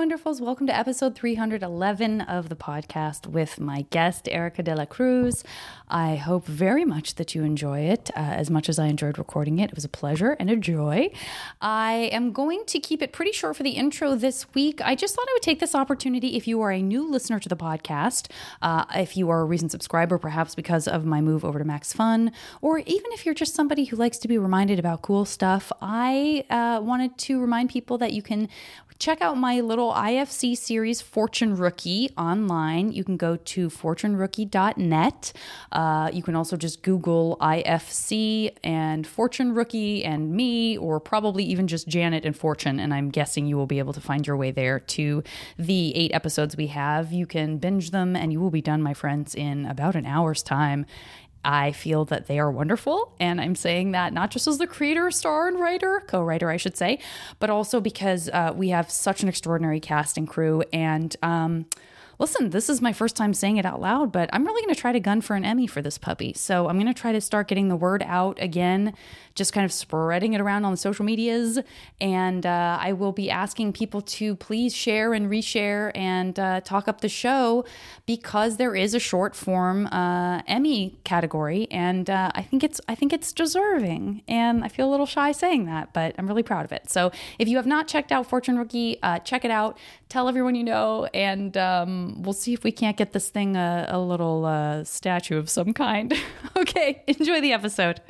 wonderfuls. 0.00 0.40
Welcome 0.40 0.66
to 0.66 0.74
episode 0.74 1.14
311 1.14 2.22
of 2.22 2.48
the 2.48 2.56
podcast 2.56 3.26
with 3.26 3.60
my 3.60 3.84
guest, 3.90 4.30
Erika 4.30 4.62
de 4.62 4.74
la 4.74 4.86
Cruz. 4.86 5.44
I 5.88 6.16
hope 6.16 6.46
very 6.46 6.86
much 6.86 7.16
that 7.16 7.34
you 7.34 7.44
enjoy 7.44 7.80
it 7.80 8.10
uh, 8.16 8.20
as 8.20 8.48
much 8.48 8.70
as 8.70 8.78
I 8.78 8.86
enjoyed 8.86 9.18
recording 9.18 9.58
it. 9.58 9.68
It 9.68 9.74
was 9.74 9.84
a 9.84 9.90
pleasure 9.90 10.38
and 10.40 10.48
a 10.48 10.56
joy. 10.56 11.10
I 11.60 12.08
am 12.12 12.32
going 12.32 12.64
to 12.68 12.80
keep 12.80 13.02
it 13.02 13.12
pretty 13.12 13.32
short 13.32 13.56
for 13.56 13.62
the 13.62 13.72
intro 13.72 14.14
this 14.14 14.46
week. 14.54 14.80
I 14.82 14.94
just 14.94 15.14
thought 15.14 15.26
I 15.28 15.34
would 15.34 15.42
take 15.42 15.60
this 15.60 15.74
opportunity 15.74 16.34
if 16.34 16.48
you 16.48 16.62
are 16.62 16.72
a 16.72 16.80
new 16.80 17.06
listener 17.06 17.38
to 17.38 17.48
the 17.50 17.56
podcast, 17.56 18.30
uh, 18.62 18.86
if 18.94 19.18
you 19.18 19.28
are 19.28 19.42
a 19.42 19.44
recent 19.44 19.70
subscriber, 19.70 20.16
perhaps 20.16 20.54
because 20.54 20.88
of 20.88 21.04
my 21.04 21.20
move 21.20 21.44
over 21.44 21.58
to 21.58 21.64
Max 21.66 21.92
Fun, 21.92 22.32
or 22.62 22.78
even 22.78 23.12
if 23.12 23.26
you're 23.26 23.34
just 23.34 23.54
somebody 23.54 23.84
who 23.84 23.96
likes 23.96 24.16
to 24.16 24.28
be 24.28 24.38
reminded 24.38 24.78
about 24.78 25.02
cool 25.02 25.26
stuff, 25.26 25.70
I 25.82 26.46
uh, 26.48 26.80
wanted 26.82 27.18
to 27.18 27.38
remind 27.38 27.68
people 27.68 27.98
that 27.98 28.14
you 28.14 28.22
can 28.22 28.48
check 29.00 29.22
out 29.22 29.36
my 29.38 29.60
little 29.60 29.94
IFC 29.94 30.56
series, 30.56 31.00
Fortune 31.00 31.56
Rookie, 31.56 32.10
online. 32.18 32.92
You 32.92 33.02
can 33.02 33.16
go 33.16 33.36
to 33.36 33.70
fortunerookie.net. 33.70 35.32
Uh, 35.72 36.10
you 36.12 36.22
can 36.22 36.36
also 36.36 36.56
just 36.58 36.82
Google 36.82 37.38
IFC 37.40 38.54
and 38.62 39.06
Fortune 39.06 39.54
Rookie 39.54 40.04
and 40.04 40.32
me, 40.32 40.76
or 40.76 41.00
probably 41.00 41.44
even 41.44 41.66
just 41.66 41.88
Janet 41.88 42.26
and 42.26 42.36
Fortune. 42.36 42.78
And 42.78 42.92
I'm 42.92 43.08
guessing 43.08 43.46
you 43.46 43.56
will 43.56 43.66
be 43.66 43.78
able 43.78 43.94
to 43.94 44.02
find 44.02 44.26
your 44.26 44.36
way 44.36 44.50
there 44.50 44.78
to 44.78 45.24
the 45.58 45.96
eight 45.96 46.12
episodes 46.12 46.56
we 46.56 46.66
have. 46.66 47.10
You 47.10 47.26
can 47.26 47.56
binge 47.56 47.92
them, 47.92 48.14
and 48.14 48.30
you 48.30 48.38
will 48.38 48.50
be 48.50 48.62
done, 48.62 48.82
my 48.82 48.92
friends, 48.92 49.34
in 49.34 49.64
about 49.64 49.96
an 49.96 50.04
hour's 50.04 50.42
time. 50.42 50.84
I 51.44 51.72
feel 51.72 52.04
that 52.06 52.26
they 52.26 52.38
are 52.38 52.50
wonderful. 52.50 53.14
And 53.18 53.40
I'm 53.40 53.54
saying 53.54 53.92
that 53.92 54.12
not 54.12 54.30
just 54.30 54.46
as 54.46 54.58
the 54.58 54.66
creator, 54.66 55.10
star, 55.10 55.48
and 55.48 55.58
writer, 55.58 56.02
co 56.06 56.22
writer, 56.22 56.50
I 56.50 56.56
should 56.56 56.76
say, 56.76 56.98
but 57.38 57.50
also 57.50 57.80
because 57.80 58.28
uh, 58.28 58.52
we 58.54 58.68
have 58.70 58.90
such 58.90 59.22
an 59.22 59.28
extraordinary 59.28 59.80
cast 59.80 60.18
and 60.18 60.28
crew. 60.28 60.62
And 60.72 61.14
um, 61.22 61.66
listen, 62.20 62.50
this 62.50 62.68
is 62.68 62.82
my 62.82 62.92
first 62.92 63.16
time 63.16 63.32
saying 63.32 63.56
it 63.56 63.64
out 63.64 63.80
loud, 63.80 64.12
but 64.12 64.28
I'm 64.32 64.44
really 64.44 64.60
going 64.62 64.74
to 64.74 64.80
try 64.80 64.92
to 64.92 65.00
gun 65.00 65.22
for 65.22 65.36
an 65.36 65.44
Emmy 65.44 65.66
for 65.66 65.80
this 65.80 65.96
puppy. 65.96 66.34
So 66.34 66.68
I'm 66.68 66.76
going 66.76 66.92
to 66.92 67.00
try 67.00 67.12
to 67.12 67.20
start 67.20 67.48
getting 67.48 67.68
the 67.68 67.76
word 67.76 68.04
out 68.06 68.38
again, 68.42 68.92
just 69.34 69.54
kind 69.54 69.64
of 69.64 69.72
spreading 69.72 70.34
it 70.34 70.40
around 70.40 70.66
on 70.66 70.70
the 70.70 70.76
social 70.76 71.04
medias. 71.04 71.58
And 71.98 72.44
uh, 72.44 72.78
I 72.78 72.92
will 72.92 73.12
be 73.12 73.30
asking 73.30 73.72
people 73.72 74.02
to 74.02 74.36
please 74.36 74.76
share 74.76 75.14
and 75.14 75.30
reshare 75.30 75.92
and 75.94 76.38
uh, 76.38 76.60
talk 76.60 76.88
up 76.88 77.00
the 77.00 77.08
show 77.08 77.64
because 78.04 78.58
there 78.58 78.76
is 78.76 78.94
a 78.94 79.00
short 79.00 79.34
form 79.34 79.86
uh, 79.86 80.42
Emmy 80.46 80.98
category, 81.04 81.68
and 81.70 82.10
uh, 82.10 82.30
I 82.34 82.42
think 82.42 82.62
it's 82.62 82.80
I 82.86 82.94
think 82.94 83.12
it's 83.14 83.32
deserving. 83.32 84.22
And 84.28 84.62
I 84.62 84.68
feel 84.68 84.88
a 84.88 84.90
little 84.90 85.06
shy 85.06 85.32
saying 85.32 85.64
that, 85.66 85.94
but 85.94 86.14
I'm 86.18 86.26
really 86.26 86.42
proud 86.42 86.66
of 86.66 86.72
it. 86.72 86.90
So 86.90 87.12
if 87.38 87.48
you 87.48 87.56
have 87.56 87.66
not 87.66 87.88
checked 87.88 88.12
out 88.12 88.26
Fortune 88.26 88.58
Rookie, 88.58 89.00
uh, 89.02 89.20
check 89.20 89.44
it 89.44 89.50
out. 89.50 89.78
Tell 90.08 90.28
everyone 90.28 90.54
you 90.56 90.64
know, 90.64 91.06
and 91.14 91.56
um, 91.56 92.09
we'll 92.18 92.32
see 92.32 92.52
if 92.52 92.64
we 92.64 92.72
can't 92.72 92.96
get 92.96 93.12
this 93.12 93.28
thing 93.28 93.56
a, 93.56 93.86
a 93.88 93.98
little 93.98 94.44
uh, 94.44 94.84
statue 94.84 95.38
of 95.38 95.48
some 95.50 95.72
kind. 95.72 96.14
okay, 96.56 97.02
enjoy 97.06 97.40
the 97.40 97.52
episode. 97.52 98.00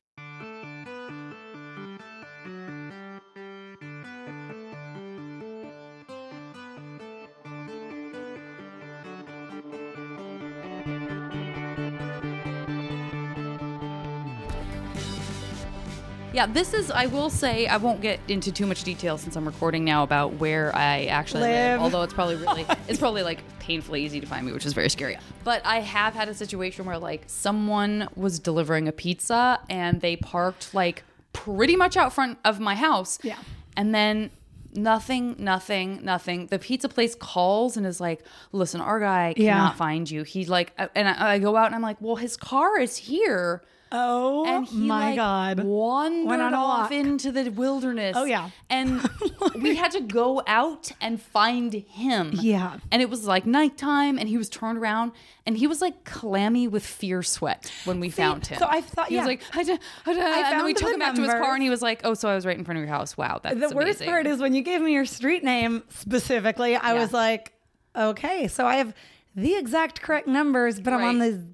Yeah, 16.32 16.46
this 16.46 16.74
is, 16.74 16.92
I 16.92 17.06
will 17.06 17.28
say, 17.28 17.66
I 17.66 17.76
won't 17.76 18.00
get 18.00 18.20
into 18.28 18.52
too 18.52 18.64
much 18.66 18.84
detail 18.84 19.18
since 19.18 19.34
I'm 19.34 19.44
recording 19.44 19.84
now 19.84 20.04
about 20.04 20.34
where 20.34 20.74
I 20.76 21.06
actually 21.06 21.40
live. 21.42 21.80
Live. 21.80 21.80
although 21.82 22.02
it's 22.02 22.14
probably 22.14 22.36
really, 22.36 22.64
it's 22.88 23.00
probably 23.00 23.22
like 23.24 23.40
painfully 23.58 24.04
easy 24.04 24.20
to 24.20 24.26
find 24.26 24.46
me, 24.46 24.52
which 24.52 24.64
is 24.64 24.72
very 24.72 24.88
scary. 24.90 25.18
But 25.42 25.60
I 25.66 25.80
have 25.80 26.14
had 26.14 26.28
a 26.28 26.34
situation 26.34 26.84
where 26.84 26.98
like 26.98 27.24
someone 27.26 28.08
was 28.14 28.38
delivering 28.38 28.86
a 28.86 28.92
pizza 28.92 29.58
and 29.69 30.00
they 30.00 30.16
parked 30.16 30.72
like 30.72 31.02
pretty 31.32 31.74
much 31.74 31.96
out 31.96 32.12
front 32.12 32.38
of 32.44 32.60
my 32.60 32.76
house. 32.76 33.19
Yeah. 33.24 33.36
And 33.76 33.92
then 33.92 34.30
nothing, 34.72 35.34
nothing, 35.38 36.04
nothing. 36.04 36.46
The 36.46 36.60
pizza 36.60 36.88
place 36.88 37.16
calls 37.16 37.76
and 37.76 37.84
is 37.84 38.00
like, 38.00 38.20
listen, 38.52 38.80
our 38.80 39.00
guy 39.00 39.34
Yeah. 39.36 39.54
cannot 39.54 39.76
find 39.76 40.08
you. 40.08 40.22
He's 40.22 40.48
like, 40.48 40.72
uh, 40.78 40.86
and 40.94 41.08
I, 41.08 41.32
I 41.32 41.38
go 41.40 41.56
out 41.56 41.66
and 41.66 41.74
I'm 41.74 41.82
like, 41.82 41.96
well, 42.00 42.14
his 42.16 42.36
car 42.36 42.78
is 42.78 42.96
here. 42.96 43.62
Oh 43.92 44.44
And 44.46 44.66
he 44.66 44.86
my 44.86 45.06
like, 45.08 45.16
god. 45.16 45.60
wandered 45.64 46.28
Went 46.28 46.42
on 46.42 46.54
off 46.54 46.82
walk. 46.90 46.92
into 46.92 47.32
the 47.32 47.50
wilderness. 47.50 48.16
Oh, 48.16 48.24
yeah. 48.24 48.50
and 48.68 49.00
we 49.56 49.74
had 49.74 49.90
to 49.92 50.00
go 50.00 50.42
out 50.46 50.92
and 51.00 51.20
find 51.20 51.72
him. 51.72 52.30
Yeah. 52.32 52.78
and 52.92 53.02
it 53.02 53.10
was 53.10 53.26
like 53.26 53.46
nighttime, 53.46 54.16
and 54.18 54.28
he 54.28 54.36
was 54.38 54.48
turned 54.48 54.78
around, 54.78 55.10
and 55.44 55.56
he 55.56 55.66
was 55.66 55.80
like 55.80 56.04
clammy 56.04 56.68
with 56.68 56.86
fear 56.86 57.22
sweat 57.24 57.72
when 57.84 57.98
we 57.98 58.10
found 58.10 58.46
him. 58.46 58.58
so 58.60 58.66
I 58.68 58.80
thought- 58.80 59.08
he 59.08 59.16
yeah. 59.16 59.22
was 59.22 59.26
like, 59.26 59.42
I, 59.54 59.62
d- 59.64 59.72
I, 60.06 60.12
d-" 60.14 60.20
and 60.20 60.58
then 60.58 60.64
we 60.64 60.74
took 60.74 60.92
him 60.92 60.98
back 61.00 61.16
to 61.16 61.22
his 61.22 61.32
car, 61.32 61.54
and 61.54 61.62
he 61.62 61.70
was 61.70 61.82
like, 61.82 62.02
Oh, 62.04 62.14
so 62.14 62.28
I 62.28 62.34
was 62.36 62.46
right 62.46 62.56
in 62.56 62.64
front 62.64 62.78
of 62.78 62.84
your 62.84 62.94
house. 62.94 63.16
Wow, 63.16 63.40
that's 63.42 63.58
the 63.58 63.74
worst 63.74 64.04
part 64.04 64.26
is 64.26 64.38
when 64.40 64.54
you 64.54 64.62
gave 64.62 64.80
me 64.80 64.92
your 64.92 65.04
street 65.04 65.42
name 65.42 65.82
specifically, 65.88 66.76
I 66.76 66.94
Yeah. 66.94 67.00
was 67.00 67.12
like, 67.12 67.52
okay, 67.96 68.46
so 68.46 68.66
I 68.66 68.76
have 68.76 68.94
the 69.34 69.56
exact 69.56 70.00
correct 70.00 70.28
numbers, 70.28 70.78
but 70.80 70.92
I'm 70.92 71.02
on 71.04 71.18
the 71.18 71.44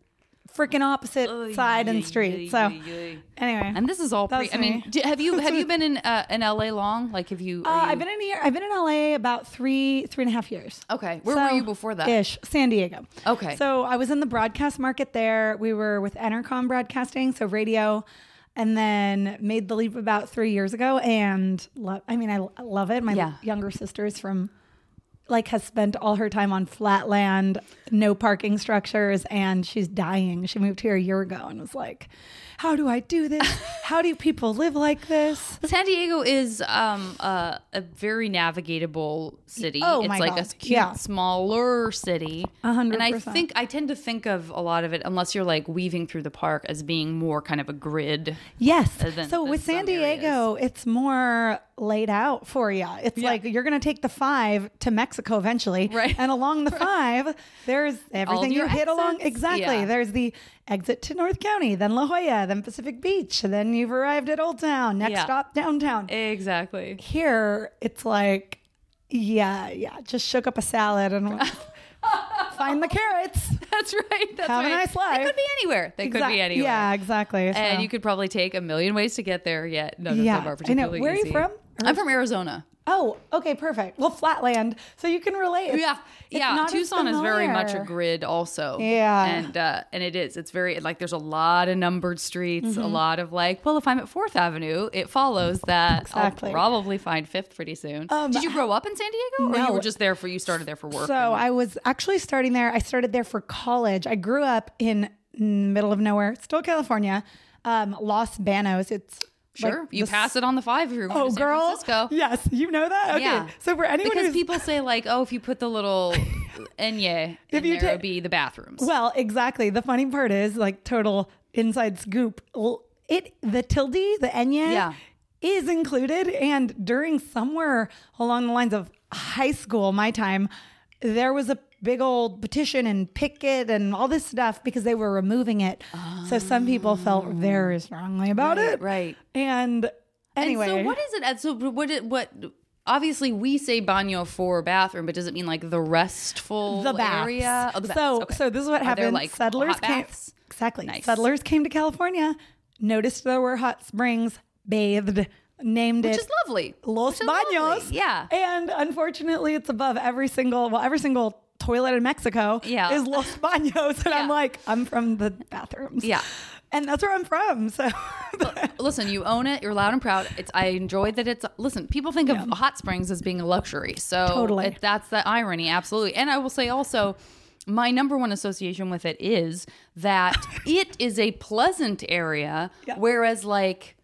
freaking 0.56 0.81
opposite 0.81 1.28
Oy, 1.31 1.53
side 1.53 1.87
oy, 1.87 1.91
and 1.91 2.05
street. 2.05 2.47
oy, 2.47 2.50
So 2.50 2.59
oy, 2.67 2.81
oy. 2.89 3.19
anyway, 3.37 3.72
And 3.77 3.89
this 3.89 4.00
is 4.00 4.12
all 4.12 4.28
pre. 4.28 4.39
That's 4.44 4.55
I 4.55 4.59
mean, 4.59 4.75
me. 4.77 4.84
d- 4.89 5.03
have 5.05 5.21
you 5.21 5.39
have 5.39 5.55
you 5.55 5.67
been 5.67 5.83
in 5.83 5.97
uh, 5.99 6.25
in 6.31 6.41
LA 6.41 6.71
long? 6.71 7.12
Like, 7.12 7.28
have 7.31 7.41
you? 7.41 7.62
uh, 7.65 7.69
you- 7.71 7.75
I've 7.93 7.99
been 7.99 8.09
in 8.09 8.21
here. 8.21 8.39
I've 8.43 8.53
been 8.53 8.62
in 8.62 8.71
LA 8.71 9.15
about 9.15 9.47
three 9.47 10.06
three 10.06 10.22
and 10.25 10.31
a 10.31 10.34
half 10.34 10.50
years. 10.50 10.81
Okay, 10.91 11.21
where 11.22 11.37
So, 11.37 11.43
were 11.45 11.50
you 11.50 11.65
before 11.65 11.95
that? 11.95 12.09
Ish, 12.09 12.39
San 12.45 12.69
Diego. 12.71 13.06
Okay. 13.27 13.56
So 13.56 13.83
I 13.83 13.97
was 13.97 14.11
in 14.11 14.21
the 14.21 14.27
broadcast 14.27 14.78
market 14.78 15.12
there. 15.12 15.56
We 15.59 15.72
were 15.72 16.00
with 16.00 16.15
Entercom 16.15 16.69
Broadcasting, 16.69 17.33
so 17.34 17.47
radio, 17.47 18.05
and 18.55 18.77
then 18.77 19.37
made 19.41 19.69
the 19.69 19.77
leap 19.77 19.97
about 19.97 20.28
three 20.31 20.53
years 20.53 20.72
ago. 20.72 20.99
And 20.99 21.66
lo- 21.77 22.03
I 22.09 22.16
mean, 22.16 22.31
I 22.31 22.37
l- 22.37 22.53
love 22.62 22.91
it. 22.91 23.03
My 23.03 23.12
Yeah. 23.12 23.34
younger 23.43 23.71
sister 23.71 24.06
is 24.06 24.19
from, 24.19 24.49
like, 25.28 25.48
has 25.48 25.64
spent 25.64 25.97
all 25.97 26.16
her 26.16 26.31
time 26.31 26.53
on 26.53 26.66
flat 26.66 27.09
land, 27.09 27.59
no 27.91 28.14
parking 28.14 28.59
structures, 28.59 29.25
and 29.31 29.66
she's 29.66 29.88
dying. 29.88 30.47
She 30.47 30.59
moved 30.59 30.81
here 30.81 30.94
a 30.94 31.00
year 31.00 31.20
ago 31.20 31.47
and 31.48 31.60
was 31.60 31.75
like, 31.75 32.09
"How 32.59 32.77
do 32.77 32.89
I 32.89 33.00
do 33.00 33.28
this? 33.28 33.47
How 33.84 34.03
do 34.03 34.15
people 34.17 34.55
live 34.55 34.75
like 34.75 35.06
this?" 35.09 35.59
San 35.65 35.84
Diego 35.84 36.22
is 36.22 36.62
um, 36.67 37.17
uh, 37.21 37.59
a 37.72 37.81
very 37.81 38.28
navigatable 38.31 39.37
city. 39.47 39.81
Oh, 39.83 40.00
it's 40.00 40.09
my 40.09 40.19
like 40.19 40.41
a 40.41 40.44
cute, 40.44 40.71
Yeah. 40.71 40.93
smaller 40.95 41.91
city. 41.93 42.45
A 42.65 42.72
hundred 42.72 42.95
And 42.95 43.03
I 43.03 43.19
think 43.19 43.53
I 43.55 43.65
tend 43.65 43.89
to 43.89 43.97
think 43.97 44.27
of 44.27 44.50
a 44.50 44.61
lot 44.61 44.84
of 44.84 44.93
it, 44.93 45.03
unless 45.05 45.34
you're 45.34 45.45
like 45.45 45.69
weaving 45.69 46.06
through 46.06 46.22
the 46.22 46.31
park, 46.31 46.65
as 46.69 46.83
being 46.83 47.12
more 47.15 47.41
kind 47.43 47.61
of 47.61 47.69
a 47.69 47.72
grid. 47.72 48.37
Yes. 48.59 48.93
Than- 48.97 49.28
so 49.28 49.43
than 49.43 49.50
with 49.50 49.65
San 49.65 49.87
some 49.87 49.95
areas. 49.95 50.21
Diego, 50.21 50.55
it's 50.55 50.87
more 50.87 51.61
laid 51.78 52.09
out 52.09 52.47
for 52.47 52.72
you. 52.72 52.87
It's 53.03 53.19
Yeah. 53.19 53.28
like 53.31 53.45
you're 53.45 53.62
going 53.62 53.78
to 53.78 53.84
take 53.84 54.00
the 54.03 54.09
five 54.09 54.71
to 54.81 54.91
Mexico 54.91 55.37
eventually. 55.39 55.91
Right. 55.93 56.15
And 56.19 56.31
along 56.31 56.65
the 56.65 56.71
five, 56.87 57.34
there's 57.66 57.97
everything 58.12 58.53
you 58.53 58.66
hit 58.66 58.89
along. 58.89 59.21
Exactly. 59.21 59.61
Yeah. 59.61 59.84
There's 59.84 60.12
the 60.12 60.33
exit 60.69 61.03
to 61.03 61.15
North 61.15 61.38
County, 61.41 61.75
then 61.75 61.94
La 61.94 62.06
Jolla, 62.06 62.47
then 62.47 62.62
Pacific 62.62 63.00
Beach, 63.00 63.44
and 63.44 63.53
then 63.53 63.72
you've 63.75 63.93
arrived 63.93 64.28
at 64.28 64.41
Old 64.41 64.59
Town. 64.59 64.99
Next 64.99 65.12
Yeah. 65.12 65.25
stop, 65.25 65.54
downtown. 65.54 66.09
Exactly. 66.10 66.97
Here, 67.00 67.72
it's 67.81 68.04
like, 68.04 68.59
yeah, 69.09 69.69
yeah, 69.71 69.97
just 70.03 70.27
shook 70.27 70.47
up 70.47 70.59
a 70.59 70.62
salad 70.62 71.12
and 71.12 71.41
find 72.56 72.82
the 72.82 72.88
carrots. 72.88 73.49
That's 73.71 73.94
right. 73.94 74.37
That's 74.37 74.49
Have 74.49 74.65
a 74.65 74.69
right. 74.69 74.77
nice 74.77 74.97
life. 74.97 75.19
They 75.19 75.25
could 75.27 75.37
be 75.37 75.43
anywhere. 75.62 75.94
They 75.97 76.09
could 76.09 76.27
be 76.27 76.41
anywhere. 76.41 76.65
Yeah, 76.65 76.93
exactly. 76.94 77.48
And 77.48 77.83
you 77.83 77.88
could 77.88 78.03
probably 78.03 78.28
take 78.28 78.54
a 78.54 78.60
million 78.60 78.94
ways 78.94 79.15
to 79.16 79.22
get 79.22 79.44
there. 79.44 79.66
Yet 79.66 79.98
none 80.00 80.22
Yeah, 80.22 80.38
of 80.38 80.44
them 80.44 80.48
are 80.48 80.50
I 80.50 80.53
know. 80.53 80.56
particularly 80.56 81.00
Where 81.00 81.12
are 81.12 81.16
you 81.16 81.31
from? 81.33 81.50
I'm 81.84 81.94
from 81.94 82.09
Arizona. 82.09 82.65
Oh, 82.88 83.16
okay, 83.32 83.54
perfect. 83.54 83.98
Well, 83.98 84.10
flatland, 84.10 84.76
so 84.97 85.08
you 85.08 85.19
can 85.20 85.34
relate. 85.34 85.66
It's- 85.68 85.80
yeah 85.80 85.97
it's 86.28 86.41
yeah 86.41 86.66
tucson 86.68 87.06
is 87.06 87.21
very 87.21 87.47
much 87.47 87.72
a 87.74 87.78
grid 87.80 88.24
also 88.24 88.78
Yeah. 88.80 89.24
and 89.27 89.56
uh 89.56 89.84
and 89.92 90.03
it 90.03 90.16
is 90.16 90.36
it's 90.36 90.50
very 90.50 90.80
like 90.80 90.98
there's 90.98 91.12
a 91.12 91.18
lot 91.18 91.68
of 91.68 91.77
numbered 91.78 92.18
streets 92.18 92.66
Mm-hmm. 92.71 92.80
a 92.83 92.86
lot 92.88 93.21
of 93.21 93.33
like 93.33 93.65
well 93.65 93.77
if 93.77 93.86
i'm 93.86 94.00
at 94.00 94.09
fourth 94.09 94.34
avenue 94.34 94.91
it 94.92 95.09
follows 95.09 95.60
that 95.68 96.03
Exactly. 96.03 96.48
i'll 96.48 96.53
probably 96.53 96.98
find 96.98 97.28
fifth 97.28 97.54
pretty 97.54 97.77
soon 97.77 98.09
Um, 98.10 98.33
did 98.33 98.42
you 98.42 98.53
grow 98.53 98.72
up 98.72 98.86
in 98.86 98.97
san 98.97 99.09
diego 99.39 99.53
or 99.56 99.66
you 99.68 99.72
were 99.72 99.80
just 99.80 100.00
there 100.00 100.16
for 100.16 100.27
you 100.27 100.41
started 100.41 100.66
there 100.66 100.74
for 100.74 100.89
work 100.89 101.06
So 101.06 101.15
and- 101.15 101.34
I 101.36 101.50
was 101.50 101.78
actually 101.84 102.18
starting 102.18 102.53
there. 102.54 102.72
I 102.72 102.78
started 102.80 103.12
there 103.12 103.24
for 103.24 103.41
college. 103.41 104.04
I 104.09 104.16
grew 104.16 104.42
up 104.42 104.72
in 104.80 105.09
middle 105.39 105.92
of 105.92 106.00
nowhere, 106.00 106.34
still 106.42 106.62
California, 106.62 107.22
um, 107.65 107.97
Los 108.00 108.36
Banos. 108.36 108.91
It's 108.91 109.21
sure 109.56 109.80
like 109.80 109.88
you 109.92 110.04
the- 110.04 110.10
pass 110.10 110.36
it 110.36 110.44
on 110.44 110.54
the 110.54 110.62
five 110.62 110.91
if 110.91 110.97
you're 110.97 111.08
going 111.08 111.20
Oh, 111.20 111.26
to 111.28 111.32
san 111.32 111.38
girl. 111.42 111.60
francisco 111.76 112.08
Yes, 112.10 112.48
you 112.53 112.70
know 112.70 112.88
that. 112.88 113.14
Okay. 113.16 113.24
Yeah. 113.24 113.48
So 113.58 113.74
for 113.76 113.84
anyone 113.84 114.12
because 114.14 114.32
people 114.32 114.58
say 114.58 114.80
like 114.80 115.06
oh 115.06 115.22
if 115.22 115.32
you 115.32 115.41
put 115.41 115.58
the 115.60 115.68
little 115.68 116.14
enye 116.78 117.36
in 117.50 117.64
you 117.64 117.72
there 117.72 117.80
ta- 117.80 117.86
it 117.88 117.92
would 117.92 118.03
be 118.03 118.20
the 118.20 118.28
bathrooms 118.28 118.80
well, 118.82 119.12
exactly. 119.16 119.70
The 119.70 119.82
funny 119.82 120.06
part 120.06 120.30
is 120.30 120.56
like 120.56 120.84
total 120.84 121.30
inside 121.54 121.98
scoop. 121.98 122.41
It 123.08 123.34
the 123.41 123.62
tilde 123.62 123.92
the 123.92 124.30
enye 124.32 124.72
Yeah. 124.72 124.92
is 125.41 125.68
included. 125.68 126.28
And 126.28 126.84
during 126.84 127.18
somewhere 127.18 127.88
along 128.18 128.47
the 128.48 128.53
lines 128.53 128.72
of 128.74 128.91
high 129.12 129.53
school, 129.53 129.92
my 129.92 130.10
time, 130.10 130.48
there 131.00 131.32
was 131.32 131.48
a 131.48 131.58
big 131.83 132.01
old 132.01 132.41
petition 132.43 132.87
and 132.87 133.13
picket 133.13 133.71
and 133.71 133.95
all 133.95 134.09
this 134.09 134.25
stuff 134.27 134.63
because 134.65 134.83
they 134.84 134.95
were 134.95 135.13
removing 135.13 135.61
it. 135.61 135.83
So 136.28 136.39
some 136.39 136.67
people 136.67 136.97
felt 136.97 137.27
very 137.27 137.78
strongly 137.81 138.31
about 138.31 138.57
Right, 138.57 138.69
it. 138.73 138.81
right. 138.81 139.17
And 139.34 139.91
anyway, 140.37 140.69
And 140.71 140.81
so 140.81 140.83
what 140.84 140.99
is 140.99 141.13
it? 141.15 141.23
and 141.23 141.41
So 141.41 141.55
what? 141.55 141.91
It, 141.91 142.05
what? 142.05 142.31
Obviously, 142.89 143.33
we 143.33 143.59
say 143.59 143.83
baño 143.83 144.25
for 144.27 144.63
bathroom, 144.63 145.07
but 145.07 145.15
does 145.17 145.27
it 145.27 145.34
mean 145.34 145.45
like 145.47 145.69
the 145.71 145.81
restful 145.81 146.83
the 146.83 146.93
baths. 146.93 147.23
area? 147.25 147.73
Oh, 147.75 147.81
the. 147.81 147.93
So, 147.93 148.23
Okay. 148.23 148.34
so 148.34 148.49
this 148.51 148.63
is 148.63 148.69
what 148.69 148.81
Are 148.83 148.84
happened. 148.84 149.13
like, 149.13 149.31
settlers 149.34 149.78
came 149.81 150.03
baths? 150.03 150.33
exactly. 150.47 150.87
Nice. 150.87 151.05
Settlers 151.05 151.43
came 151.43 151.65
to 151.65 151.69
California, 151.71 152.37
noticed 152.81 153.25
there 153.25 153.41
were 153.41 153.57
hot 153.57 153.84
springs, 153.84 154.39
bathed, 154.69 155.27
named 155.61 156.05
it 156.05 156.11
which 156.11 156.19
it 156.19 156.21
is 156.23 156.28
lovely. 156.47 156.75
Los 156.84 157.15
Which 157.15 157.23
is 157.23 157.27
lovely. 157.27 157.57
Baños. 157.57 157.93
Yeah. 157.93 158.27
and 158.31 158.71
unfortunately, 158.75 159.55
it's 159.55 159.69
above 159.69 159.97
every 159.97 160.28
single 160.28 160.71
well, 160.71 160.81
every 160.83 161.01
single 161.01 161.43
toilet 161.58 161.94
in 161.94 162.03
Mexico. 162.03 162.60
Yeah. 162.64 162.92
is 162.92 163.06
Los 163.06 163.36
Baños, 163.36 164.04
and 164.04 164.14
I'm 164.14 164.28
like, 164.28 164.58
I'm 164.66 164.84
from 164.84 165.16
the 165.18 165.30
bathrooms. 165.50 166.04
Yeah. 166.04 166.20
and 166.72 166.86
that's 166.88 167.03
where 167.03 167.12
I'm 167.14 167.24
from. 167.24 167.68
So. 167.70 167.88
Listen, 168.78 169.08
you 169.08 169.24
own 169.24 169.47
it. 169.47 169.62
You're 169.62 169.74
loud 169.74 169.92
and 169.92 170.03
proud. 170.03 170.28
It's. 170.36 170.50
I 170.54 170.66
enjoy 170.66 171.12
that. 171.12 171.26
It's. 171.26 171.44
Listen, 171.56 171.86
people 171.86 172.12
think 172.12 172.28
of 172.28 172.36
hot 172.50 172.76
springs 172.78 173.10
as 173.10 173.22
being 173.22 173.41
a 173.41 173.47
luxury. 173.47 173.94
So 173.98 174.26
Totally. 174.28 174.66
it- 174.66 174.78
that's 174.80 175.08
the 175.08 175.26
irony. 175.26 175.68
Absolutely. 175.68 176.14
And 176.14 176.28
I 176.30 176.38
will 176.38 176.50
say 176.50 176.68
also, 176.68 177.16
my 177.66 177.91
number 177.91 178.16
one 178.18 178.32
association 178.32 178.91
with 178.91 179.04
it 179.04 179.16
is 179.20 179.66
that 179.97 180.36
it 180.66 180.97
is 180.98 181.18
a 181.18 181.32
pleasant 181.32 182.04
area, 182.08 182.70
Yeah. 182.86 182.94
whereas 182.98 183.44
like. 183.44 183.94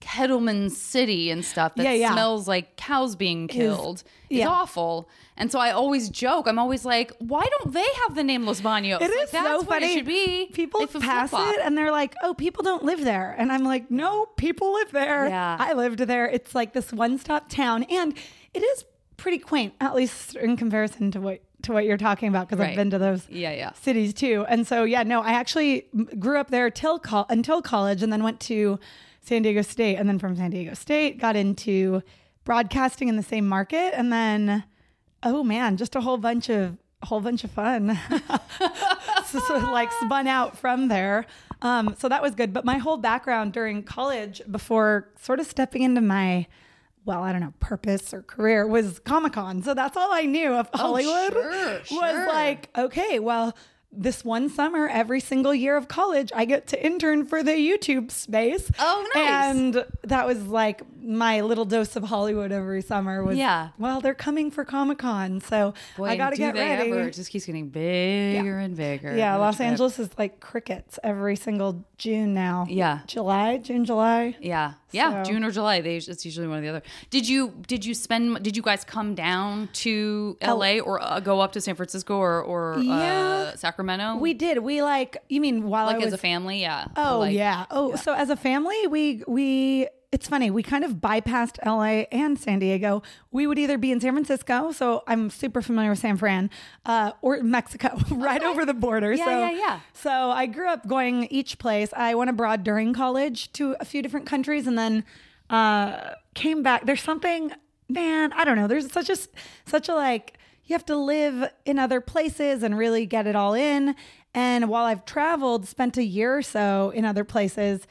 Kettleman 0.00 0.70
City 0.70 1.30
and 1.30 1.44
stuff 1.44 1.74
that 1.74 1.82
Yeah, 1.84 1.92
yeah. 1.92 2.12
smells 2.12 2.48
like 2.48 2.76
cows 2.76 3.16
being 3.16 3.48
killed 3.48 3.98
is, 4.30 4.38
yeah. 4.38 4.48
awful. 4.48 5.10
And 5.40 5.50
so 5.50 5.58
I 5.58 5.70
always 5.72 6.08
joke. 6.10 6.46
I'm 6.46 6.58
always 6.58 6.84
like, 6.84 7.10
why 7.18 7.42
don't 7.44 7.72
they 7.72 7.86
have 8.06 8.14
the 8.14 8.22
name 8.22 8.44
Los 8.46 8.60
Baños? 8.60 9.00
It 9.00 9.10
Like, 9.10 9.24
is 9.24 9.30
that's 9.32 9.48
so 9.48 9.56
what 9.58 9.66
funny. 9.68 9.86
it 9.86 9.94
should 9.94 10.06
be. 10.06 10.50
People 10.52 10.86
pass 10.86 11.30
flip-flop. 11.30 11.54
it 11.56 11.60
and 11.64 11.76
they're 11.76 11.90
like, 11.90 12.14
"Oh, 12.22 12.34
people 12.34 12.62
don't 12.62 12.84
live 12.84 13.02
there," 13.02 13.34
and 13.38 13.50
I'm 13.50 13.64
like, 13.64 13.90
"No, 13.90 14.26
people 14.36 14.74
live 14.74 14.92
there. 14.92 15.26
Yeah. 15.28 15.56
I 15.58 15.72
lived 15.72 16.00
there. 16.00 16.26
It's 16.26 16.54
like 16.54 16.74
this 16.74 16.92
one-stop 16.92 17.48
town, 17.48 17.84
and 17.84 18.14
it 18.54 18.60
is 18.62 18.84
pretty 19.16 19.38
quaint, 19.38 19.74
at 19.80 19.94
least 19.94 20.36
in 20.36 20.56
comparison 20.56 21.10
to 21.12 21.20
what 21.20 21.40
to 21.62 21.72
what 21.72 21.84
you're 21.84 21.98
talking 21.98 22.28
about, 22.28 22.48
because 22.48 22.58
Right. 22.60 22.70
I've 22.70 22.76
been 22.76 22.90
to 22.90 22.98
those 22.98 23.28
Yeah, 23.28 23.52
yeah. 23.52 23.72
cities 23.72 24.14
too. 24.14 24.46
And 24.48 24.66
so, 24.66 24.84
yeah, 24.84 25.02
no, 25.02 25.20
I 25.20 25.32
actually 25.32 25.84
grew 26.18 26.38
up 26.38 26.50
there 26.50 26.70
till 26.70 26.98
col- 26.98 27.26
until 27.28 27.60
college, 27.60 28.02
and 28.02 28.10
then 28.12 28.22
went 28.22 28.40
to 28.40 28.78
San 29.20 29.42
Diego 29.42 29.60
State, 29.62 29.96
and 29.96 30.08
then 30.08 30.18
from 30.18 30.36
San 30.36 30.50
Diego 30.50 30.72
State 30.74 31.18
got 31.18 31.36
into 31.36 32.02
broadcasting 32.44 33.08
in 33.08 33.16
the 33.16 33.22
same 33.22 33.46
market, 33.46 33.92
and 33.94 34.10
then 34.12 34.64
oh 35.22 35.42
man, 35.42 35.76
just 35.76 35.94
a 35.96 36.00
whole 36.00 36.18
bunch 36.18 36.48
of 36.48 36.76
whole 37.02 37.20
bunch 37.20 37.44
of 37.44 37.50
fun. 37.50 37.98
so, 39.26 39.38
so, 39.40 39.58
like 39.70 39.90
spun 39.92 40.26
out 40.26 40.56
from 40.58 40.88
there. 40.88 41.26
Um, 41.62 41.94
so 41.98 42.08
that 42.08 42.22
was 42.22 42.34
good. 42.34 42.52
But 42.52 42.64
my 42.64 42.78
whole 42.78 42.98
background 42.98 43.52
during 43.52 43.82
college, 43.82 44.42
before 44.50 45.08
sort 45.20 45.40
of 45.40 45.46
stepping 45.46 45.82
into 45.82 46.00
my 46.00 46.46
well, 47.04 47.22
I 47.22 47.32
don't 47.32 47.40
know, 47.40 47.54
purpose 47.60 48.12
or 48.12 48.22
career 48.22 48.66
was 48.66 48.98
Comic 49.00 49.32
Con. 49.32 49.62
So 49.62 49.74
that's 49.74 49.96
all 49.96 50.12
I 50.12 50.22
knew 50.22 50.52
of 50.52 50.68
Hollywood 50.74 51.32
sure, 51.32 51.50
was 51.80 51.86
sure. 51.88 52.26
like, 52.26 52.68
okay, 52.76 53.18
well, 53.18 53.56
this 53.92 54.24
one 54.24 54.48
summer, 54.48 54.86
every 54.86 55.20
single 55.20 55.54
year 55.54 55.76
of 55.76 55.88
college, 55.88 56.30
I 56.34 56.44
get 56.44 56.68
to 56.68 56.84
intern 56.84 57.26
for 57.26 57.42
the 57.42 57.52
YouTube 57.52 58.10
space. 58.10 58.70
Oh, 58.78 59.08
nice. 59.14 59.28
And 59.28 59.84
that 60.04 60.26
was 60.26 60.46
like 60.46 60.82
my 61.02 61.40
little 61.40 61.64
dose 61.64 61.96
of 61.96 62.04
Hollywood 62.04 62.52
every 62.52 62.82
summer 62.82 63.24
was, 63.24 63.36
Yeah. 63.38 63.70
well, 63.78 64.00
they're 64.00 64.14
coming 64.14 64.50
for 64.50 64.64
Comic 64.64 64.98
Con. 64.98 65.40
So 65.40 65.74
Boy, 65.96 66.06
I 66.06 66.16
got 66.16 66.30
to 66.30 66.36
do 66.36 66.42
get 66.42 66.54
ready. 66.54 66.90
Ever. 66.90 67.08
It 67.08 67.14
just 67.14 67.30
keeps 67.30 67.46
getting 67.46 67.68
bigger 67.68 68.58
and 68.58 68.76
bigger. 68.76 69.16
Yeah, 69.16 69.36
Los 69.36 69.56
trip. 69.56 69.68
Angeles 69.68 69.98
is 69.98 70.10
like 70.18 70.40
crickets 70.40 70.98
every 71.02 71.36
single 71.36 71.84
June 71.98 72.34
now. 72.34 72.66
Yeah. 72.68 73.00
July, 73.06 73.58
June, 73.58 73.84
July. 73.84 74.36
Yeah, 74.40 74.74
yeah, 74.92 75.22
So- 75.22 75.30
June 75.32 75.44
or 75.44 75.50
July. 75.50 75.80
They 75.80 75.96
it's 75.96 76.24
usually 76.24 76.46
one 76.46 76.58
or 76.58 76.62
the 76.62 76.68
other. 76.68 76.82
Did 77.10 77.28
you 77.28 77.52
did 77.66 77.84
you 77.84 77.94
spend? 77.94 78.42
Did 78.42 78.56
you 78.56 78.62
guys 78.62 78.84
come 78.84 79.14
down 79.14 79.68
to 79.74 80.36
L.A. 80.40 80.80
or 80.80 81.02
uh, 81.02 81.20
go 81.20 81.40
up 81.40 81.52
to 81.52 81.60
San 81.60 81.74
Francisco 81.76 82.16
or 82.16 82.42
or 82.42 82.74
uh, 82.78 83.56
Sacramento? 83.56 84.16
We 84.16 84.34
did. 84.34 84.58
We 84.58 84.82
like, 84.82 85.16
you 85.28 85.40
mean 85.40 85.68
while 85.68 85.86
like 85.86 85.96
I 85.96 85.98
was 85.98 86.06
as 86.08 86.12
a 86.14 86.18
family, 86.18 86.60
yeah. 86.60 86.86
Oh 86.96 87.20
like- 87.20 87.34
yeah. 87.34 87.66
Oh, 87.70 87.94
so 87.96 88.12
as 88.14 88.30
a 88.30 88.36
family, 88.36 88.86
we 88.86 89.22
we 89.26 89.88
it's 90.12 90.26
funny. 90.26 90.50
We 90.50 90.62
kind 90.62 90.84
of 90.84 90.94
bypassed 90.94 91.64
LA 91.64 92.04
and 92.10 92.38
San 92.38 92.58
Diego. 92.58 93.02
We 93.30 93.46
would 93.46 93.58
either 93.58 93.78
be 93.78 93.92
in 93.92 94.00
San 94.00 94.12
Francisco, 94.12 94.72
so 94.72 95.04
I'm 95.06 95.30
super 95.30 95.62
familiar 95.62 95.90
with 95.90 96.00
San 96.00 96.16
Fran, 96.16 96.50
uh, 96.84 97.12
or 97.22 97.42
Mexico, 97.42 97.96
right 98.10 98.42
over 98.42 98.64
the 98.64 98.74
border. 98.74 99.12
Yeah, 99.12 99.24
so, 99.24 99.30
yeah, 99.30 99.50
yeah. 99.50 99.80
So 99.92 100.10
I 100.10 100.46
grew 100.46 100.68
up 100.68 100.88
going 100.88 101.28
each 101.30 101.58
place. 101.58 101.90
I 101.96 102.14
went 102.16 102.28
abroad 102.28 102.64
during 102.64 102.92
college 102.92 103.52
to 103.52 103.76
a 103.78 103.84
few 103.84 104.02
different 104.02 104.26
countries, 104.26 104.66
and 104.66 104.76
then 104.76 105.04
uh, 105.48 106.14
came 106.34 106.64
back. 106.64 106.86
There's 106.86 107.02
something, 107.02 107.52
man. 107.88 108.32
I 108.32 108.44
don't 108.44 108.56
know. 108.56 108.66
There's 108.66 108.90
such 108.90 109.10
a 109.10 109.16
such 109.64 109.88
a 109.88 109.94
like. 109.94 110.38
You 110.64 110.74
have 110.74 110.86
to 110.86 110.96
live 110.96 111.50
in 111.64 111.80
other 111.80 112.00
places 112.00 112.62
and 112.62 112.78
really 112.78 113.04
get 113.04 113.26
it 113.26 113.34
all 113.34 113.54
in. 113.54 113.96
And 114.32 114.68
while 114.68 114.84
I've 114.84 115.04
traveled, 115.04 115.66
spent 115.66 115.96
a 115.96 116.04
year 116.04 116.36
or 116.36 116.42
so 116.42 116.90
in 116.90 117.04
other 117.04 117.24
places, 117.24 117.88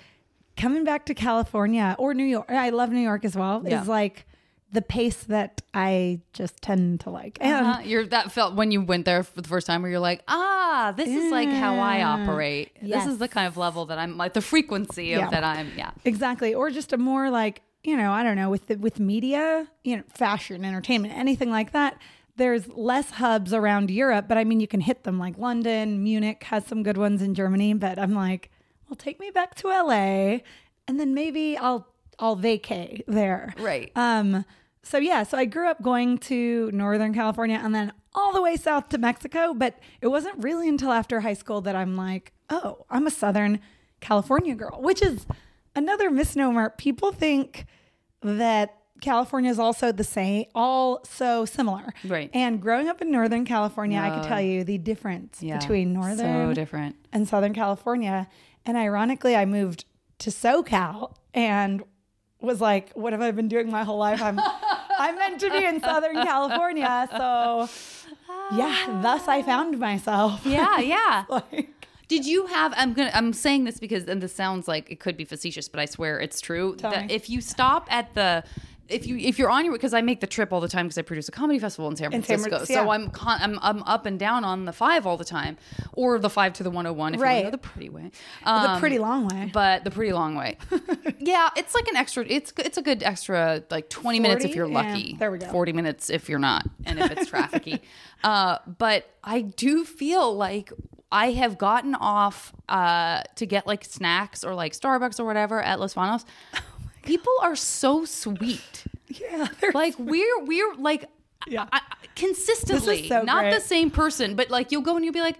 coming 0.59 0.83
back 0.83 1.05
to 1.07 1.13
California 1.13 1.95
or 1.97 2.13
New 2.13 2.25
York, 2.25 2.49
I 2.51 2.69
love 2.69 2.89
New 2.91 2.99
York 3.01 3.23
as 3.25 3.35
well, 3.35 3.63
Yeah. 3.65 3.81
is 3.81 3.87
like 3.87 4.25
the 4.71 4.81
pace 4.83 5.23
that 5.23 5.61
I 5.73 6.19
just 6.33 6.61
tend 6.61 6.99
to 7.01 7.09
like. 7.09 7.39
And 7.41 7.65
Uh-huh. 7.65 7.81
You're 7.83 8.05
that 8.07 8.31
felt 8.31 8.53
when 8.55 8.69
you 8.71 8.81
went 8.81 9.05
there 9.05 9.23
for 9.23 9.41
the 9.41 9.47
first 9.47 9.65
time, 9.65 9.81
where 9.81 9.89
you're 9.89 9.99
like, 9.99 10.21
ah, 10.27 10.93
this 10.95 11.09
is 11.09 11.31
like 11.31 11.49
how 11.49 11.79
I 11.79 11.97
Yeah. 11.97 12.09
operate. 12.09 12.71
This 12.81 13.07
is 13.07 13.17
the 13.17 13.27
kind 13.27 13.47
of 13.47 13.57
level 13.57 13.85
that 13.87 13.97
I'm 13.97 14.15
like 14.17 14.33
the 14.33 14.41
frequency 14.41 15.13
of 15.13 15.21
Yeah. 15.21 15.29
that 15.31 15.43
I'm. 15.43 15.71
Yeah, 15.75 15.91
Exactly. 16.05 16.53
Or 16.53 16.69
just 16.69 16.93
a 16.93 16.97
more 16.97 17.31
like, 17.31 17.61
you 17.83 17.97
know, 17.97 18.11
I 18.11 18.21
don't 18.21 18.35
know, 18.35 18.49
with 18.51 18.67
the, 18.67 18.75
with 18.75 18.99
media, 18.99 19.67
you 19.83 19.97
know, 19.97 20.03
fashion, 20.13 20.63
entertainment, 20.65 21.17
anything 21.17 21.49
like 21.49 21.71
that. 21.71 21.97
There's 22.35 22.67
less 22.69 23.09
hubs 23.11 23.53
around 23.53 23.89
Europe, 23.89 24.25
but 24.27 24.37
I 24.37 24.43
mean, 24.43 24.59
you 24.59 24.67
can 24.67 24.81
hit 24.81 25.03
them 25.03 25.17
like 25.17 25.37
London, 25.37 26.03
Munich 26.03 26.43
has 26.43 26.65
some 26.65 26.83
good 26.83 26.97
ones 26.97 27.21
in 27.21 27.33
Germany, 27.33 27.73
but 27.73 27.97
I'm 27.97 28.13
like, 28.13 28.51
well, 28.89 28.97
take 28.97 29.19
me 29.19 29.29
back 29.29 29.55
to 29.55 29.67
LA 29.67 30.39
and 30.87 30.99
then 30.99 31.13
maybe 31.13 31.57
I'll, 31.57 31.87
I'll 32.17 32.37
vacay 32.37 33.03
there. 33.07 33.53
Right. 33.59 33.91
Um, 33.95 34.45
so 34.83 34.97
yeah, 34.97 35.23
so 35.23 35.37
I 35.37 35.45
grew 35.45 35.69
up 35.69 35.81
going 35.81 36.17
to 36.19 36.71
Northern 36.71 37.13
California 37.13 37.59
and 37.61 37.75
then 37.75 37.93
all 38.15 38.33
the 38.33 38.41
way 38.41 38.55
south 38.55 38.89
to 38.89 38.97
Mexico, 38.97 39.53
but 39.53 39.77
it 40.01 40.07
wasn't 40.07 40.43
really 40.43 40.67
until 40.67 40.91
after 40.91 41.19
high 41.19 41.33
school 41.33 41.61
that 41.61 41.75
I'm 41.75 41.95
like, 41.95 42.33
oh, 42.49 42.85
I'm 42.89 43.05
a 43.05 43.11
Southern 43.11 43.59
California 44.01 44.55
girl, 44.55 44.81
which 44.81 45.01
is 45.01 45.25
another 45.75 46.09
misnomer. 46.09 46.71
People 46.71 47.11
think 47.11 47.65
that 48.21 48.75
California 49.01 49.49
is 49.49 49.59
also 49.59 49.91
the 49.91 50.03
same, 50.03 50.45
all 50.53 51.03
so 51.05 51.45
similar. 51.45 51.93
Right. 52.03 52.29
And 52.33 52.61
growing 52.61 52.87
up 52.89 53.01
in 53.01 53.11
Northern 53.11 53.45
California, 53.45 53.99
I 53.99 54.09
could 54.09 54.27
tell 54.27 54.41
you 54.41 54.63
the 54.63 54.77
difference 54.77 55.41
yeah. 55.41 55.57
between 55.57 55.93
Northern 55.93 56.17
so 56.17 56.53
different. 56.53 56.95
and 57.13 57.27
Southern 57.27 57.53
California. 57.53 58.27
And 58.69 58.77
ironically, 58.77 59.35
I 59.35 59.45
moved 59.45 59.85
to 60.19 60.29
SoCal 60.29 61.15
and 61.33 61.81
was 62.39 62.61
like, 62.61 62.91
what 62.91 63.13
have 63.13 63.21
I 63.23 63.31
been 63.31 63.47
doing 63.47 63.71
my 63.71 63.83
whole 63.83 63.97
life? 63.97 64.21
I'm 64.21 64.39
I'm 64.99 65.15
meant 65.15 65.39
to 65.39 65.49
be 65.49 65.65
in 65.65 65.81
Southern 65.81 66.17
California. 66.17 67.07
So 67.09 67.67
yeah, 68.55 68.99
thus 69.01 69.27
I 69.27 69.41
found 69.41 69.79
myself. 69.79 70.45
Yeah, 70.45 70.77
yeah. 70.81 71.25
like, 71.29 71.87
Did 72.07 72.27
you 72.27 72.45
have? 72.45 72.75
I'm 72.77 72.93
gonna. 72.93 73.09
I'm 73.15 73.33
saying 73.33 73.63
this 73.63 73.79
because, 73.79 74.03
and 74.03 74.21
this 74.21 74.35
sounds 74.35 74.67
like 74.67 74.91
it 74.91 74.99
could 74.99 75.17
be 75.17 75.25
facetious, 75.25 75.67
but 75.67 75.79
I 75.79 75.85
swear 75.85 76.19
it's 76.19 76.39
true. 76.39 76.75
Tell 76.75 76.91
that 76.91 77.07
me. 77.07 77.13
if 77.15 77.27
you 77.27 77.41
stop 77.41 77.87
at 77.89 78.13
the, 78.13 78.43
if 78.89 79.05
you 79.07 79.17
if 79.17 79.37
you're 79.39 79.49
on 79.49 79.65
your 79.65 79.73
because 79.73 79.93
I 79.93 80.01
make 80.01 80.19
the 80.19 80.27
trip 80.27 80.51
all 80.51 80.59
the 80.59 80.67
time 80.67 80.87
because 80.87 80.97
I 80.97 81.01
produce 81.03 81.27
a 81.27 81.31
comedy 81.31 81.59
festival 81.59 81.89
in 81.89 81.95
San 81.95 82.13
In 82.13 82.23
San 82.23 82.39
Francisco, 82.39 82.57
Fran- 82.57 82.65
so 82.65 82.83
yeah. 82.85 82.89
I'm, 82.89 83.09
con, 83.11 83.39
I'm 83.41 83.59
I'm 83.61 83.83
up 83.83 84.05
and 84.05 84.17
down 84.19 84.43
on 84.43 84.65
the 84.65 84.73
five 84.73 85.05
all 85.05 85.17
the 85.17 85.25
time, 85.25 85.57
or 85.93 86.19
the 86.19 86.29
five 86.29 86.53
to 86.53 86.63
the 86.63 86.69
101 86.69 87.13
if 87.13 87.19
you 87.19 87.23
Right. 87.23 87.37
to 87.39 87.43
go 87.45 87.51
the 87.51 87.57
pretty 87.57 87.89
way, 87.89 88.11
the 88.43 88.49
Um, 88.51 88.79
pretty 88.79 88.97
long 88.99 89.27
way. 89.27 89.49
but 89.53 89.83
the 89.83 89.91
pretty 89.91 90.13
long 90.13 90.35
way. 90.35 90.57
yeah, 91.19 91.49
it's 91.55 91.73
like 91.75 91.87
an 91.87 91.95
extra. 91.95 92.25
It's 92.27 92.51
it's 92.57 92.77
a 92.77 92.81
good 92.81 93.03
extra 93.03 93.63
like 93.69 93.89
twenty 93.89 94.19
minutes 94.19 94.43
if 94.45 94.55
you're 94.55 94.67
Yeah, 94.67 94.73
lucky. 94.81 95.15
there 95.19 95.31
we 95.31 95.37
go. 95.37 95.47
Forty 95.47 95.73
minutes 95.73 96.09
if 96.09 96.27
you're 96.29 96.39
not, 96.39 96.65
and 96.85 96.99
if 96.99 97.11
it's 97.11 97.29
trafficy. 97.29 97.79
uh, 98.23 98.57
but 98.77 99.09
I 99.23 99.41
do 99.41 99.85
feel 99.85 100.35
like 100.35 100.71
I 101.11 101.31
have 101.31 101.57
gotten 101.57 101.95
off 101.95 102.53
uh, 102.69 103.23
to 103.35 103.45
get 103.47 103.65
like 103.65 103.83
snacks 103.83 104.43
or 104.43 104.53
like 104.53 104.73
Starbucks 104.73 105.19
or 105.19 105.25
whatever 105.25 105.61
at 105.61 105.79
Los 105.79 105.95
Banos. 105.95 106.23
People 107.03 107.33
are 107.41 107.55
so 107.55 108.05
sweet. 108.05 108.83
yeah, 109.07 109.47
Like 109.73 109.95
we're 109.97 110.43
we're 110.43 110.75
like 110.75 111.05
Yeah. 111.47 111.65
I, 111.71 111.77
I- 111.77 112.05
consistently 112.15 112.95
This 112.97 113.03
is 113.03 113.09
so 113.09 113.21
not 113.23 113.41
great. 113.43 113.53
the 113.55 113.61
same 113.61 113.89
person, 113.91 114.35
but 114.35 114.49
like 114.49 114.71
you'll 114.71 114.81
go 114.81 114.95
and 114.95 115.03
you'll 115.05 115.13
be 115.13 115.21
like. 115.21 115.37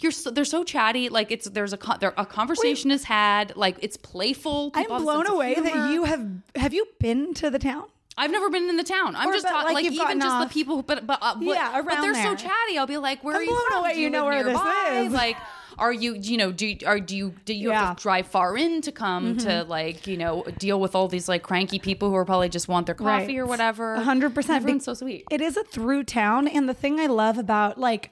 you're 0.00 0.12
so, 0.12 0.30
they're 0.30 0.44
so 0.44 0.62
chatty. 0.64 1.08
Like 1.08 1.30
it's 1.30 1.48
there's 1.48 1.72
a 1.72 1.78
con- 1.78 1.98
there, 2.00 2.12
a 2.18 2.26
conversation 2.26 2.90
is 2.90 3.04
had. 3.04 3.56
Like 3.56 3.76
it's 3.80 3.96
playful. 3.96 4.70
I'm 4.74 4.84
People 4.84 4.96
a 4.96 5.00
blown 5.00 5.26
away 5.26 5.54
that 5.54 5.90
you 5.92 6.04
have. 6.04 6.26
Have 6.56 6.74
you 6.74 6.86
been 6.98 7.32
to 7.34 7.48
the 7.50 7.58
town? 7.58 7.84
I've 8.18 8.30
never 8.30 8.48
been 8.50 8.68
in 8.70 8.76
the 8.78 8.82
town. 8.84 9.14
I'm 9.14 9.28
Or, 9.28 9.32
just 9.32 9.44
but, 9.44 9.50
talking 9.50 9.74
like, 9.74 9.84
like, 9.84 9.92
even 9.92 10.20
just 10.20 10.26
off- 10.34 10.48
the 10.48 10.52
people. 10.52 10.82
But 10.82 11.06
but, 11.06 11.18
uh, 11.22 11.34
but 11.36 11.44
Yeah, 11.44 11.70
but 11.82 11.86
around 11.94 12.02
they're 12.02 12.22
so 12.22 12.34
chatty. 12.34 12.78
I'll 12.78 12.86
be 12.86 12.96
like, 12.98 13.22
where 13.22 13.34
I'm 13.34 13.40
are 13.40 13.44
you 13.44 13.50
blown 13.50 13.66
from? 13.68 13.78
away 13.80 13.94
Do 13.94 14.00
you 14.00 14.10
know 14.10 14.24
where 14.24 14.42
this 14.42 14.54
nearby? 14.54 15.02
is. 15.06 15.12
Like, 15.12 15.36
are 15.78 15.92
you 15.92 16.14
you 16.14 16.36
know 16.36 16.52
do 16.52 16.66
you, 16.66 16.76
are 16.86 16.98
do 17.00 17.16
you 17.16 17.34
do 17.44 17.52
you 17.54 17.70
have 17.70 17.76
Yeah. 17.76 17.86
Mm-hmm. 17.88 17.94
to 17.96 18.02
drive 18.02 18.26
far 18.26 18.56
in 18.56 18.80
to 18.82 18.92
come 18.92 19.36
to 19.38 19.64
like 19.64 20.06
you 20.06 20.16
know 20.16 20.44
deal 20.58 20.80
with 20.80 20.94
all 20.94 21.08
these 21.08 21.28
like 21.28 21.42
cranky 21.42 21.78
people 21.78 22.08
who 22.10 22.16
are 22.16 22.24
probably 22.24 22.48
just 22.48 22.68
want 22.68 22.86
their 22.86 22.94
coffee 22.94 23.06
Right. 23.34 23.38
or 23.38 23.46
whatever. 23.46 23.94
A 23.94 24.00
hundred 24.02 24.34
percent. 24.34 24.56
Everyone's 24.56 24.84
so 24.84 24.94
sweet. 24.94 25.24
It 25.30 25.40
is 25.40 25.56
a 25.56 25.64
through 25.64 26.04
town, 26.04 26.48
and 26.48 26.68
the 26.68 26.74
thing 26.74 26.98
I 27.00 27.06
love 27.06 27.38
about 27.38 27.78
like 27.78 28.10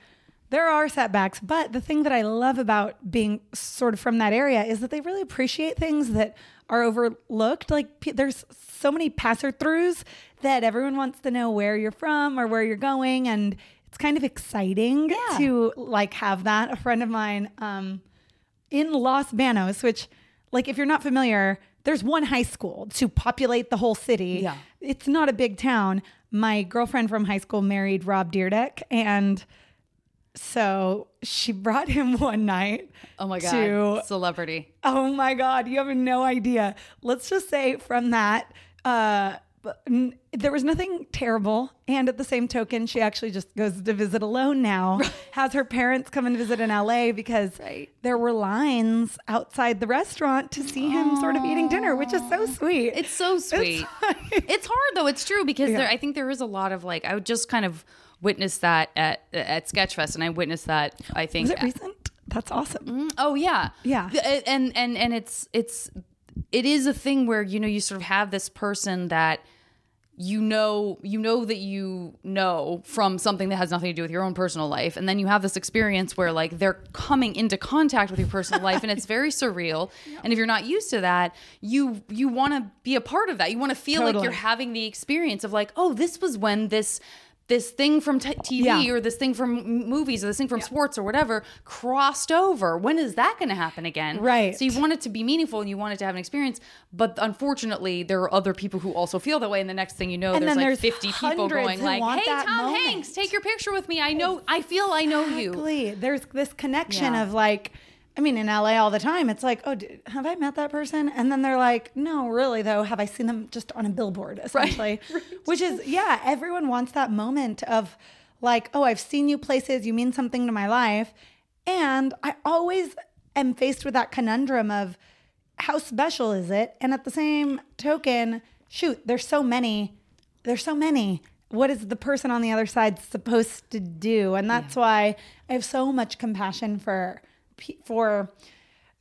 there 0.50 0.68
are 0.68 0.88
setbacks, 0.88 1.40
but 1.40 1.72
the 1.72 1.80
thing 1.80 2.02
that 2.04 2.12
I 2.12 2.22
love 2.22 2.58
about 2.58 3.10
being 3.10 3.40
sort 3.54 3.92
of 3.94 3.98
from 4.00 4.18
that 4.18 4.32
area 4.32 4.62
is 4.62 4.80
that 4.80 4.90
they 4.90 5.00
really 5.00 5.22
appreciate 5.22 5.76
things 5.76 6.10
that 6.12 6.36
are 6.68 6.82
overlooked. 6.82 7.70
Like 7.70 8.00
pe- 8.00 8.12
there's 8.12 8.44
so 8.78 8.92
many 8.92 9.10
passer 9.10 9.50
throughs 9.50 10.04
that 10.42 10.62
everyone 10.62 10.96
wants 10.96 11.18
to 11.20 11.30
know 11.30 11.50
where 11.50 11.76
you're 11.76 11.90
from 11.90 12.38
or 12.38 12.46
where 12.46 12.62
you're 12.62 12.76
going, 12.76 13.26
and 13.26 13.56
it's 13.94 14.02
kind 14.02 14.16
of 14.16 14.24
exciting 14.24 15.08
Yeah. 15.08 15.38
to 15.38 15.72
like 15.76 16.14
have 16.14 16.42
that. 16.44 16.72
A 16.72 16.76
friend 16.76 17.00
of 17.00 17.08
mine. 17.08 17.48
Um, 17.58 18.02
in 18.72 18.92
Los 18.92 19.30
Banos, 19.30 19.84
which, 19.84 20.08
like, 20.50 20.66
if 20.66 20.76
you're 20.76 20.84
not 20.86 21.00
familiar, 21.00 21.60
there's 21.84 22.02
one 22.02 22.24
high 22.24 22.42
school 22.42 22.88
to 22.94 23.08
populate 23.08 23.70
the 23.70 23.76
whole 23.76 23.94
city. 23.94 24.40
Yeah. 24.42 24.56
It's 24.80 25.06
not 25.06 25.28
a 25.28 25.32
big 25.32 25.58
town. 25.58 26.02
My 26.32 26.64
girlfriend 26.64 27.08
from 27.08 27.26
high 27.26 27.38
school 27.38 27.62
married 27.62 28.04
Rob 28.04 28.32
Dyrdek, 28.32 28.82
and 28.90 29.44
so 30.34 31.06
she 31.22 31.52
brought 31.52 31.88
him 31.88 32.18
one 32.18 32.44
night. 32.46 32.90
Oh 33.20 33.28
my 33.28 33.38
god, 33.38 33.52
To, 33.52 34.02
celebrity. 34.06 34.74
oh 34.82 35.12
my 35.12 35.34
God, 35.34 35.68
you 35.68 35.78
have 35.78 35.96
no 35.96 36.24
idea. 36.24 36.74
Let's 37.02 37.30
just 37.30 37.48
say 37.48 37.76
from 37.76 38.10
that, 38.10 38.50
uh, 38.84 39.36
but 39.64 39.82
n- 39.88 40.14
there 40.32 40.52
was 40.52 40.62
nothing 40.62 41.06
terrible. 41.10 41.72
And 41.88 42.08
at 42.08 42.16
the 42.18 42.22
same 42.24 42.46
token, 42.46 42.86
she 42.86 43.00
actually 43.00 43.32
just 43.32 43.54
goes 43.56 43.82
to 43.82 43.92
visit 43.92 44.22
alone 44.22 44.62
now. 44.62 45.00
Has 45.32 45.52
her 45.54 45.64
parents 45.64 46.08
come 46.10 46.26
and 46.26 46.36
visit 46.36 46.60
in 46.60 46.68
LA 46.70 47.10
because 47.12 47.58
Right. 47.58 47.88
there 48.02 48.16
were 48.16 48.32
lines 48.32 49.18
outside 49.26 49.80
the 49.80 49.86
restaurant 49.88 50.52
to 50.52 50.62
see 50.62 50.88
him 50.90 51.16
sort 51.16 51.34
of 51.34 51.44
eating 51.44 51.68
dinner, 51.68 51.96
which 51.96 52.12
is 52.12 52.22
so 52.28 52.46
sweet. 52.46 52.92
It's 52.94 53.10
so 53.10 53.38
sweet. 53.38 53.84
It's, 54.30 54.66
hard 54.66 54.90
though. 54.94 55.06
It's 55.06 55.24
true 55.24 55.44
because 55.44 55.70
there, 55.70 55.88
I 55.88 55.96
think 55.96 56.14
there 56.14 56.30
is 56.30 56.40
a 56.40 56.46
lot 56.46 56.70
of 56.72 56.84
like 56.84 57.04
I 57.04 57.14
would 57.14 57.26
just 57.26 57.48
kind 57.48 57.64
of 57.64 57.84
witness 58.22 58.58
that 58.58 58.90
at 58.96 59.22
at 59.32 59.66
Sketchfest, 59.66 60.14
and 60.14 60.22
I 60.22 60.28
witnessed 60.30 60.66
that. 60.66 60.94
I 61.14 61.26
think 61.26 61.46
Is 61.46 61.50
it 61.50 61.62
recent? 61.62 62.10
That's 62.28 62.50
awesome. 62.50 62.84
Mm, 62.86 63.10
oh 63.18 63.34
yeah, 63.34 63.70
Yeah. 63.82 64.10
And 64.46 64.76
and 64.76 64.96
and 64.96 65.14
it's 65.14 65.48
it's 65.52 65.90
it 66.52 66.64
is 66.64 66.86
a 66.86 66.94
thing 66.94 67.26
where 67.26 67.42
you 67.42 67.60
know 67.60 67.68
you 67.68 67.80
sort 67.80 67.96
of 67.96 68.02
have 68.02 68.30
this 68.30 68.48
person 68.48 69.08
that 69.08 69.40
you 70.16 70.40
know 70.40 70.98
you 71.02 71.18
know 71.18 71.44
that 71.44 71.56
you 71.56 72.14
know 72.22 72.82
from 72.84 73.18
something 73.18 73.48
that 73.48 73.56
has 73.56 73.70
nothing 73.70 73.90
to 73.90 73.92
do 73.92 74.02
with 74.02 74.10
your 74.10 74.22
own 74.22 74.34
personal 74.34 74.68
life. 74.68 74.96
And 74.96 75.08
then 75.08 75.18
you 75.18 75.26
have 75.26 75.42
this 75.42 75.56
experience 75.56 76.16
where 76.16 76.30
like 76.30 76.58
they're 76.58 76.80
coming 76.92 77.34
into 77.34 77.56
contact 77.56 78.10
with 78.10 78.20
your 78.20 78.28
personal 78.28 78.62
life 78.62 78.82
and 78.82 78.92
it's 78.92 79.06
very 79.06 79.30
surreal. 79.30 79.90
And 80.24 80.32
if 80.32 80.38
you're 80.38 80.46
not 80.46 80.64
used 80.64 80.90
to 80.90 81.00
that 81.00 81.34
you 81.60 82.02
you 82.08 82.28
want 82.28 82.54
to 82.54 82.70
be 82.82 82.94
a 82.94 83.00
part 83.00 83.28
of 83.28 83.38
that. 83.38 83.50
You 83.50 83.58
want 83.58 83.70
to 83.70 83.76
feel 83.76 84.02
like 84.02 84.22
you're 84.22 84.32
having 84.32 84.72
the 84.72 84.86
experience 84.86 85.44
of 85.44 85.52
like 85.52 85.72
oh 85.76 85.92
this 85.92 86.20
was 86.20 86.38
when 86.38 86.68
this 86.68 87.00
this 87.46 87.70
thing 87.70 88.00
from 88.00 88.18
t- 88.18 88.30
TV 88.36 88.64
Yeah. 88.64 88.92
or 88.94 89.00
this 89.00 89.16
thing 89.16 89.34
from 89.34 89.86
movies 89.88 90.24
or 90.24 90.28
this 90.28 90.38
thing 90.38 90.48
from 90.48 90.62
sports 90.62 90.96
or 90.96 91.02
whatever 91.02 91.42
crossed 91.66 92.32
over. 92.32 92.78
When 92.78 92.98
is 92.98 93.16
that 93.16 93.36
going 93.38 93.50
to 93.50 93.54
happen 93.54 93.84
again? 93.84 94.18
Right. 94.18 94.56
So 94.56 94.64
you 94.64 94.80
want 94.80 94.94
it 94.94 95.02
to 95.02 95.08
be 95.10 95.22
meaningful 95.22 95.60
and 95.60 95.68
you 95.68 95.76
want 95.76 95.92
it 95.92 95.98
to 95.98 96.06
have 96.06 96.14
an 96.14 96.18
experience, 96.20 96.58
but 96.92 97.18
unfortunately, 97.20 98.02
there 98.02 98.20
are 98.22 98.32
other 98.32 98.54
people 98.54 98.80
who 98.80 98.92
also 98.92 99.18
feel 99.18 99.38
that 99.40 99.50
way. 99.50 99.60
And 99.60 99.68
the 99.68 99.74
next 99.74 99.96
thing 99.96 100.10
you 100.10 100.16
know, 100.18 100.34
And 100.34 100.42
there's 100.42 100.56
like 100.56 100.78
50 100.78 101.12
people 101.12 101.48
going 101.48 101.82
like, 101.82 102.02
"Hey, 102.02 102.24
Tom 102.24 102.56
moment." 102.66 102.86
Hanks, 102.86 103.12
take 103.12 103.30
your 103.32 103.42
picture 103.42 103.72
with 103.72 103.88
me. 103.88 104.00
I 104.00 104.12
know, 104.14 104.40
I 104.48 104.62
feel, 104.62 104.86
I 104.90 105.04
know 105.04 105.26
you." 105.26 105.94
There's 106.00 106.22
this 106.32 106.52
connection 106.54 107.12
Yeah. 107.14 107.22
of 107.24 107.34
like, 107.34 107.72
I 108.16 108.20
mean, 108.20 108.36
in 108.36 108.46
LA 108.46 108.78
all 108.78 108.90
the 108.90 109.00
time, 109.00 109.28
it's 109.28 109.42
like, 109.42 109.60
oh, 109.64 109.74
did, 109.74 110.00
have 110.06 110.24
I 110.24 110.36
met 110.36 110.54
that 110.54 110.70
person? 110.70 111.08
And 111.08 111.32
then 111.32 111.42
they're 111.42 111.58
like, 111.58 111.94
no, 111.96 112.28
really 112.28 112.62
though, 112.62 112.84
have 112.84 113.00
I 113.00 113.06
seen 113.06 113.26
them 113.26 113.48
just 113.50 113.72
on 113.72 113.86
a 113.86 113.90
billboard, 113.90 114.40
essentially? 114.44 115.00
Which 115.46 115.60
is, 115.60 115.84
yeah, 115.86 116.20
everyone 116.24 116.68
wants 116.68 116.92
that 116.92 117.10
moment 117.10 117.62
of 117.64 117.96
like, 118.40 118.70
oh, 118.72 118.84
I've 118.84 119.00
seen 119.00 119.28
you 119.28 119.38
places, 119.38 119.86
you 119.86 119.92
mean 119.92 120.12
something 120.12 120.46
to 120.46 120.52
my 120.52 120.68
life. 120.68 121.12
And 121.66 122.14
I 122.22 122.36
always 122.44 122.94
am 123.34 123.54
faced 123.54 123.84
with 123.84 123.94
that 123.94 124.12
conundrum 124.12 124.70
of 124.70 124.96
how 125.58 125.78
special 125.78 126.32
is 126.32 126.50
it? 126.50 126.76
And 126.80 126.92
at 126.92 127.04
the 127.04 127.10
same 127.10 127.60
token, 127.76 128.42
shoot, 128.68 129.00
there's 129.06 129.26
so 129.26 129.42
many, 129.42 129.96
there's 130.44 130.62
so 130.62 130.74
many. 130.74 131.22
What 131.48 131.70
is 131.70 131.88
the 131.88 131.96
person 131.96 132.30
on 132.30 132.42
the 132.42 132.52
other 132.52 132.66
side 132.66 132.98
supposed 132.98 133.70
to 133.70 133.80
do? 133.80 134.34
And 134.34 134.48
that's 134.48 134.76
why 134.76 135.16
I 135.48 135.52
have 135.52 135.64
so 135.64 135.92
much 135.92 136.18
compassion 136.18 136.78
for 136.78 137.22
for 137.84 138.30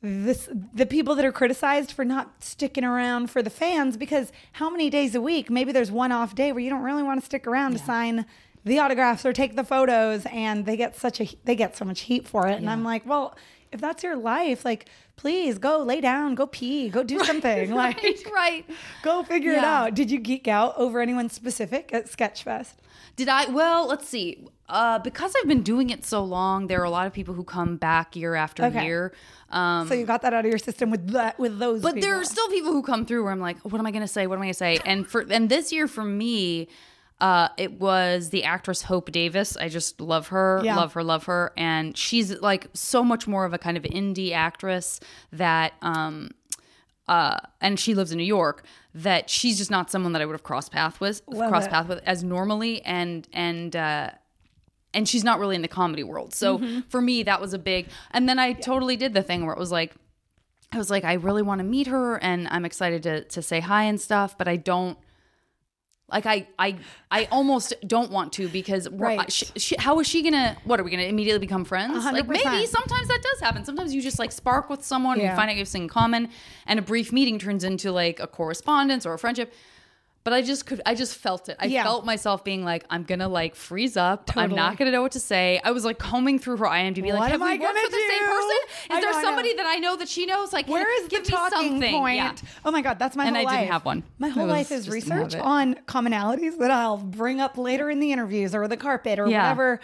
this 0.02 0.48
the 0.74 0.84
people 0.84 1.14
that 1.14 1.24
are 1.24 1.32
criticized 1.32 1.90
for 1.90 2.04
not 2.04 2.44
sticking 2.44 2.84
around 2.84 3.30
for 3.30 3.42
the 3.42 3.50
fans 3.50 3.96
because 3.96 4.32
how 4.52 4.68
many 4.68 4.90
days 4.90 5.14
a 5.14 5.20
week 5.20 5.48
maybe 5.48 5.72
there's 5.72 5.90
one 5.90 6.12
off 6.12 6.34
day 6.34 6.52
where 6.52 6.60
you 6.60 6.68
don't 6.68 6.82
really 6.82 7.02
want 7.02 7.18
to 7.18 7.24
stick 7.24 7.46
around 7.46 7.72
to 7.72 7.78
sign 7.78 8.26
the 8.64 8.78
autographs 8.78 9.24
or 9.24 9.32
take 9.32 9.56
the 9.56 9.64
photos 9.64 10.26
and 10.26 10.66
they 10.66 10.76
get 10.76 10.94
such 10.94 11.20
a 11.20 11.28
they 11.44 11.54
get 11.54 11.74
so 11.76 11.84
much 11.84 12.00
heat 12.02 12.28
for 12.28 12.46
it. 12.46 12.56
And 12.56 12.68
i'm 12.68 12.84
like 12.84 13.06
well 13.06 13.34
if 13.74 13.80
that's 13.80 14.02
your 14.02 14.16
life 14.16 14.64
like 14.64 14.86
please 15.16 15.58
go 15.58 15.78
lay 15.82 16.00
down 16.00 16.34
go 16.34 16.46
pee 16.46 16.88
go 16.88 17.02
do 17.02 17.18
something 17.24 17.72
like 17.82 17.96
Right, 18.02 18.22
right. 18.32 18.64
go 19.02 19.22
figure 19.24 19.52
it 19.52 19.64
out 19.64 19.94
did 19.94 20.10
you 20.10 20.18
geek 20.20 20.48
out 20.48 20.74
over 20.76 21.00
anyone 21.00 21.28
specific 21.28 21.92
at 21.92 22.06
sketchfest 22.06 22.74
Did 23.16 23.28
I? 23.28 23.46
Well, 23.46 23.86
let's 23.86 24.08
see. 24.08 24.48
Uh, 24.68 24.98
because 24.98 25.32
I've 25.38 25.46
been 25.46 25.62
doing 25.62 25.90
it 25.90 26.04
so 26.04 26.24
long, 26.24 26.66
there 26.66 26.80
are 26.80 26.84
a 26.84 26.90
lot 26.90 27.06
of 27.06 27.12
people 27.12 27.32
who 27.34 27.44
come 27.44 27.76
back 27.76 28.16
year 28.16 28.34
after 28.34 28.64
Okay. 28.64 28.84
year. 28.86 29.12
Um, 29.50 29.86
so 29.86 29.94
you 29.94 30.04
got 30.04 30.22
that 30.22 30.32
out 30.34 30.44
of 30.44 30.50
your 30.50 30.58
system 30.58 30.90
with 30.90 31.10
that 31.10 31.38
with 31.38 31.58
those 31.60 31.80
but 31.82 32.00
there 32.00 32.16
are 32.18 32.24
still 32.24 32.48
people 32.48 32.72
who 32.72 32.82
come 32.82 33.06
through 33.06 33.22
where 33.22 33.30
I'm 33.32 33.38
like, 33.50 33.58
what 33.60 33.78
am 33.78 33.86
I 33.86 33.92
going 33.92 34.02
to 34.10 34.14
say? 34.16 34.26
What 34.26 34.34
am 34.36 34.42
I 34.42 34.46
going 34.46 34.58
to 34.58 34.64
say? 34.68 34.78
And 34.84 35.06
for 35.06 35.20
and 35.30 35.48
this 35.48 35.70
year 35.72 35.86
for 35.86 36.02
me, 36.04 36.66
uh, 37.20 37.48
it 37.56 37.80
was 37.80 38.30
the 38.30 38.44
actress 38.44 38.82
Hope 38.82 39.10
Davis. 39.12 39.56
I 39.56 39.68
just 39.68 40.00
love 40.00 40.28
her, 40.28 40.60
Yeah. 40.64 40.76
love 40.76 40.92
her, 40.94 41.02
love 41.04 41.24
her, 41.24 41.52
and 41.56 41.96
she's 41.96 42.40
like 42.40 42.68
so 42.74 43.02
much 43.04 43.26
more 43.26 43.44
of 43.44 43.52
a 43.54 43.58
kind 43.58 43.76
of 43.76 43.82
indie 43.84 44.32
actress 44.32 45.00
that. 45.32 45.74
Um, 45.82 46.30
uh, 47.06 47.38
and 47.60 47.78
she 47.78 47.94
lives 47.94 48.12
in 48.12 48.18
New 48.18 48.24
York. 48.24 48.64
That 48.94 49.28
she's 49.28 49.58
just 49.58 49.70
not 49.70 49.90
someone 49.90 50.12
that 50.12 50.22
I 50.22 50.24
would 50.26 50.32
have 50.32 50.42
crossed 50.44 50.72
path 50.72 51.00
with, 51.00 51.20
Love 51.26 51.50
crossed 51.50 51.66
it. 51.66 51.70
path 51.70 51.86
with 51.88 52.00
as 52.06 52.24
normally, 52.24 52.80
and 52.82 53.28
and 53.32 53.74
uh, 53.76 54.10
and 54.94 55.08
she's 55.08 55.22
not 55.24 55.38
really 55.38 55.54
in 55.56 55.62
the 55.62 55.68
comedy 55.68 56.02
world. 56.02 56.32
So 56.32 56.58
Mm-hmm. 56.58 56.80
for 56.88 57.02
me, 57.02 57.22
that 57.24 57.40
was 57.40 57.52
a 57.52 57.58
big. 57.58 57.88
And 58.12 58.28
then 58.28 58.38
I 58.38 58.52
totally 58.54 58.96
did 58.96 59.12
the 59.12 59.22
thing 59.22 59.44
where 59.44 59.52
it 59.54 59.58
was 59.58 59.70
like, 59.72 59.92
I 60.72 60.78
was 60.78 60.90
like, 60.90 61.04
I 61.04 61.14
really 61.14 61.42
want 61.42 61.58
to 61.58 61.64
meet 61.64 61.88
her, 61.88 62.16
and 62.22 62.48
I'm 62.48 62.64
excited 62.64 63.02
to 63.02 63.24
to 63.24 63.42
say 63.42 63.60
hi 63.60 63.82
and 63.84 64.00
stuff, 64.00 64.38
but 64.38 64.48
I 64.48 64.56
don't. 64.56 64.96
Like 66.10 66.26
I, 66.26 66.46
I, 66.58 66.76
I 67.10 67.24
almost 67.32 67.72
don't 67.86 68.10
want 68.10 68.34
to 68.34 68.46
because 68.48 68.88
Right. 68.90 69.32
she, 69.32 69.46
she, 69.56 69.76
how 69.78 69.98
is 70.00 70.06
she 70.06 70.22
gonna? 70.22 70.56
What 70.64 70.78
are 70.78 70.84
we 70.84 70.90
gonna 70.90 71.04
immediately 71.04 71.38
become 71.38 71.64
friends? 71.64 71.96
A 71.96 72.00
hundred 72.00 72.28
Like 72.28 72.44
maybe 72.44 72.66
sometimes 72.66 73.08
that 73.08 73.22
does 73.22 73.40
happen. 73.40 73.64
Sometimes 73.64 73.94
you 73.94 74.02
just 74.02 74.18
like 74.18 74.30
spark 74.30 74.68
with 74.68 74.84
someone, 74.84 75.14
and 75.14 75.22
Yeah. 75.22 75.30
you 75.30 75.36
find 75.36 75.48
out 75.48 75.54
you 75.54 75.60
have 75.60 75.68
something 75.68 75.84
in 75.84 75.88
common, 75.88 76.28
and 76.66 76.78
a 76.78 76.82
brief 76.82 77.10
meeting 77.10 77.38
turns 77.38 77.64
into 77.64 77.90
like 77.90 78.20
a 78.20 78.26
correspondence 78.26 79.06
or 79.06 79.14
a 79.14 79.18
friendship. 79.18 79.54
But 80.24 80.32
I 80.32 80.40
just 80.40 80.64
could, 80.64 80.80
I 80.86 80.94
just 80.94 81.16
felt 81.16 81.50
it. 81.50 81.56
I 81.60 81.66
Yeah. 81.66 81.82
felt 81.84 82.06
myself 82.06 82.44
being 82.44 82.64
like, 82.64 82.84
I'm 82.88 83.02
gonna 83.02 83.28
like 83.28 83.54
freeze 83.54 83.94
up. 83.94 84.30
I'm 84.36 84.54
not 84.54 84.78
gonna 84.78 84.90
know 84.90 85.02
what 85.02 85.12
to 85.12 85.20
say. 85.20 85.60
I 85.62 85.70
was 85.70 85.84
like 85.84 85.98
combing 85.98 86.38
through 86.38 86.56
her 86.56 86.64
IMDb, 86.64 87.12
like, 87.12 87.30
have 87.30 87.42
am 87.42 87.46
we 87.46 87.52
I 87.52 87.56
worked 87.58 87.74
with 87.74 87.90
the 87.90 87.98
same 88.08 88.20
do? 88.20 88.26
person? 88.26 88.56
I 88.90 88.94
Is 88.96 89.00
there 89.04 89.12
know, 89.12 89.20
somebody 89.20 89.54
that 89.54 89.66
I 89.66 89.76
know 89.76 89.96
that 89.96 90.08
she 90.08 90.24
knows? 90.24 90.50
Like, 90.54 90.66
Where 90.66 91.02
is 91.02 91.08
give 91.08 91.24
the 91.24 91.30
me 91.32 91.36
talking 91.36 91.70
something. 91.72 91.92
point? 91.92 92.16
Yeah. 92.16 92.32
Oh 92.64 92.70
my 92.70 92.80
god, 92.80 92.98
that's 92.98 93.16
my 93.16 93.26
And 93.26 93.36
whole 93.36 93.46
I 93.46 93.56
didn't 93.58 93.72
have 93.72 93.84
one. 93.84 94.02
My 94.18 94.30
whole 94.30 94.46
life 94.46 94.72
is 94.72 94.86
just 94.86 94.98
didn't 94.98 95.12
have 95.12 95.24
research 95.26 95.42
on 95.42 95.74
commonalities 95.86 96.56
that 96.58 96.70
I'll 96.70 96.96
bring 96.96 97.42
up 97.42 97.58
later 97.58 97.90
in 97.90 98.00
the 98.00 98.10
interviews 98.10 98.54
or 98.54 98.66
the 98.66 98.78
carpet 98.78 99.18
or 99.18 99.28
Yeah. 99.28 99.42
whatever. 99.42 99.80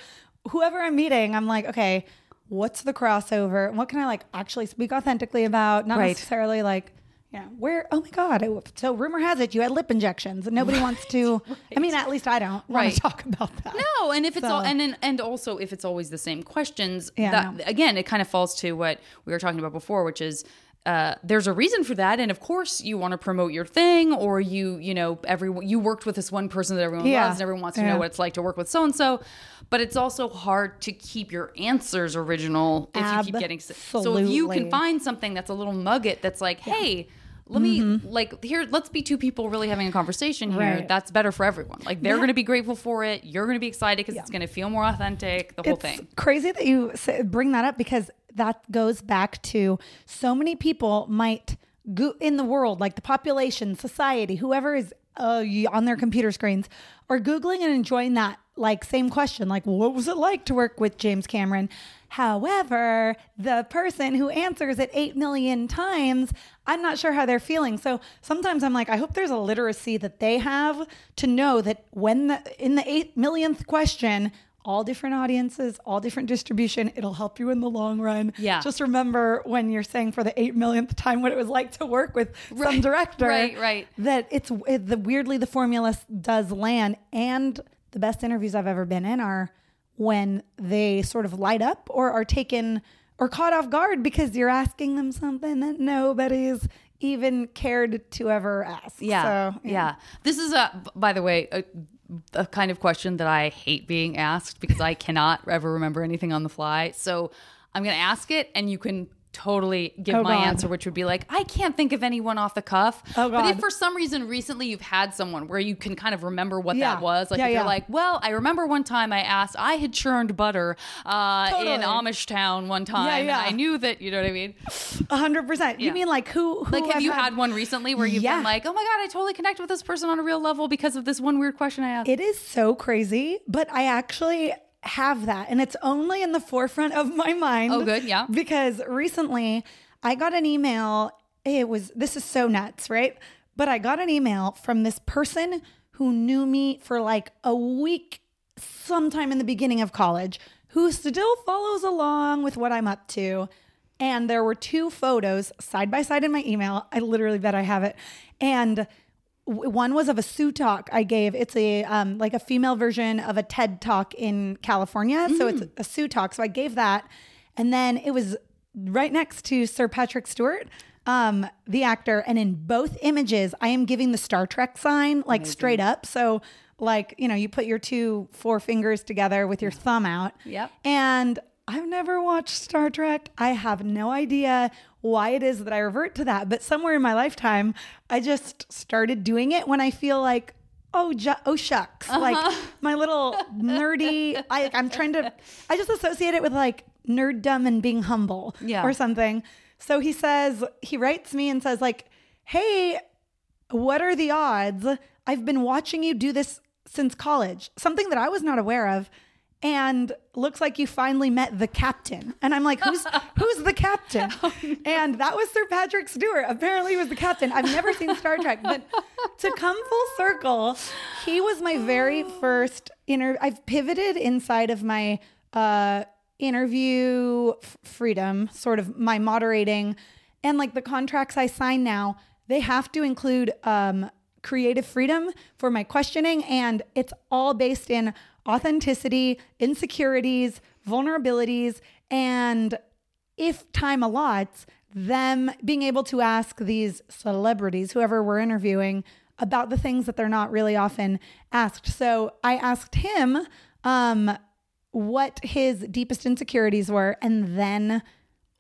Whoever 0.53 0.81
I'm 0.81 0.97
meeting, 0.97 1.37
I'm 1.37 1.47
like, 1.47 1.67
okay, 1.67 2.07
what's 2.49 2.81
the 2.81 2.95
crossover? 2.95 3.71
What 3.75 3.91
can 3.91 3.99
I 3.99 4.07
like 4.07 4.25
actually 4.33 4.65
speak 4.65 4.91
authentically 4.91 5.45
about? 5.45 5.87
Not 5.87 5.99
Right. 5.99 6.09
necessarily 6.17 6.63
like. 6.63 6.93
Yeah, 7.33 7.45
where? 7.61 7.87
Oh 7.93 8.01
my 8.01 8.09
God! 8.11 8.45
So 8.75 8.93
rumor 8.93 9.21
has 9.21 9.39
it 9.39 9.55
you 9.55 9.61
had 9.61 9.71
lip 9.71 9.89
injections, 9.91 10.49
and 10.49 10.57
nobody 10.57 10.81
wants 10.87 11.05
to. 11.07 11.41
I 11.77 11.79
mean, 11.79 11.95
at 11.95 12.11
least 12.11 12.27
I 12.27 12.41
don't 12.41 12.51
want 12.69 12.71
Right. 12.71 12.93
to 12.95 13.01
talk 13.01 13.25
about 13.25 13.55
that. 13.63 13.75
No, 13.77 14.11
and 14.11 14.27
if 14.27 14.37
it's 14.37 14.47
So- 14.47 14.55
all, 14.55 14.63
and 14.63 14.81
then 14.81 14.97
and 15.01 15.21
also 15.21 15.57
if 15.59 15.73
it's 15.73 15.85
always 15.85 16.11
the 16.11 16.19
same 16.19 16.43
questions, 16.43 17.13
Yeah, 17.17 17.31
that 17.31 17.55
no. 17.57 17.65
again, 17.67 17.97
it 17.97 18.03
kind 18.05 18.21
of 18.21 18.27
falls 18.27 18.57
to 18.61 18.73
what 18.73 18.99
we 19.27 19.33
were 19.33 19.39
talking 19.39 19.61
about 19.61 19.73
before, 19.73 20.03
which 20.03 20.21
is 20.21 20.45
uh, 20.87 21.15
there's 21.23 21.47
a 21.47 21.53
reason 21.53 21.85
for 21.85 21.95
that, 21.95 22.19
and 22.19 22.31
of 22.33 22.41
course 22.41 22.81
you 22.81 22.97
want 22.99 23.13
to 23.13 23.19
promote 23.19 23.53
your 23.53 23.67
thing, 23.67 24.13
or 24.15 24.41
you, 24.41 24.79
you 24.79 24.95
know, 24.95 25.19
everyone 25.25 25.69
you 25.69 25.79
worked 25.79 26.07
with 26.07 26.17
this 26.17 26.33
one 26.33 26.49
person 26.49 26.75
that 26.77 26.83
everyone 26.83 27.07
Yeah. 27.07 27.27
loves, 27.27 27.37
and 27.37 27.43
everyone 27.43 27.61
wants 27.63 27.77
to 27.77 27.83
Yeah. 27.85 27.93
know 27.93 27.99
what 27.99 28.07
it's 28.07 28.19
like 28.19 28.33
to 28.35 28.43
work 28.43 28.57
with 28.57 28.69
so 28.69 28.83
and 28.83 28.95
so. 28.97 29.21
But 29.69 29.81
it's 29.81 29.95
also 29.95 30.29
hard 30.29 30.81
to 30.81 30.91
keep 30.93 31.31
your 31.31 31.53
answers 31.57 32.17
original 32.17 32.91
if 32.93 33.07
you 33.27 33.33
keep 33.35 33.39
getting. 33.41 33.61
So 33.61 34.17
if 34.17 34.29
you 34.29 34.49
can 34.49 34.69
find 34.69 35.01
something 35.01 35.33
that's 35.33 35.51
a 35.51 35.55
little 35.55 35.73
nugget 35.75 36.23
that's 36.23 36.41
like, 36.41 36.59
hey. 36.59 37.07
Let 37.51 37.63
me 37.63 37.83
like 37.83 38.43
here. 38.45 38.67
Let's 38.71 38.89
be 38.89 39.03
two 39.03 39.19
people 39.19 39.51
really 39.51 39.69
having 39.69 39.89
a 39.89 39.93
conversation 39.93 40.51
here. 40.51 40.61
Mm-hmm. 40.61 40.79
Right. 40.79 40.89
That's 40.89 41.11
better 41.11 41.33
for 41.33 41.45
everyone. 41.45 41.81
Like 41.85 42.01
they're 42.01 42.17
going 42.17 42.29
to 42.29 42.35
be 42.35 42.43
grateful 42.43 42.77
for 42.77 43.05
it. 43.05 43.25
You're 43.25 43.47
going 43.47 43.57
to 43.57 43.61
be 43.61 43.67
excited 43.67 43.99
because 44.07 44.19
it's 44.21 44.31
going 44.31 44.43
to 44.43 44.47
feel 44.47 44.71
more 44.71 44.85
authentic. 44.85 45.57
The 45.57 45.63
whole 45.63 45.75
it's 45.75 45.83
thing. 45.83 46.09
crazy 46.17 46.53
that 46.53 46.65
you 46.65 46.93
bring 47.25 47.53
that 47.53 47.65
up 47.65 47.77
because 47.77 48.11
that 48.37 48.71
goes 48.71 49.03
back 49.03 49.43
to 49.43 49.79
so 50.07 50.35
many 50.35 50.55
people 50.55 51.07
might 51.09 51.57
go 51.95 52.15
in 52.21 52.37
the 52.37 52.45
world, 52.45 52.81
like 52.81 52.95
the 52.95 53.03
population, 53.03 53.75
society, 53.75 54.37
whoever 54.37 54.75
is 54.75 54.95
uh, 55.17 55.45
on 55.73 55.85
their 55.85 55.97
computer 55.97 56.31
screens, 56.31 56.69
are 57.09 57.19
googling 57.19 57.63
and 57.63 57.73
enjoying 57.75 58.15
that 58.15 58.39
like 58.57 58.85
same 58.85 59.11
question, 59.11 59.49
like 59.49 59.65
what 59.67 59.95
was 59.95 60.07
it 60.07 60.17
like 60.17 60.45
to 60.45 60.55
work 60.55 60.79
with 60.79 60.99
James 60.99 61.27
Cameron? 61.27 61.69
However, 62.11 63.15
the 63.39 63.65
person 63.71 64.17
who 64.17 64.31
answers 64.31 64.81
it 64.81 64.91
8 64.93 65.17
million 65.17 65.69
times, 65.69 66.33
I'm 66.67 66.83
not 66.83 66.99
sure 66.99 67.13
how 67.13 67.25
they're 67.25 67.39
feeling. 67.39 67.79
So 67.79 68.01
sometimes 68.21 68.65
I'm 68.65 68.73
like, 68.73 68.89
I 68.89 68.97
hope 68.97 69.15
there's 69.15 69.31
a 69.31 69.39
literacy 69.39 69.97
that 69.99 70.19
they 70.19 70.39
have 70.39 70.89
to 71.17 71.27
know 71.29 71.61
that 71.61 71.85
when 71.91 72.27
the, 72.27 72.43
in 72.59 72.75
the 72.75 72.83
8 72.89 73.17
millionth 73.17 73.65
question, 73.69 74.33
all 74.65 74.83
different 74.83 75.15
audiences, 75.15 75.79
all 75.87 76.01
different 76.01 76.29
distribution, 76.29 76.91
it'll 76.97 77.15
help 77.15 77.39
you 77.39 77.49
in 77.51 77.61
the 77.61 77.71
long 77.71 78.01
run. 78.01 78.33
Yeah. 78.39 78.61
Just 78.61 78.81
remember 78.81 79.43
when 79.45 79.71
you're 79.71 79.85
saying 79.85 80.11
for 80.11 80.25
the 80.25 80.39
8 80.39 80.57
millionth 80.57 80.97
time 80.97 81.23
what 81.23 81.31
it 81.31 81.39
was 81.39 81.49
like 81.49 81.71
to 81.79 81.87
work 81.87 82.17
with 82.17 82.33
some 82.49 82.81
director. 82.81 83.29
right, 83.29 83.57
right. 83.57 83.89
That 83.99 84.27
it's 84.33 84.51
it, 84.67 84.89
the 84.89 84.99
weirdly 84.99 85.39
the 85.39 85.47
formula 85.47 85.97
does 86.21 86.51
land 86.51 86.97
and 87.13 87.61
the 87.93 88.01
best 88.01 88.25
interviews 88.25 88.57
I've 88.57 88.67
ever 88.67 88.85
been 88.85 89.05
in 89.05 89.21
are 89.21 89.51
when 90.01 90.43
they 90.57 91.03
sort 91.03 91.27
of 91.27 91.39
light 91.39 91.61
up 91.61 91.87
or 91.91 92.11
are 92.11 92.25
taken 92.25 92.81
or 93.19 93.29
caught 93.29 93.53
off 93.53 93.69
guard 93.69 94.03
because 94.03 94.35
you're 94.35 94.49
asking 94.49 94.97
them 94.97 95.13
something 95.13 95.61
that 95.61 95.79
nobody's 95.79 96.67
even 97.01 97.47
cared 97.49 98.11
to 98.11 98.31
ever 98.31 98.65
ask. 98.65 98.97
Yeah, 99.01 99.53
So, 99.53 99.61
yeah. 99.63 99.97
This 100.23 100.39
is 100.39 100.55
a, 100.55 100.83
by 100.97 101.13
the 101.13 101.21
way, 101.21 101.49
a, 101.53 101.65
a 102.33 102.47
kind 102.47 102.71
of 102.71 102.81
question 102.81 103.19
that 103.19 103.27
I 103.27 103.51
hate 103.51 103.87
being 103.87 104.17
asked 104.17 104.59
because 104.59 104.81
I 104.81 104.95
cannot 104.95 105.47
ever 105.47 105.75
remember 105.75 106.03
anything 106.03 106.33
on 106.33 106.45
the 106.45 106.49
fly. 106.49 106.93
So 106.93 107.31
I'm 107.75 107.85
going 107.85 107.95
to 107.95 108.01
ask 108.01 108.31
it, 108.31 108.51
and 108.55 108.71
you 108.71 108.79
can 108.79 109.07
totally 109.33 109.95
give 110.03 110.15
Oh, 110.17 110.23
my 110.23 110.35
God. 110.37 110.47
answer, 110.49 110.69
which 110.69 110.85
would 110.85 110.95
be 110.95 111.05
like, 111.05 111.25
I 111.29 111.45
can't 111.45 111.77
think 111.77 111.93
of 111.93 112.03
anyone 112.03 112.37
off 112.39 112.55
the 112.55 112.63
cuff. 112.63 113.03
Oh, 113.17 113.31
But 113.31 113.47
if 113.47 113.61
for 113.61 113.71
some 113.71 113.95
reason 113.97 114.27
recently 114.29 114.67
you've 114.69 114.81
had 114.81 115.15
someone 115.15 115.47
where 115.47 115.59
you 115.61 115.77
can 115.77 115.95
kind 115.97 116.15
of 116.15 116.25
remember 116.25 116.59
what 116.59 116.77
Yeah. 116.77 116.95
that 116.95 117.03
was, 117.03 117.31
like 117.31 117.39
Yeah, 117.39 117.47
if 117.47 117.53
you're 117.55 117.65
like, 117.65 117.85
well, 117.89 118.19
I 118.23 118.31
remember 118.31 118.67
one 118.67 118.83
time 118.85 119.13
I 119.13 119.21
asked, 119.21 119.55
I 119.59 119.75
had 119.75 119.93
churned 119.93 120.37
butter 120.37 120.77
uh, 121.07 121.51
in 121.65 121.81
Amish 121.83 122.27
town 122.27 122.69
one 122.69 122.85
time, 122.85 123.27
yeah. 123.27 123.39
and 123.39 123.47
I 123.49 123.51
knew 123.51 123.79
that, 123.79 124.03
you 124.03 124.11
know 124.11 124.21
what 124.21 124.29
I 124.29 124.33
mean? 124.33 124.55
A 125.11 125.17
hundred 125.17 125.47
percent. 125.47 125.81
You 125.81 125.93
mean 125.93 126.09
like 126.09 126.29
who? 126.29 126.65
who 126.65 126.73
Like, 126.77 126.85
have 126.87 126.97
I've 126.97 127.03
you 127.03 127.13
had 127.13 127.37
one 127.37 127.53
recently 127.53 127.95
where 127.95 128.07
you've 128.07 128.23
been 128.23 128.43
like, 128.43 128.67
oh 128.67 128.73
my 128.73 128.83
God, 128.83 129.01
I 129.05 129.07
totally 129.11 129.33
connect 129.35 129.61
with 129.61 129.69
this 129.69 129.83
person 129.83 130.09
on 130.11 130.19
a 130.19 130.23
real 130.23 130.41
level 130.41 130.69
because 130.69 130.97
of 130.97 131.05
this 131.05 131.21
one 131.21 131.39
weird 131.39 131.57
question 131.57 131.85
I 131.85 131.91
asked? 131.91 132.09
It 132.09 132.21
is 132.21 132.39
so 132.39 132.75
crazy, 132.75 133.39
but 133.47 133.71
I 133.73 133.87
actually 133.87 134.53
have 134.83 135.27
that. 135.27 135.49
And 135.51 135.61
it's 135.61 135.77
only 135.83 136.23
in 136.23 136.33
the 136.33 136.41
forefront 136.41 136.95
of 136.95 137.15
my 137.15 137.33
mind. 137.35 137.73
Oh, 137.73 137.85
good, 137.85 138.05
yeah. 138.05 138.27
Because 138.31 138.81
recently 138.87 139.65
I 140.03 140.15
got 140.15 140.35
an 140.35 140.47
email. 140.47 141.11
It 141.45 141.69
was, 141.69 141.93
this 141.95 142.17
is 142.17 142.25
so 142.25 142.49
nuts, 142.49 142.89
right? 142.89 143.17
But 143.57 143.69
I 143.69 143.79
got 143.79 144.01
an 144.01 144.09
email 144.09 144.53
from 144.53 144.83
this 144.83 144.99
person 145.01 145.63
who 145.93 146.13
knew 146.13 146.47
me 146.47 146.79
for 146.83 147.01
like 147.01 147.33
a 147.45 147.55
week 147.55 148.23
sometime 148.57 149.33
in 149.33 149.39
the 149.39 149.45
beginning 149.45 149.81
of 149.81 149.93
college 149.93 150.41
who 150.69 150.93
still 150.93 151.37
follows 151.45 151.83
along 151.83 152.43
with 152.43 152.57
what 152.57 152.73
I'm 152.73 152.87
up 152.87 153.07
to. 153.09 153.49
And 153.99 154.31
there 154.31 154.43
were 154.43 154.55
two 154.55 154.89
photos 154.89 155.53
side 155.61 155.91
by 155.91 156.03
side 156.03 156.25
in 156.25 156.33
my 156.33 156.43
email. 156.47 156.87
I 156.91 157.01
literally 157.01 157.39
bet 157.39 157.55
I 157.55 157.63
have 157.63 157.85
it. 157.85 157.97
And 158.41 158.87
one 159.45 159.95
was 159.95 160.09
of 160.09 160.19
a 160.19 160.23
Sue 160.23 160.53
talk 160.53 160.89
I 160.93 161.03
gave. 161.03 161.35
It's 161.35 161.57
a 161.57 161.85
um, 161.85 162.19
like 162.19 162.35
a 162.35 162.39
female 162.39 162.77
version 162.77 163.19
of 163.21 163.37
a 163.37 163.43
TED 163.43 163.81
talk 163.81 164.15
in 164.15 164.57
California. 164.63 165.29
So 165.37 165.49
it's 165.49 165.63
a 165.77 165.85
Sue 165.85 166.09
talk. 166.09 166.35
So 166.35 166.43
I 166.43 166.47
gave 166.47 166.75
that, 166.77 167.09
and 167.57 167.73
then 167.73 167.97
it 167.97 168.13
was 168.13 168.37
right 168.75 169.13
next 169.13 169.45
to 169.47 169.67
Sir 169.67 169.89
Patrick 169.89 170.27
Stewart, 170.27 170.69
um, 171.07 171.47
the 171.67 171.83
actor. 171.83 172.21
And 172.27 172.39
in 172.39 172.55
both 172.55 172.97
images, 173.03 173.55
I 173.61 173.69
am 173.69 173.87
giving 173.87 174.13
the 174.13 174.19
Star 174.19 174.47
Trek 174.47 174.79
sign 174.79 175.25
like 175.27 175.47
straight 175.47 175.81
up. 175.81 176.07
So 176.07 176.43
like 176.79 177.15
you 177.19 177.29
know, 177.29 177.35
you 177.35 177.49
put 177.49 177.67
your 177.67 177.79
two 177.79 178.29
forefingers 178.33 179.05
together 179.05 179.47
with 179.47 179.63
your 179.63 179.71
thumb 179.71 180.07
out. 180.07 180.33
Yep. 180.45 180.71
And 180.85 181.39
I've 181.69 181.89
never 181.89 182.23
watched 182.23 182.51
Star 182.55 182.91
Trek. 182.91 183.31
I 183.39 183.51
have 183.51 183.85
no 183.85 184.11
idea 184.11 184.71
why 185.01 185.31
it 185.31 185.43
is 185.43 185.65
that 185.65 185.73
I 185.73 185.79
revert 185.79 186.15
to 186.17 186.25
that, 186.25 186.49
but 186.49 186.63
somewhere 186.63 186.95
in 186.95 187.03
my 187.03 187.15
lifetime, 187.15 187.75
I 188.09 188.21
just 188.21 188.71
started 188.73 189.25
doing 189.25 189.53
it 189.53 189.67
when 189.69 189.81
I 189.81 189.91
feel 189.91 190.21
like, 190.21 190.55
oh, 190.93 191.13
ju- 191.13 191.35
oh 191.47 191.57
shucks, 191.57 192.09
uh-huh. 192.11 192.19
like 192.21 192.55
my 192.81 192.95
little 192.95 193.35
nerdy. 193.55 194.43
I, 194.51 194.71
I'm 194.75 194.91
trying 194.91 195.13
to. 195.15 195.33
I 195.69 195.77
just 195.77 195.91
associate 195.91 196.35
it 196.35 196.43
with 196.43 196.53
like 196.53 196.85
nerddom 197.09 197.67
and 197.67 197.81
being 197.83 198.03
humble, 198.03 198.55
Yeah. 198.61 198.85
or 198.85 198.93
something. 198.93 199.43
So 199.79 200.01
he 200.01 200.13
says 200.13 200.63
he 200.83 200.97
writes 200.97 201.33
me 201.33 201.49
and 201.49 201.63
says 201.63 201.81
like, 201.81 202.07
hey, 202.45 202.99
what 203.71 204.03
are 204.03 204.15
the 204.17 204.31
odds? 204.31 204.87
I've 205.27 205.45
been 205.47 205.63
watching 205.63 206.03
you 206.03 206.15
do 206.15 206.33
this 206.33 206.61
since 206.87 207.15
college, 207.15 207.71
something 207.77 208.09
that 208.11 208.19
I 208.19 208.29
was 208.29 208.43
not 208.43 208.59
aware 208.59 208.89
of. 208.89 209.09
And 209.63 210.13
looks 210.35 210.61
like 210.61 210.79
you 210.79 210.87
finally 210.87 211.29
met 211.29 211.59
the 211.59 211.67
captain. 211.67 212.35
And 212.41 212.55
I'm 212.55 212.65
like, 212.65 212.81
who's 212.81 213.05
who's 213.39 213.63
the 213.63 213.75
captain? 213.75 214.31
And 214.87 215.21
that 215.21 215.37
was 215.37 215.51
Sir 215.51 215.67
Patrick 215.69 216.09
Stewart. 216.09 216.47
Apparently 216.49 216.93
he 216.93 216.97
was 216.97 217.09
the 217.09 217.17
captain. 217.17 217.53
I've 217.53 217.67
never 217.67 217.93
seen 217.93 218.15
Star 218.17 218.39
Trek, 218.39 218.63
but 218.63 218.83
to 219.39 219.53
come 219.57 219.77
full 219.89 220.07
circle, 220.17 220.79
he 221.27 221.41
was 221.41 221.61
my 221.61 221.77
very 221.77 222.23
first 222.23 222.91
inter 223.07 223.37
I've 223.41 223.67
pivoted 223.67 224.17
inside 224.17 224.71
of 224.71 224.83
my 224.83 225.19
uh 225.53 226.05
interview 226.39 227.53
f- 227.63 227.77
freedom, 227.83 228.49
sort 228.51 228.79
of 228.79 228.97
my 228.97 229.19
moderating 229.19 229.95
and 230.43 230.59
like 230.59 230.75
the 230.75 230.83
contracts 230.83 231.37
I 231.37 231.47
sign 231.47 231.85
now, 231.85 232.17
they 232.49 232.61
have 232.61 232.91
to 232.93 233.03
include 233.03 233.53
um, 233.65 234.11
creative 234.43 234.87
freedom 234.87 235.31
for 235.59 235.71
my 235.71 235.85
questioning. 235.85 236.43
And 236.45 236.83
it's 236.95 237.13
all 237.31 237.55
based 237.55 237.91
in 237.91 238.15
authenticity, 238.49 239.39
insecurities, 239.59 240.61
vulnerabilities, 240.87 241.81
and 242.11 242.79
if 243.37 243.71
time 243.73 244.03
allots, 244.03 244.67
them 244.95 245.51
being 245.65 245.83
able 245.83 246.03
to 246.05 246.21
ask 246.21 246.59
these 246.59 247.01
celebrities, 247.09 247.93
whoever 247.93 248.23
we're 248.23 248.41
interviewing, 248.41 249.05
about 249.39 249.71
the 249.71 249.79
things 249.79 250.07
that 250.07 250.17
they're 250.17 250.29
not 250.29 250.51
really 250.51 250.77
often 250.77 251.19
asked. 251.53 251.87
So 251.87 252.35
I 252.45 252.57
asked 252.57 252.97
him 252.97 253.39
um, 253.85 254.37
what 254.91 255.41
his 255.43 255.87
deepest 255.91 256.27
insecurities 256.27 256.91
were, 256.91 257.17
and 257.23 257.57
then 257.59 258.03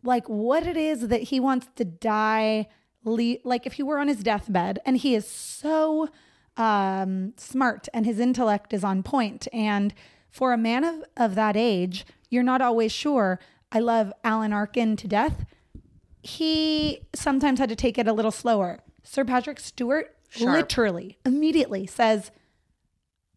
like 0.02 0.26
what 0.28 0.66
it 0.66 0.76
is 0.76 1.08
that 1.08 1.24
he 1.24 1.40
wants 1.40 1.68
to 1.76 1.84
die 1.84 2.68
le- 3.04 3.36
like 3.44 3.66
if 3.66 3.74
he 3.74 3.82
were 3.82 3.98
on 3.98 4.08
his 4.08 4.22
deathbed 4.22 4.78
and 4.86 4.96
he 4.96 5.14
is 5.14 5.28
so 5.28 6.08
um 6.56 7.32
smart 7.36 7.88
and 7.94 8.04
his 8.06 8.18
intellect 8.18 8.72
is 8.72 8.84
on 8.84 9.02
point. 9.02 9.46
and 9.52 9.94
for 10.30 10.52
a 10.52 10.56
man 10.58 10.84
of, 10.84 11.02
of 11.16 11.34
that 11.34 11.56
age 11.56 12.04
you're 12.28 12.42
not 12.42 12.60
always 12.62 12.92
sure 12.92 13.38
i 13.72 13.78
love 13.80 14.12
alan 14.22 14.52
arkin 14.52 14.96
to 14.96 15.08
death 15.08 15.44
he 16.22 17.00
sometimes 17.14 17.58
had 17.58 17.68
to 17.68 17.76
take 17.76 17.98
it 17.98 18.06
a 18.06 18.12
little 18.12 18.30
slower 18.30 18.80
sir 19.02 19.24
patrick 19.24 19.58
stewart 19.58 20.14
Sharp. 20.28 20.52
literally 20.52 21.18
immediately 21.24 21.86
says 21.86 22.30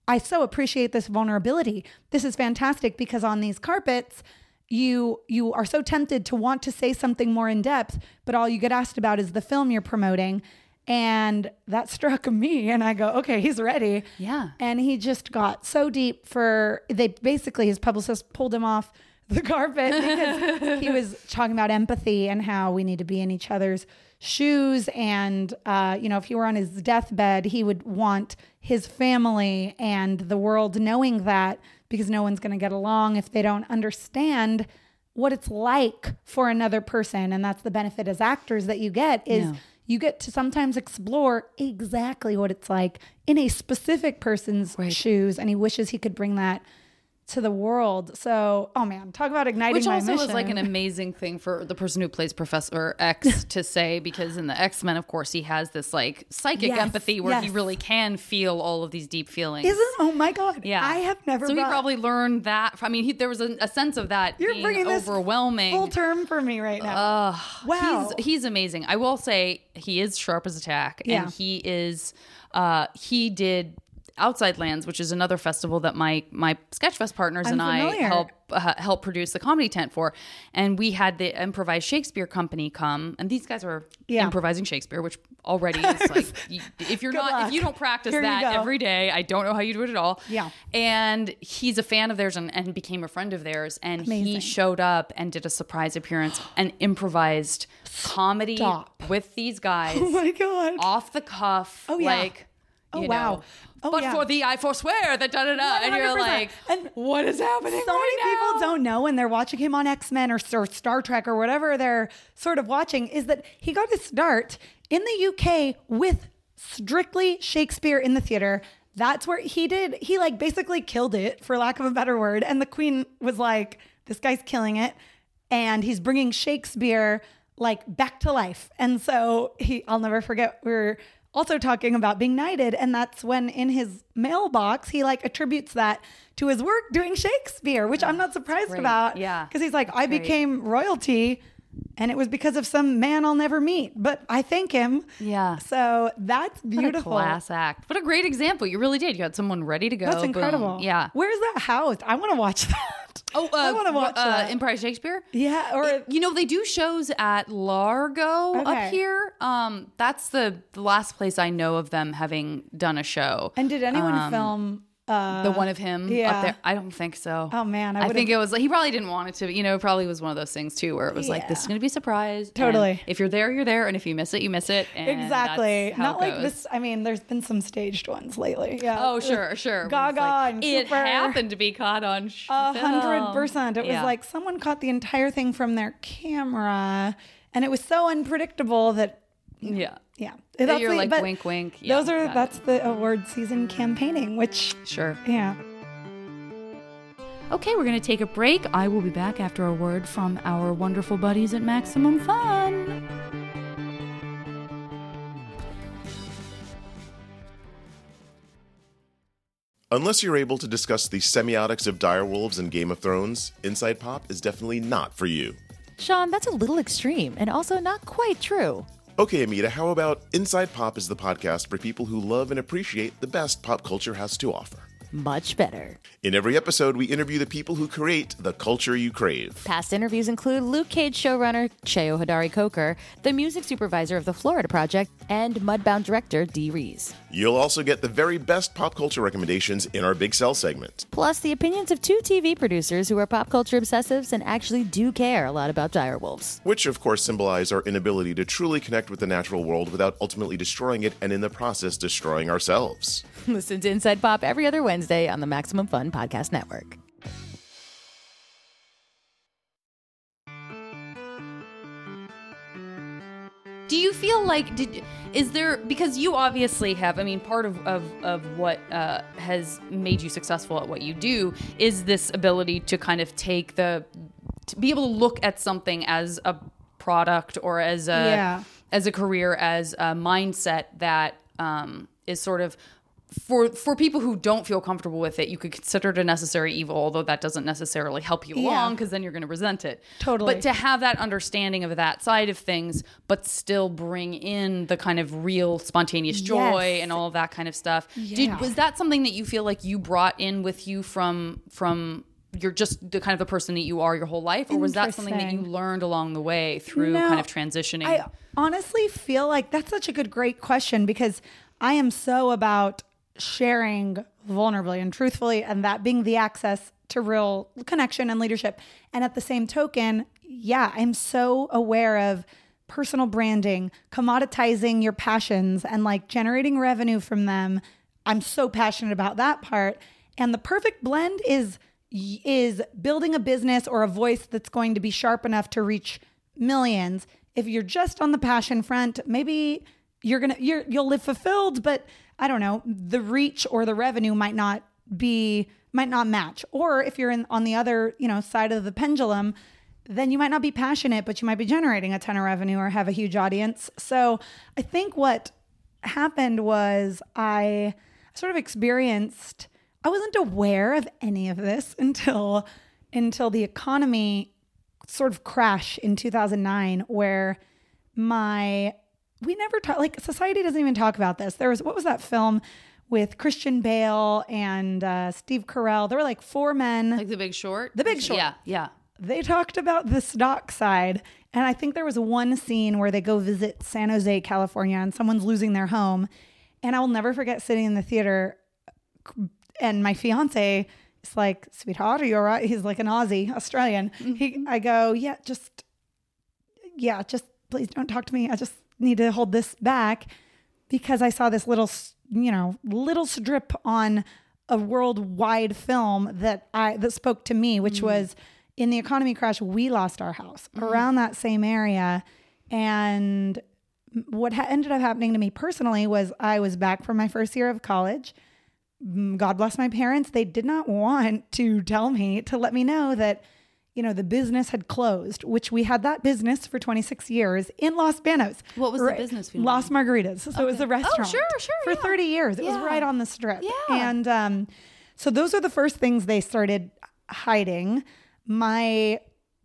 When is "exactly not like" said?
175.10-176.42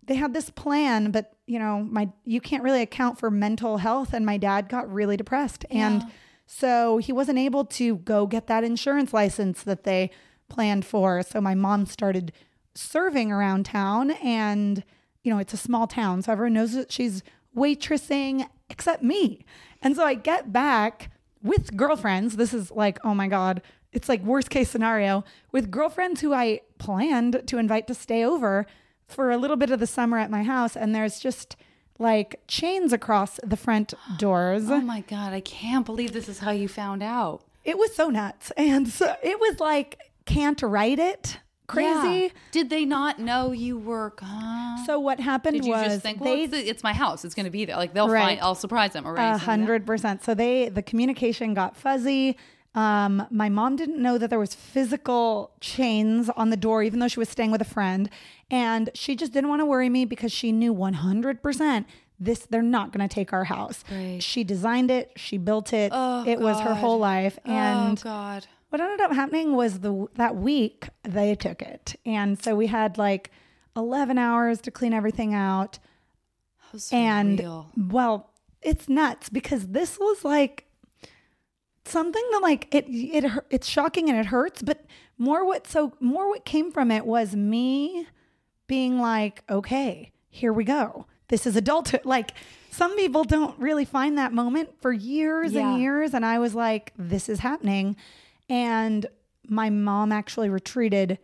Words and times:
they 0.04 0.14
had 0.14 0.32
this 0.32 0.50
plan, 0.50 1.10
but 1.10 1.34
you 1.46 1.58
know, 1.58 1.82
my 1.82 2.10
you 2.24 2.40
can't 2.40 2.62
really 2.62 2.82
account 2.82 3.18
for 3.18 3.30
mental 3.30 3.78
health 3.78 4.12
and 4.12 4.24
my 4.26 4.36
dad 4.36 4.68
got 4.68 4.92
really 4.92 5.16
depressed. 5.16 5.64
And 5.70 6.04
so 6.46 6.98
he 6.98 7.12
wasn't 7.12 7.38
able 7.38 7.64
to 7.66 7.96
go 7.96 8.26
get 8.26 8.46
that 8.46 8.64
insurance 8.64 9.12
license 9.12 9.62
that 9.62 9.84
they 9.84 10.10
planned 10.48 10.84
for. 10.84 11.22
So 11.22 11.40
my 11.40 11.54
mom 11.54 11.86
started 11.86 12.32
serving 12.78 13.32
around 13.32 13.66
town 13.66 14.12
and 14.12 14.84
you 15.22 15.32
know, 15.32 15.38
it's 15.38 15.52
a 15.52 15.58
small 15.58 15.86
town, 15.86 16.22
so 16.22 16.32
everyone 16.32 16.54
knows 16.54 16.72
that 16.72 16.90
she's 16.90 17.22
waitressing 17.54 18.48
except 18.70 19.02
me. 19.02 19.44
And 19.82 19.94
so 19.94 20.04
I 20.04 20.14
get 20.14 20.52
back 20.52 21.10
with 21.42 21.76
girlfriends. 21.76 22.36
This 22.36 22.54
is 22.54 22.70
like, 22.70 22.98
oh 23.04 23.14
my 23.14 23.28
God, 23.28 23.62
it's 23.92 24.08
like 24.08 24.22
worst 24.22 24.50
case 24.50 24.70
scenario 24.70 25.24
with 25.52 25.70
girlfriends 25.70 26.20
who 26.20 26.32
I 26.32 26.60
planned 26.78 27.42
to 27.46 27.58
invite 27.58 27.86
to 27.88 27.94
stay 27.94 28.24
over 28.24 28.66
for 29.06 29.30
a 29.30 29.36
little 29.36 29.56
bit 29.56 29.70
of 29.70 29.80
the 29.80 29.86
summer 29.86 30.18
at 30.18 30.30
my 30.30 30.42
house. 30.42 30.76
And 30.76 30.94
there's 30.94 31.20
just 31.20 31.56
like 31.98 32.40
chains 32.46 32.92
across 32.92 33.40
the 33.42 33.56
front 33.56 33.94
doors. 34.18 34.70
Oh 34.70 34.80
my 34.80 35.00
God, 35.02 35.32
I 35.32 35.40
can't 35.40 35.86
believe 35.86 36.12
this 36.12 36.28
is 36.28 36.38
how 36.38 36.52
you 36.52 36.68
found 36.68 37.02
out. 37.02 37.42
It 37.64 37.76
was 37.76 37.94
so 37.94 38.08
nuts. 38.08 38.50
And 38.56 38.88
so 38.88 39.14
it 39.22 39.38
was 39.38 39.60
like, 39.60 39.98
can't 40.24 40.60
write 40.62 40.98
it 40.98 41.38
crazy. 41.68 42.20
Yeah. 42.22 42.28
Did 42.50 42.70
they 42.70 42.84
not 42.84 43.20
know 43.20 43.52
you 43.52 43.78
were 43.78 44.10
gone? 44.16 44.84
So 44.84 44.98
what 44.98 45.20
happened 45.20 45.58
Did 45.58 45.66
you 45.66 45.72
was 45.72 45.86
just 45.86 46.02
think, 46.02 46.20
well, 46.20 46.34
they 46.34 46.42
it's, 46.44 46.54
it's 46.54 46.82
my 46.82 46.92
house. 46.92 47.24
It's 47.24 47.34
going 47.34 47.44
to 47.44 47.50
be 47.50 47.64
there. 47.64 47.76
Like 47.76 47.94
they'll 47.94 48.08
Right. 48.08 48.22
find. 48.22 48.40
I'll 48.40 48.54
surprise 48.56 48.92
them. 48.94 49.06
A 49.06 49.38
hundred 49.38 49.86
percent. 49.86 50.24
So 50.24 50.34
they 50.34 50.68
the 50.68 50.82
communication 50.82 51.54
got 51.54 51.76
fuzzy. 51.76 52.36
Um, 52.74 53.26
my 53.30 53.48
mom 53.48 53.76
didn't 53.76 54.00
know 54.00 54.18
that 54.18 54.30
there 54.30 54.38
was 54.38 54.54
physical 54.54 55.52
chains 55.60 56.28
on 56.30 56.50
the 56.50 56.56
door, 56.56 56.82
even 56.82 57.00
though 57.00 57.08
she 57.08 57.18
was 57.18 57.28
staying 57.28 57.50
with 57.50 57.60
a 57.60 57.64
friend, 57.66 58.10
and 58.50 58.90
she 58.94 59.16
just 59.16 59.32
didn't 59.32 59.48
want 59.48 59.60
to 59.60 59.66
worry 59.66 59.88
me 59.88 60.04
because 60.04 60.32
she 60.32 60.52
knew 60.52 60.72
one 60.72 60.94
hundred 60.94 61.42
percent 61.42 61.86
this 62.20 62.40
they're 62.50 62.62
not 62.62 62.92
going 62.92 63.08
to 63.08 63.12
take 63.12 63.32
our 63.32 63.44
house. 63.44 63.84
Right. 63.90 64.22
She 64.22 64.42
designed 64.44 64.90
it. 64.90 65.12
She 65.16 65.38
built 65.38 65.72
it. 65.72 65.92
Oh, 65.94 66.24
it 66.26 66.40
was 66.40 66.60
her 66.60 66.74
whole 66.74 66.98
life, 66.98 67.38
and 67.44 67.98
oh 67.98 68.02
God. 68.02 68.46
What 68.70 68.80
ended 68.80 69.00
up 69.00 69.12
happening 69.12 69.54
was 69.56 69.80
the 69.80 70.06
that 70.16 70.36
week 70.36 70.88
they 71.02 71.34
took 71.34 71.62
it, 71.62 71.94
and 72.04 72.40
so 72.42 72.54
we 72.54 72.66
had 72.66 72.98
like 72.98 73.30
eleven 73.76 74.18
hours 74.18 74.60
to 74.62 74.70
clean 74.70 74.92
everything 74.92 75.34
out. 75.34 75.78
And 76.92 77.38
surreal. 77.38 77.66
well 77.76 78.30
it's 78.60 78.88
nuts 78.90 79.30
because 79.30 79.68
this 79.68 79.98
was 79.98 80.22
like 80.24 80.66
something 81.84 82.22
that 82.32 82.42
like 82.42 82.74
it 82.74 82.84
it 82.88 83.24
it's 83.50 83.66
shocking 83.66 84.10
and 84.10 84.18
it 84.18 84.26
hurts 84.26 84.60
but 84.62 84.84
more 85.16 85.46
what 85.46 85.66
so 85.66 85.94
more 86.00 86.28
what 86.28 86.44
came 86.44 86.70
from 86.70 86.90
it 86.90 87.06
was 87.06 87.34
me 87.34 88.06
being 88.66 88.98
like 89.00 89.42
okay 89.48 90.12
here 90.30 90.52
we 90.52 90.62
go. 90.62 91.06
This 91.28 91.46
is 91.46 91.56
adulthood. 91.56 92.02
Like 92.04 92.32
some 92.70 92.94
people 92.96 93.24
don't 93.24 93.58
really 93.58 93.86
find 93.86 94.18
that 94.18 94.32
moment 94.34 94.68
for 94.82 94.92
years 94.92 95.52
Yeah. 95.54 95.72
and 95.72 95.80
years 95.80 96.12
and 96.14 96.24
i 96.24 96.38
was 96.38 96.54
like 96.54 96.92
this 96.98 97.28
is 97.30 97.40
happening 97.40 97.96
and 98.48 99.06
my 99.48 99.70
mom 99.70 100.12
actually 100.12 100.48
retreated 100.48 101.18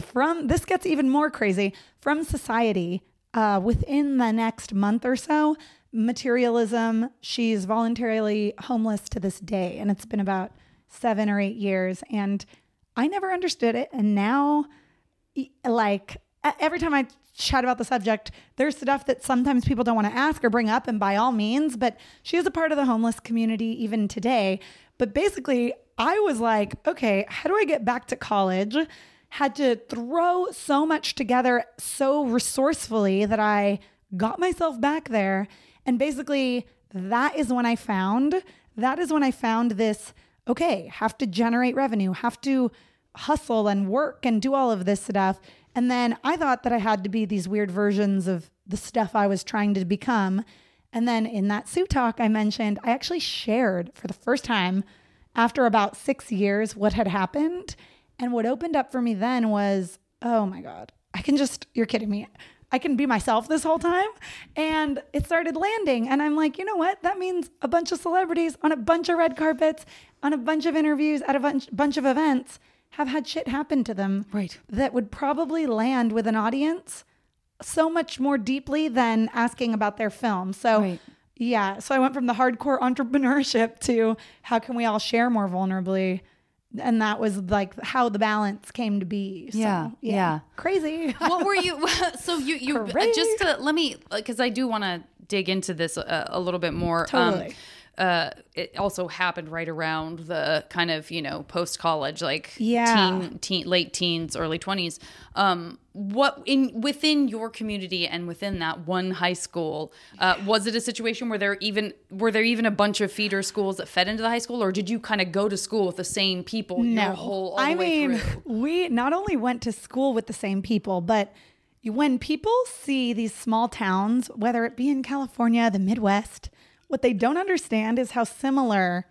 from 0.00 0.46
this 0.46 0.64
gets 0.64 0.86
even 0.86 1.08
more 1.10 1.30
crazy 1.30 1.74
from 2.00 2.24
society 2.24 3.02
uh, 3.34 3.60
within 3.62 4.16
the 4.16 4.32
next 4.32 4.72
month 4.72 5.04
or 5.04 5.16
so 5.16 5.56
materialism 5.92 7.08
she's 7.20 7.64
voluntarily 7.64 8.54
homeless 8.64 9.08
to 9.08 9.18
this 9.18 9.40
day. 9.40 9.78
And 9.78 9.90
it's 9.90 10.04
been 10.04 10.20
about 10.20 10.52
seven 10.88 11.30
or 11.30 11.40
eight 11.40 11.56
years. 11.56 12.02
And 12.10 12.44
i 12.96 13.06
never 13.06 13.32
understood 13.32 13.74
it. 13.74 13.88
And 13.92 14.14
now 14.14 14.66
like 15.64 16.18
every 16.60 16.78
time 16.78 16.94
I 16.94 17.06
chat 17.34 17.64
about 17.64 17.78
the 17.78 17.84
subject, 17.84 18.30
there's 18.56 18.76
stuff 18.76 19.06
that 19.06 19.22
sometimes 19.22 19.64
people 19.64 19.84
don't 19.84 19.96
want 19.96 20.06
to 20.06 20.16
ask 20.16 20.42
or 20.42 20.50
bring 20.50 20.70
up, 20.70 20.88
and 20.88 20.98
by 20.98 21.16
all 21.16 21.32
means, 21.32 21.76
but 21.76 21.98
she 22.22 22.38
is 22.38 22.46
a 22.46 22.50
part 22.50 22.72
of 22.72 22.78
the 22.78 22.86
homeless 22.86 23.20
community 23.20 23.82
even 23.82 24.08
today. 24.08 24.60
But 24.96 25.12
basically, 25.12 25.74
I 25.98 26.18
was 26.20 26.40
like, 26.40 26.74
okay, 26.86 27.24
how 27.28 27.48
do 27.48 27.56
I 27.56 27.64
get 27.64 27.84
back 27.84 28.06
to 28.08 28.16
college? 28.16 28.76
Had 29.30 29.54
to 29.56 29.76
throw 29.76 30.46
so 30.52 30.86
much 30.86 31.14
together 31.14 31.64
so 31.78 32.24
resourcefully 32.24 33.24
that 33.24 33.40
I 33.40 33.80
got 34.16 34.38
myself 34.38 34.80
back 34.80 35.08
there. 35.08 35.48
And 35.84 35.98
basically, 35.98 36.66
that 36.92 37.36
is 37.36 37.52
when 37.52 37.66
I 37.66 37.76
found 37.76 38.42
that 38.76 38.98
is 38.98 39.12
when 39.12 39.22
I 39.22 39.30
found 39.30 39.72
this 39.72 40.12
okay, 40.48 40.88
have 40.94 41.18
to 41.18 41.26
generate 41.26 41.74
revenue, 41.74 42.12
have 42.12 42.40
to 42.42 42.70
hustle 43.16 43.66
and 43.66 43.88
work 43.88 44.24
and 44.24 44.40
do 44.40 44.54
all 44.54 44.70
of 44.70 44.84
this 44.84 45.00
stuff. 45.00 45.40
And 45.74 45.90
then 45.90 46.16
I 46.22 46.36
thought 46.36 46.62
that 46.62 46.72
I 46.72 46.78
had 46.78 47.02
to 47.02 47.10
be 47.10 47.24
these 47.24 47.48
weird 47.48 47.70
versions 47.70 48.28
of 48.28 48.48
the 48.64 48.76
stuff 48.76 49.16
I 49.16 49.26
was 49.26 49.42
trying 49.42 49.74
to 49.74 49.84
become. 49.84 50.44
And 50.92 51.08
then 51.08 51.26
in 51.26 51.48
that 51.48 51.68
suit 51.68 51.90
talk 51.90 52.20
I 52.20 52.28
mentioned, 52.28 52.78
I 52.84 52.92
actually 52.92 53.18
shared 53.18 53.90
for 53.94 54.06
the 54.06 54.14
first 54.14 54.44
time 54.44 54.84
after 55.36 55.66
about 55.66 55.96
six 55.96 56.32
years 56.32 56.74
what 56.74 56.94
had 56.94 57.06
happened. 57.06 57.76
And 58.18 58.32
what 58.32 58.46
opened 58.46 58.74
up 58.74 58.90
for 58.90 59.00
me 59.02 59.14
then 59.14 59.50
was, 59.50 59.98
oh 60.22 60.46
my 60.46 60.60
God, 60.62 60.92
I 61.14 61.20
can 61.22 61.36
just, 61.36 61.66
you're 61.74 61.86
kidding 61.86 62.10
me. 62.10 62.26
I 62.72 62.78
can 62.78 62.96
be 62.96 63.06
myself 63.06 63.46
this 63.46 63.62
whole 63.62 63.78
time. 63.78 64.08
And 64.56 65.00
it 65.12 65.24
started 65.26 65.54
landing. 65.54 66.08
And 66.08 66.20
I'm 66.20 66.34
like, 66.34 66.58
you 66.58 66.64
know 66.64 66.74
what? 66.76 67.02
That 67.02 67.18
means 67.18 67.50
a 67.62 67.68
bunch 67.68 67.92
of 67.92 68.00
celebrities 68.00 68.56
on 68.62 68.72
a 68.72 68.76
bunch 68.76 69.08
of 69.08 69.18
red 69.18 69.36
carpets, 69.36 69.84
on 70.22 70.32
a 70.32 70.38
bunch 70.38 70.66
of 70.66 70.74
interviews, 70.74 71.22
at 71.22 71.36
a 71.36 71.40
bunch, 71.40 71.68
bunch 71.70 71.96
of 71.96 72.04
events 72.06 72.58
have 72.90 73.08
had 73.08 73.28
shit 73.28 73.46
happen 73.48 73.84
to 73.84 73.92
them 73.94 74.24
Right. 74.32 74.58
that 74.68 74.94
would 74.94 75.10
probably 75.10 75.66
land 75.66 76.12
with 76.12 76.26
an 76.26 76.34
audience 76.36 77.04
so 77.60 77.90
much 77.90 78.18
more 78.18 78.38
deeply 78.38 78.88
than 78.88 79.28
asking 79.34 79.74
about 79.74 79.96
their 79.96 80.10
film. 80.10 80.52
So, 80.52 80.80
Right. 80.80 81.00
Yeah. 81.36 81.78
So 81.78 81.94
I 81.94 81.98
went 81.98 82.14
from 82.14 82.26
the 82.26 82.34
hardcore 82.34 82.78
entrepreneurship 82.80 83.78
to 83.80 84.16
how 84.42 84.58
can 84.58 84.74
we 84.74 84.84
all 84.84 84.98
share 84.98 85.30
more 85.30 85.48
vulnerably 85.48 86.20
and 86.78 87.00
that 87.00 87.18
was 87.18 87.38
like 87.38 87.78
how 87.80 88.08
the 88.08 88.18
balance 88.18 88.70
came 88.70 89.00
to 89.00 89.06
be. 89.06 89.50
So, 89.50 89.58
Yeah, 89.58 89.90
yeah. 90.00 90.40
Crazy. 90.56 91.12
what 91.18 91.44
were 91.46 91.54
you 91.54 91.86
so 92.20 92.38
you 92.38 92.56
you 92.56 92.76
uh, 92.78 92.86
Hooray. 92.86 93.12
just 93.14 93.38
to 93.38 93.56
let 93.60 93.74
me 93.74 93.96
because 94.10 94.40
i 94.40 94.48
do 94.48 94.66
want 94.66 94.84
to 94.84 95.02
dig 95.28 95.48
into 95.48 95.74
this 95.74 95.96
a, 95.96 96.28
a 96.30 96.40
little 96.40 96.60
bit 96.60 96.74
more 96.74 97.06
Totally. 97.06 97.46
um 97.48 97.52
uh 97.98 98.30
it 98.54 98.76
also 98.76 99.08
happened 99.08 99.48
right 99.48 99.68
around 99.68 100.18
the 100.20 100.64
kind 100.68 100.90
of 100.90 101.10
you 101.10 101.22
know 101.22 101.44
post 101.44 101.78
college 101.78 102.20
like 102.20 102.52
Yeah. 102.58 102.94
teen, 102.94 103.38
teen 103.38 103.66
late 103.66 103.92
teens 103.94 104.36
early 104.36 104.58
20s 104.58 104.98
um 105.34 105.78
what 105.92 106.42
in 106.44 106.78
within 106.80 107.26
your 107.28 107.48
community 107.48 108.06
and 108.06 108.28
within 108.28 108.58
that 108.58 108.86
one 108.86 109.12
high 109.12 109.32
school 109.32 109.92
uh, 110.18 110.34
was 110.44 110.66
it 110.66 110.74
a 110.76 110.80
situation 110.80 111.30
where 111.30 111.38
there 111.38 111.56
even 111.60 111.94
were 112.10 112.30
there 112.30 112.42
even 112.42 112.66
a 112.66 112.70
bunch 112.70 113.00
of 113.00 113.10
feeder 113.10 113.40
schools 113.42 113.78
that 113.78 113.88
fed 113.88 114.08
into 114.08 114.22
the 114.22 114.28
high 114.28 114.38
school 114.38 114.62
or 114.62 114.72
did 114.72 114.90
you 114.90 115.00
kind 115.00 115.22
of 115.22 115.32
go 115.32 115.48
to 115.48 115.56
school 115.56 115.86
with 115.86 115.96
the 115.96 116.04
same 116.04 116.44
people 116.44 116.84
your 116.84 117.12
whole 117.14 117.50
all 117.52 117.56
the 117.56 117.62
I 117.62 117.74
way 117.74 118.06
mean, 118.06 118.18
through? 118.18 118.42
we 118.44 118.88
not 118.90 119.14
only 119.14 119.36
went 119.36 119.62
to 119.62 119.72
school 119.72 120.12
with 120.12 120.26
the 120.26 120.32
same 120.34 120.60
people, 120.60 121.00
but 121.00 121.32
when 121.82 122.18
people 122.18 122.52
see 122.66 123.12
these 123.12 123.32
small 123.34 123.68
towns, 123.68 124.26
whether 124.34 124.64
it 124.64 124.76
be 124.76 124.88
in 124.90 125.02
California, 125.04 125.70
the 125.70 125.78
Midwest, 125.78 126.50
what 126.88 127.02
they 127.02 127.12
don't 127.12 127.38
understand 127.38 127.98
is 127.98 128.12
how 128.12 128.24
similar 128.24 129.06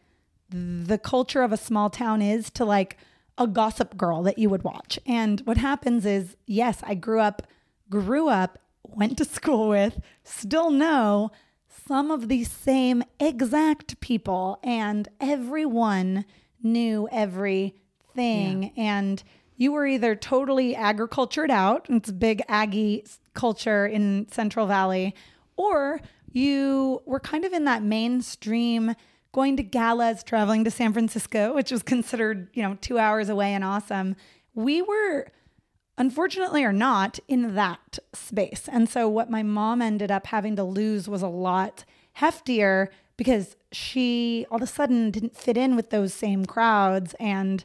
the 0.50 0.98
culture 0.98 1.42
of 1.42 1.52
a 1.52 1.58
small 1.58 1.90
town 1.90 2.22
is 2.22 2.50
to 2.52 2.66
like 2.66 2.98
a 3.38 3.48
gossip 3.48 3.98
girl 3.98 4.24
that 4.24 4.38
you 4.38 4.50
would 4.50 4.64
watch. 4.64 4.98
And 5.06 5.42
what 5.42 5.58
happens 5.58 6.06
is, 6.06 6.38
yes, 6.46 6.80
I 6.84 6.96
grew 6.96 7.20
up, 7.20 7.44
grew 7.90 8.28
up, 8.28 8.60
went 8.84 9.18
to 9.18 9.26
school 9.38 9.70
with, 9.70 10.00
still 10.24 10.70
know 10.70 11.32
some 11.88 12.12
of 12.12 12.30
the 12.30 12.44
same 12.44 13.04
exact 13.20 14.00
people, 14.00 14.60
and 14.64 15.08
everyone 15.20 16.26
knew 16.64 17.08
everything. 17.12 18.72
And 18.78 19.22
you 19.58 19.72
were 19.72 19.86
either 19.86 20.16
totally 20.16 20.76
agricultured 20.76 21.52
out, 21.52 21.86
it's 21.90 22.12
big 22.12 22.42
Aggie 22.48 23.06
culture 23.34 23.86
in 23.86 24.28
Central 24.32 24.66
Valley, 24.68 25.14
or 25.58 26.02
you 26.36 27.02
were 27.06 27.20
kind 27.20 27.46
of 27.46 27.54
in 27.54 27.66
that 27.66 27.84
mainstream 27.84 28.96
going 29.32 29.58
to 29.58 29.64
galas, 29.64 30.24
traveling 30.24 30.64
to 30.64 30.72
San 30.72 30.94
Francisco, 30.94 31.54
which 31.56 31.72
was 31.72 31.84
considered, 31.84 32.50
you 32.54 32.64
know, 32.64 32.78
two 32.82 32.98
hours 32.98 33.30
away 33.30 33.54
and 33.54 33.64
awesome. 33.64 34.16
We 34.54 34.82
were 34.82 35.28
unfortunately 35.98 36.64
or 36.64 36.74
not 36.74 37.20
in 37.28 37.56
that 37.56 38.00
space. 38.14 38.68
And 38.72 38.90
so 38.90 39.08
what 39.08 39.30
my 39.30 39.44
mom 39.44 39.82
ended 39.82 40.12
up 40.12 40.28
having 40.28 40.56
to 40.58 40.64
lose 40.64 41.08
was 41.08 41.22
a 41.22 41.28
lot 41.28 41.86
heftier 42.20 42.90
because 43.18 43.56
she 43.72 44.46
all 44.52 44.58
of 44.58 44.62
a 44.62 44.68
sudden 44.68 45.12
didn't 45.12 45.38
fit 45.38 45.58
in 45.58 45.76
with 45.76 45.90
those 45.90 46.14
same 46.14 46.46
crowds 46.46 47.16
and 47.20 47.64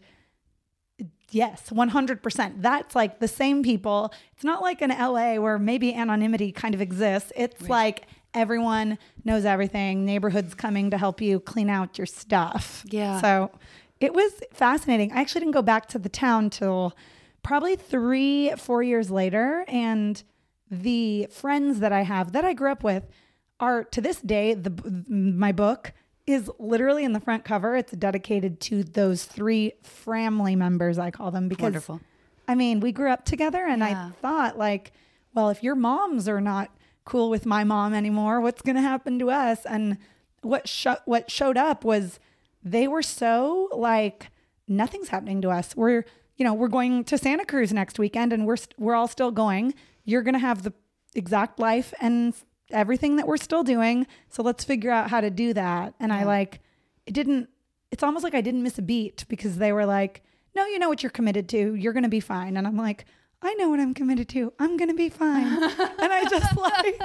Yes, 1.32 1.70
100%. 1.70 2.54
That's 2.60 2.96
like 2.96 3.20
the 3.20 3.28
same 3.28 3.62
people. 3.62 4.12
It's 4.34 4.42
not 4.42 4.62
like 4.62 4.82
in 4.82 4.90
LA 4.90 5.36
where 5.36 5.60
maybe 5.60 5.94
anonymity 5.94 6.50
kind 6.50 6.74
of 6.74 6.80
exists. 6.80 7.32
It's 7.36 7.68
like 7.68 8.06
everyone 8.34 8.98
knows 9.24 9.44
everything. 9.44 10.04
Neighborhoods 10.04 10.54
coming 10.54 10.90
to 10.90 10.98
help 10.98 11.20
you 11.20 11.40
clean 11.40 11.68
out 11.70 11.98
your 11.98 12.06
stuff. 12.06 12.84
Yeah. 12.88 13.20
So 13.20 13.50
it 14.00 14.14
was 14.14 14.32
fascinating. 14.52 15.12
I 15.12 15.20
actually 15.20 15.40
didn't 15.40 15.54
go 15.54 15.62
back 15.62 15.86
to 15.88 15.98
the 15.98 16.08
town 16.08 16.50
till 16.50 16.96
probably 17.42 17.76
three, 17.76 18.52
four 18.56 18.82
years 18.82 19.10
later. 19.10 19.64
And 19.68 20.22
the 20.70 21.26
friends 21.30 21.80
that 21.80 21.92
I 21.92 22.02
have 22.02 22.32
that 22.32 22.44
I 22.44 22.52
grew 22.52 22.70
up 22.70 22.84
with 22.84 23.04
are 23.58 23.84
to 23.84 24.00
this 24.00 24.20
day, 24.20 24.54
the 24.54 24.70
my 25.08 25.52
book 25.52 25.92
is 26.26 26.50
literally 26.58 27.04
in 27.04 27.12
the 27.12 27.20
front 27.20 27.44
cover. 27.44 27.76
It's 27.76 27.92
dedicated 27.92 28.60
to 28.60 28.84
those 28.84 29.24
three 29.24 29.72
family 29.82 30.54
members, 30.54 30.98
I 30.98 31.10
call 31.10 31.30
them, 31.30 31.48
because 31.48 31.64
Wonderful. 31.64 32.00
I 32.46 32.54
mean, 32.54 32.80
we 32.80 32.92
grew 32.92 33.10
up 33.10 33.24
together, 33.24 33.64
and 33.66 33.80
Yeah. 33.80 34.08
I 34.08 34.10
thought, 34.20 34.56
like, 34.56 34.92
well, 35.34 35.50
if 35.50 35.62
your 35.62 35.74
moms 35.74 36.28
are 36.28 36.40
not 36.40 36.70
cool 37.04 37.30
with 37.30 37.46
my 37.46 37.64
mom 37.64 37.94
anymore, 37.94 38.40
what's 38.40 38.62
going 38.62 38.76
to 38.76 38.82
happen 38.82 39.18
to 39.18 39.30
us? 39.30 39.64
And 39.64 39.98
what 40.42 40.68
sho- 40.68 40.98
what 41.04 41.30
showed 41.30 41.56
up 41.56 41.84
was 41.84 42.18
they 42.62 42.88
were 42.88 43.02
so 43.02 43.68
like 43.72 44.30
nothing's 44.68 45.08
happening 45.08 45.42
to 45.42 45.50
us. 45.50 45.76
We're 45.76 46.04
you 46.36 46.44
know 46.44 46.54
we're 46.54 46.68
going 46.68 47.04
to 47.04 47.18
Santa 47.18 47.44
Cruz 47.44 47.72
next 47.72 47.98
weekend, 47.98 48.32
and 48.32 48.46
we're 48.46 48.56
st- 48.56 48.78
we're 48.78 48.94
all 48.94 49.08
still 49.08 49.30
going. 49.30 49.74
You're 50.04 50.22
going 50.22 50.34
to 50.34 50.40
have 50.40 50.62
the 50.62 50.72
exact 51.14 51.58
life 51.58 51.92
and 52.00 52.34
everything 52.70 53.16
that 53.16 53.26
we're 53.26 53.36
still 53.36 53.62
doing. 53.62 54.06
So 54.28 54.42
let's 54.42 54.64
figure 54.64 54.90
out 54.90 55.10
how 55.10 55.20
to 55.20 55.30
do 55.30 55.52
that. 55.54 55.94
And 56.00 56.12
I 56.12 56.24
like 56.24 56.60
it 57.06 57.12
didn't. 57.14 57.48
It's 57.90 58.02
almost 58.02 58.22
like 58.22 58.34
I 58.34 58.40
didn't 58.40 58.62
miss 58.62 58.78
a 58.78 58.82
beat 58.82 59.24
because 59.28 59.58
they 59.58 59.72
were 59.72 59.84
like, 59.84 60.22
no, 60.54 60.64
you 60.66 60.78
know 60.78 60.88
what 60.88 61.02
you're 61.02 61.10
committed 61.10 61.48
to. 61.50 61.74
You're 61.74 61.92
going 61.92 62.04
to 62.04 62.08
be 62.08 62.20
fine. 62.20 62.56
And 62.56 62.66
I'm 62.66 62.76
like, 62.76 63.04
I 63.42 63.54
know 63.54 63.70
what 63.70 63.80
I'm 63.80 63.94
committed 63.94 64.28
to. 64.30 64.52
I'm 64.58 64.76
going 64.76 64.90
to 64.90 64.94
be 64.94 65.08
fine. 65.08 65.46
and 65.62 65.72
I 66.12 66.24
just 66.28 66.56
like 66.58 66.98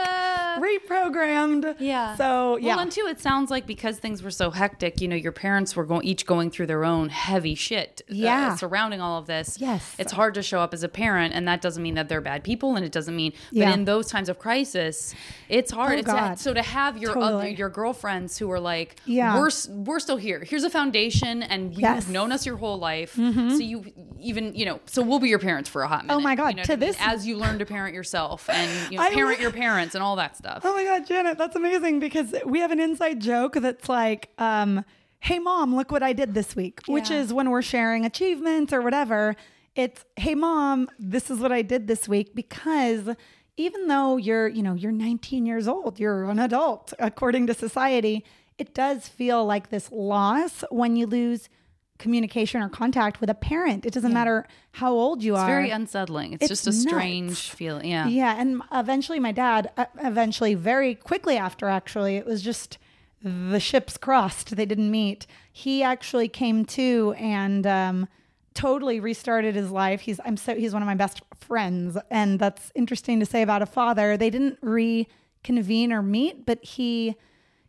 reprogrammed. 0.60 1.76
Yeah. 1.80 2.16
So, 2.16 2.58
yeah. 2.58 2.76
Well, 2.76 2.80
and 2.80 2.92
too, 2.92 3.06
it 3.10 3.20
sounds 3.22 3.50
like 3.50 3.66
because 3.66 4.00
things 4.00 4.22
were 4.22 4.32
so 4.32 4.52
hectic, 4.52 5.00
you 5.02 5.08
know, 5.08 5.16
your 5.16 5.32
parents 5.32 5.76
were 5.76 5.86
going 5.86 6.06
each 6.06 6.26
going 6.26 6.52
through 6.52 6.68
their 6.68 6.84
own 6.84 7.10
heavy 7.10 7.56
shit 7.56 8.02
uh, 8.10 8.14
Yeah. 8.14 8.56
surrounding 8.56 9.00
all 9.02 9.18
of 9.18 9.28
this. 9.28 9.58
Yes. 9.60 9.96
It's 9.98 10.12
hard 10.12 10.34
to 10.36 10.44
show 10.44 10.60
up 10.60 10.74
as 10.74 10.84
a 10.84 10.90
parent, 10.90 11.34
and 11.34 11.48
that 11.48 11.62
doesn't 11.62 11.82
mean 11.82 11.96
that 11.96 12.10
they're 12.10 12.22
bad 12.22 12.44
people, 12.44 12.76
and 12.76 12.86
it 12.86 12.92
doesn't 12.92 13.16
mean, 13.16 13.34
yeah. 13.52 13.70
but 13.70 13.80
in 13.80 13.86
those 13.86 14.08
times 14.08 14.28
of 14.30 14.38
crisis, 14.40 15.16
it's 15.50 15.72
hard. 15.72 15.94
Oh, 15.96 16.00
it's 16.00 16.08
God. 16.08 16.40
so 16.40 16.54
to 16.54 16.62
have 16.62 16.98
your 16.98 17.18
other, 17.18 17.48
your 17.48 17.70
girlfriends 17.70 18.38
who 18.38 18.52
are 18.52 18.60
like, 18.60 18.98
Yeah. 19.06 19.40
we're 19.40 19.52
we're 19.70 20.00
still 20.00 20.18
here. 20.18 20.40
Here's 20.44 20.64
a 20.64 20.70
foundation, 20.70 21.44
and 21.44 21.72
you've 21.72 21.80
Yes. 21.82 22.04
Mm-hmm. 22.04 22.14
known 22.14 22.32
us 22.32 22.46
your 22.46 22.58
whole 22.58 22.78
life. 22.78 23.14
So 23.16 23.22
you 23.60 23.86
even 24.20 24.54
you 24.56 24.66
know, 24.66 24.80
so 24.86 25.02
we'll 25.02 25.20
be 25.20 25.30
your 25.30 25.40
parents 25.40 25.70
for 25.70 25.84
a 25.84 25.88
hot 25.88 26.04
minute. 26.06 26.16
Oh 26.16 26.20
my 26.26 26.36
God, 26.36 26.50
you 26.50 26.56
know 26.58 26.64
to 26.64 26.72
what 26.74 26.78
I 26.78 26.80
mean? 26.82 26.90
this- 26.90 26.98
as 27.00 27.28
you 27.28 27.38
learn 27.38 27.60
to 27.60 27.66
parent 27.66 27.96
yourself 27.96 28.50
and 28.50 28.92
you 28.92 28.98
know, 28.98 29.10
parent 29.10 29.40
your 29.40 29.52
parents 29.52 29.96
and 29.96 30.04
all 30.04 30.16
that 30.18 30.36
stuff. 30.36 30.62
Oh 30.66 30.74
my 30.74 30.84
God, 30.84 31.06
Janet, 31.06 31.38
that's 31.38 31.56
amazing 31.56 32.00
because 32.00 32.36
we 32.46 32.60
have 32.60 32.72
an 32.72 32.80
inside 32.80 33.22
joke 33.22 33.54
that's 33.54 33.88
like, 33.88 34.30
um, 34.38 34.84
hey, 35.20 35.40
mom, 35.40 35.76
look 35.76 35.92
what 35.92 36.04
I 36.04 36.14
did 36.14 36.34
this 36.34 36.56
week, 36.56 36.82
which 36.88 37.10
is 37.10 37.34
when 37.34 37.50
we're 37.50 37.62
sharing 37.62 38.06
achievements 38.06 38.72
or 38.74 38.82
whatever. 38.82 39.36
It's, 39.76 40.06
hey, 40.18 40.36
mom, 40.36 40.88
this 41.00 41.30
is 41.32 41.40
what 41.40 41.52
I 41.52 41.62
did 41.62 41.88
this 41.88 42.08
week 42.08 42.36
because 42.36 43.10
even 43.58 43.88
though 43.88 44.18
you're, 44.18 44.48
you 44.48 44.62
know, 44.64 44.74
you're 44.74 44.92
19 44.92 45.46
years 45.46 45.68
old, 45.68 46.00
you're 46.00 46.30
an 46.30 46.40
adult 46.40 46.94
according 47.00 47.48
to 47.48 47.54
society, 47.54 48.24
it 48.58 48.74
does 48.74 49.08
feel 49.08 49.46
like 49.46 49.70
this 49.70 49.92
loss 49.92 50.64
when 50.70 50.96
you 50.96 51.06
lose 51.08 51.50
communication 51.98 52.62
or 52.62 52.70
contact 52.70 53.22
with 53.22 53.30
a 53.30 53.34
parent. 53.34 53.86
It 53.86 53.94
doesn't 53.94 54.14
matter 54.14 54.46
how 54.74 54.92
old 54.92 55.24
you 55.24 55.34
It's 55.34 55.40
are. 55.40 55.46
It's 55.46 55.50
very 55.50 55.70
unsettling. 55.70 56.34
It's, 56.34 56.44
It's 56.44 56.50
just 56.50 56.68
a 56.68 56.74
strange 56.74 57.50
feeling. 57.52 57.90
Yeah. 57.90 58.08
Yeah, 58.08 58.36
and 58.38 58.62
eventually 58.72 59.20
my 59.20 59.32
dad, 59.32 59.72
eventually 60.04 60.56
very 60.56 60.96
quickly 60.96 61.38
after 61.38 61.68
actually, 61.70 62.18
it 62.18 62.26
was 62.26 62.42
just 62.42 62.78
the 63.24 63.60
ships 63.60 63.98
crossed. 63.98 64.56
They 64.56 64.66
didn't 64.66 64.92
meet. 64.92 65.26
He 65.52 65.84
actually 65.84 66.28
came 66.28 66.66
to 66.66 67.16
and 67.18 67.66
um, 67.66 68.08
totally 68.54 69.00
restarted 69.00 69.56
his 69.56 69.72
life. 69.72 70.02
He's 70.02 70.20
I'm 70.26 70.38
so 70.38 70.56
he's 70.56 70.74
one 70.74 70.82
of 70.82 70.88
my 70.88 70.96
best 70.96 71.22
friends, 71.36 71.98
and 72.12 72.40
that's 72.40 72.72
interesting 72.76 73.20
to 73.20 73.26
say 73.26 73.42
about 73.42 73.62
a 73.62 73.66
father. 73.66 74.18
They 74.18 74.30
didn't 74.30 74.60
reconvene 74.62 75.92
or 75.92 76.02
meet, 76.02 76.46
but 76.46 76.64
he 76.64 77.16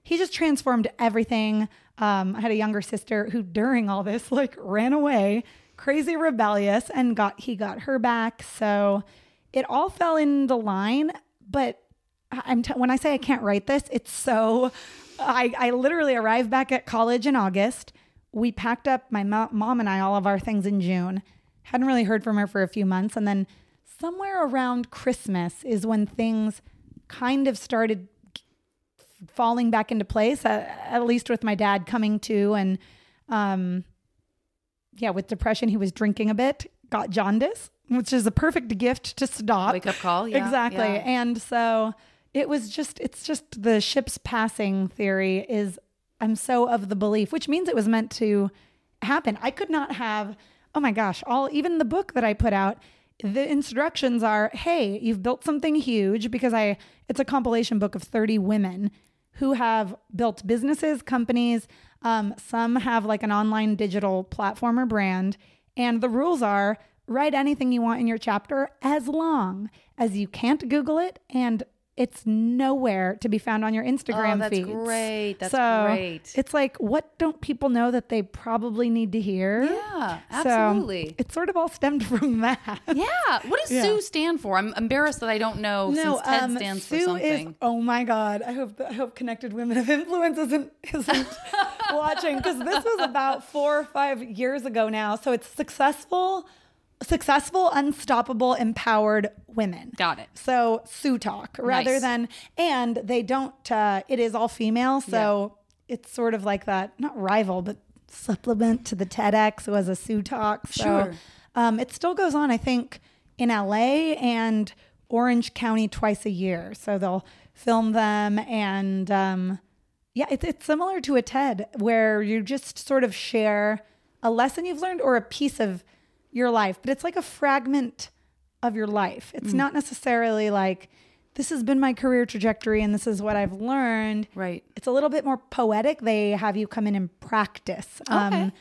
he 0.03 0.19
just 0.19 0.33
transformed 0.33 0.89
everything. 0.99 1.69
Um, 1.99 2.37
I 2.37 2.41
had 2.41 2.51
a 2.51 2.57
younger 2.57 2.83
sister 2.83 3.31
who, 3.31 3.43
during 3.43 3.89
all 3.89 4.03
this, 4.03 4.31
like 4.31 4.55
ran 4.59 4.93
away, 4.93 5.45
crazy 5.77 6.17
rebellious, 6.17 6.91
and 6.91 7.17
got 7.17 7.41
he 7.41 7.57
got 7.57 7.81
her 7.81 7.99
back. 7.99 8.43
So 8.43 9.03
it 9.53 9.65
all 9.69 9.89
fell 9.89 10.17
in 10.17 10.47
the 10.47 10.57
line. 10.57 11.13
But 11.49 11.83
I'm 12.31 12.63
t- 12.63 12.75
when 12.75 12.91
I 12.91 12.97
say 12.97 13.15
I 13.15 13.19
can't 13.19 13.43
write 13.43 13.67
this, 13.67 13.85
it's 13.91 14.11
so. 14.11 14.73
I 15.19 15.55
I 15.59 15.71
literally 15.71 16.15
arrived 16.15 16.51
back 16.51 16.71
at 16.73 16.85
college 16.87 17.27
in 17.27 17.37
August. 17.37 17.93
We 18.33 18.53
packed 18.53 18.87
up 18.87 19.11
my 19.11 19.25
mo- 19.25 19.49
mom 19.51 19.81
and 19.81 19.89
I 19.89 20.01
all 20.01 20.17
of 20.17 20.27
our 20.27 20.39
things 20.39 20.67
in 20.67 20.81
June. 20.81 21.23
Hadn't 21.63 21.87
really 21.87 22.05
heard 22.05 22.23
from 22.23 22.37
her 22.37 22.47
for 22.47 22.63
a 22.63 22.69
few 22.69 22.85
months, 22.85 23.17
and 23.17 23.27
then 23.27 23.47
somewhere 23.99 24.45
around 24.45 24.91
Christmas 24.91 25.65
is 25.65 25.87
when 25.87 26.07
things 26.07 26.61
kind 27.09 27.49
of 27.49 27.57
started 27.57 28.09
falling 29.29 29.71
back 29.71 29.91
into 29.91 30.05
place 30.05 30.45
at, 30.45 30.69
at 30.89 31.05
least 31.05 31.31
with 31.31 31.43
my 31.43 31.55
dad 31.55 31.87
coming 31.87 32.19
to 32.21 32.55
and 32.55 32.79
um 33.29 33.85
yeah 34.99 35.11
with 35.11 35.27
depression 35.27 35.69
he 35.69 35.77
was 35.77 35.91
drinking 35.91 36.31
a 36.31 36.35
bit 36.35 36.71
got 36.91 37.11
jaundice 37.11 37.71
which 37.89 38.13
is 38.13 38.27
a 38.27 38.31
perfect 38.31 38.77
gift 38.79 39.17
to 39.17 39.27
stop. 39.27 39.73
Wake 39.73 39.87
up 39.87 39.95
call, 39.97 40.27
yeah, 40.27 40.45
exactly. 40.45 40.79
yeah. 40.79 41.03
and 41.05 41.41
so 41.41 41.95
it 42.35 42.49
was 42.49 42.69
just 42.69 42.99
it's 43.01 43.23
just 43.23 43.63
the 43.63 43.81
ship's 43.81 44.19
passing 44.19 44.89
theory 44.89 45.47
is 45.49 45.79
i'm 46.21 46.37
so 46.37 46.69
of 46.69 46.89
the 46.89 46.97
belief 46.97 47.33
which 47.33 47.49
means 47.49 47.69
it 47.69 47.75
was 47.75 47.89
meant 47.89 48.11
to 48.11 48.51
happen. 49.03 49.39
I 49.43 49.51
could 49.51 49.71
not 49.71 49.93
have 49.93 50.37
oh 50.75 50.81
my 50.81 50.93
gosh 50.93 51.23
all 51.27 51.49
even 51.53 51.79
the 51.79 51.85
book 51.85 52.13
that 52.15 52.25
i 52.25 52.35
put 52.35 52.53
out 52.53 52.79
the 53.23 53.51
instructions 53.51 54.23
are 54.23 54.51
hey 54.53 54.99
you've 55.01 55.23
built 55.23 55.45
something 55.45 55.75
huge 55.75 56.31
because 56.31 56.53
i 56.53 56.77
it's 57.09 57.21
a 57.21 57.25
compilation 57.25 57.79
book 57.79 57.95
of 57.95 58.03
30 58.03 58.39
women 58.39 58.91
who 59.39 59.55
have 59.55 59.95
built 60.15 60.47
businesses 60.47 61.03
companies 61.03 61.69
Um, 62.03 62.35
some 62.37 62.77
have 62.77 63.05
like 63.05 63.25
an 63.25 63.33
online 63.33 63.75
digital 63.75 64.23
platform 64.23 64.79
or 64.79 64.87
brand, 64.87 65.37
and 65.77 66.01
the 66.01 66.09
rules 66.09 66.43
are 66.43 66.79
write 67.09 67.35
anything 67.35 67.73
you 67.73 67.83
want 67.83 68.01
in 68.01 68.07
your 68.07 68.19
chapter 68.19 68.71
as 68.83 69.09
long 69.09 69.71
as 69.97 70.17
you 70.17 70.29
can't 70.29 70.69
Google 70.69 70.99
it 70.99 71.19
and 71.31 71.63
it's 71.97 72.27
nowhere 72.27 73.17
to 73.23 73.29
be 73.29 73.39
found 73.39 73.65
on 73.65 73.73
your 73.73 73.83
Instagram 73.83 74.35
Oh, 74.35 74.39
that's 74.39 74.55
feeds. 74.55 74.69
great. 74.71 75.37
That's 75.39 75.53
so 75.53 75.85
great. 75.87 76.31
It's 76.35 76.53
like, 76.53 76.77
what 76.77 77.17
don't 77.17 77.41
people 77.41 77.71
know 77.71 77.91
that 77.91 78.11
they 78.11 78.21
probably 78.23 78.91
need 78.91 79.13
to 79.13 79.21
hear? 79.21 79.63
Yeah, 79.65 80.19
So, 80.43 80.49
absolutely. 80.51 81.15
it 81.17 81.33
sort 81.33 81.49
of 81.49 81.57
all 81.57 81.69
stemmed 81.69 82.05
from 82.13 82.41
that. 82.43 82.81
yeah. 82.95 83.07
What 83.47 83.61
does 83.63 83.71
Yeah. 83.73 83.83
Sue 83.83 84.01
stand 84.03 84.41
for? 84.43 84.59
I'm 84.59 84.75
embarrassed 84.75 85.21
that 85.21 85.31
I 85.31 85.39
don't 85.39 85.61
know 85.61 85.95
since 85.95 86.21
TED 86.21 86.43
um, 86.43 86.57
stands 86.57 86.85
Sue 86.85 86.99
for 86.99 87.05
something. 87.05 87.49
Is, 87.49 87.55
oh 87.63 87.81
my 87.81 88.05
God! 88.05 88.43
I 88.43 88.53
hope 88.53 88.79
I 88.81 88.93
hope 88.93 89.15
Connected 89.15 89.53
Women 89.55 89.79
of 89.79 89.89
Influence 89.89 90.37
isn't 90.39 90.73
isn't 90.93 91.29
watching 91.93 92.37
because 92.37 92.59
this 92.59 92.85
was 92.85 93.01
about 93.09 93.43
four 93.45 93.79
or 93.79 93.85
five 93.85 94.23
years 94.23 94.67
ago 94.67 94.89
now. 94.91 95.17
So 95.17 95.33
it's 95.33 95.47
successful, 95.49 96.47
successful, 97.03 97.71
unstoppable, 97.73 98.55
empowered 98.55 99.29
women. 99.47 99.93
Got 99.97 100.19
it. 100.19 100.29
So 100.35 100.83
Sue 100.87 101.19
Talk 101.19 101.57
rather 101.61 101.93
Nice. 101.93 102.01
than 102.01 102.29
and 102.57 102.97
they 103.05 103.23
don't. 103.23 103.71
Uh, 103.71 104.03
it 104.09 104.19
is 104.19 104.35
all 104.35 104.49
female, 104.49 105.01
so 105.01 105.59
it's 105.89 106.11
sort 106.13 106.35
of 106.35 106.45
like 106.45 106.65
that. 106.65 106.99
Not 106.99 107.17
rival, 107.21 107.63
but 107.63 107.77
supplement 108.09 108.87
to 108.87 108.95
the 108.95 109.07
TEDx 109.07 109.69
was 109.69 109.89
a 109.89 109.97
Sue 109.97 110.23
Talk. 110.23 110.67
So 110.69 110.85
Sure. 110.85 111.13
um, 111.55 111.79
it 111.79 111.93
still 111.93 112.15
goes 112.15 112.35
on. 112.35 112.51
I 112.51 112.57
think 112.57 113.01
in 113.39 113.51
LA 113.51 114.15
and 114.15 114.73
Orange 115.09 115.55
County 115.55 115.89
twice 115.89 116.25
a 116.25 116.31
year. 116.31 116.73
So 116.75 116.99
they'll 116.99 117.25
film 117.53 117.93
them 117.93 118.39
and 118.39 119.11
um, 119.11 119.59
yeah, 120.15 120.27
it's 120.31 120.45
it's 120.45 120.65
similar 120.65 121.01
to 121.03 121.17
a 121.17 121.23
TED 121.23 121.69
where 121.79 122.23
you 122.23 122.43
just 122.43 122.79
sort 122.79 123.05
of 123.05 123.15
share 123.15 123.85
a 124.23 124.31
lesson 124.31 124.65
you've 124.65 124.81
learned 124.81 125.01
or 125.03 125.17
a 125.17 125.21
piece 125.21 125.61
of 125.61 125.85
your 126.37 126.51
life, 126.51 126.79
but 126.83 126.91
it's 126.91 127.03
like 127.03 127.17
a 127.17 127.23
fragment 127.23 128.11
of 128.63 128.77
your 128.77 128.87
life. 128.87 129.33
It's 129.35 129.53
not 129.53 129.73
necessarily 129.75 130.51
like 130.51 130.89
this 131.35 131.51
has 131.51 131.63
been 131.63 131.81
my 131.81 131.93
career 131.93 132.25
trajectory 132.27 132.83
and 132.83 132.95
this 132.95 133.07
is 133.07 133.21
what 133.23 133.37
I've 133.37 133.53
learned. 133.53 134.29
Right. 134.35 134.63
It's 134.77 134.87
a 134.87 134.91
little 134.91 135.09
bit 135.11 135.25
more 135.25 135.37
poetic. 135.39 136.01
They 136.01 136.31
have 136.33 136.57
you 136.57 136.67
come 136.67 136.87
in 136.87 136.95
and 136.95 137.21
practice. 137.21 138.01
Um, 138.09 138.33
Okay. 138.35 138.53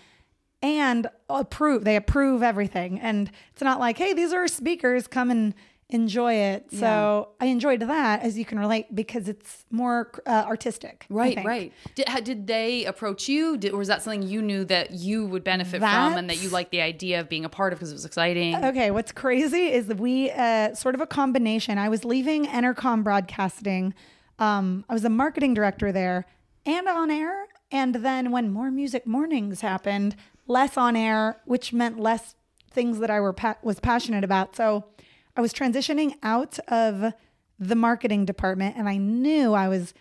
and 0.62 1.08
approve. 1.30 1.84
They 1.86 1.96
approve 1.96 2.44
everything. 2.44 3.00
And 3.00 3.32
it's 3.54 3.62
not 3.62 3.80
like, 3.80 3.98
hey, 3.98 4.14
these 4.14 4.34
are 4.34 4.48
speakers, 4.48 5.08
come 5.08 5.30
and 5.32 5.54
enjoy 5.90 6.34
it. 6.34 6.72
So 6.72 7.30
I 7.40 7.46
enjoyed 7.46 7.82
that, 7.82 8.24
as 8.24 8.38
you 8.38 8.46
can 8.46 8.58
relate, 8.58 8.94
because 8.94 9.28
it's 9.28 9.66
more 9.70 10.12
uh, 10.26 10.44
artistic. 10.48 11.06
Right, 11.10 11.44
right. 11.46 11.72
Did, 11.94 12.10
how, 12.10 12.20
did 12.20 12.48
they 12.48 12.86
approach 12.86 13.28
you? 13.30 13.56
Did, 13.58 13.74
or 13.74 13.78
was 13.78 13.88
that 13.88 14.02
something 14.02 14.24
you 14.24 14.42
knew 14.42 14.66
that 14.66 14.92
you 14.92 15.26
would 15.26 15.44
benefit 15.44 15.80
from 15.80 16.14
and 16.14 16.30
that 16.30 16.42
you 16.42 16.50
liked 16.50 16.72
the 16.72 16.82
idea 16.82 17.20
of 17.20 17.30
being 17.30 17.46
a 17.46 17.50
part 17.50 17.72
of 17.72 17.80
because 17.80 17.92
it 17.92 17.96
was 17.96 18.06
exciting? 18.06 18.56
Okay, 18.66 18.90
what's 18.90 19.12
crazy 19.12 19.72
is 19.72 19.88
that 19.88 20.00
we 20.00 20.32
uh, 20.32 20.74
sort 20.74 20.96
of 20.96 21.02
a 21.02 21.08
combination. 21.08 21.78
I 21.78 21.90
was 21.90 22.04
leaving 22.04 22.46
Entercom 22.46 23.04
Broadcasting. 23.04 23.94
Um, 24.40 24.86
I 24.90 24.94
was 24.94 25.06
a 25.06 25.10
marketing 25.10 25.54
director 25.54 25.92
there 25.92 26.26
and 26.66 26.88
on 26.88 27.12
air. 27.12 27.46
And 27.72 27.96
then 27.96 28.32
when 28.32 28.52
More 28.52 28.72
Music 28.72 29.06
Mornings 29.06 29.62
happened, 29.62 30.16
less 30.48 30.78
on 30.78 30.96
air, 30.96 31.42
which 31.46 31.74
meant 31.74 32.00
less 32.00 32.36
things 32.72 33.00
that 33.00 33.10
I 33.10 33.20
were 33.20 33.34
pa- 33.34 33.58
was 33.64 33.80
passionate 33.80 34.24
about. 34.24 34.56
So 34.56 34.86
I 35.36 35.42
was 35.42 35.54
transitioning 35.54 36.16
out 36.24 36.60
of 36.68 37.14
the 37.60 37.76
marketing 37.76 38.26
department, 38.26 38.76
and 38.78 38.88
I 38.88 38.98
knew 38.98 39.54
I 39.54 39.68
was 39.68 39.94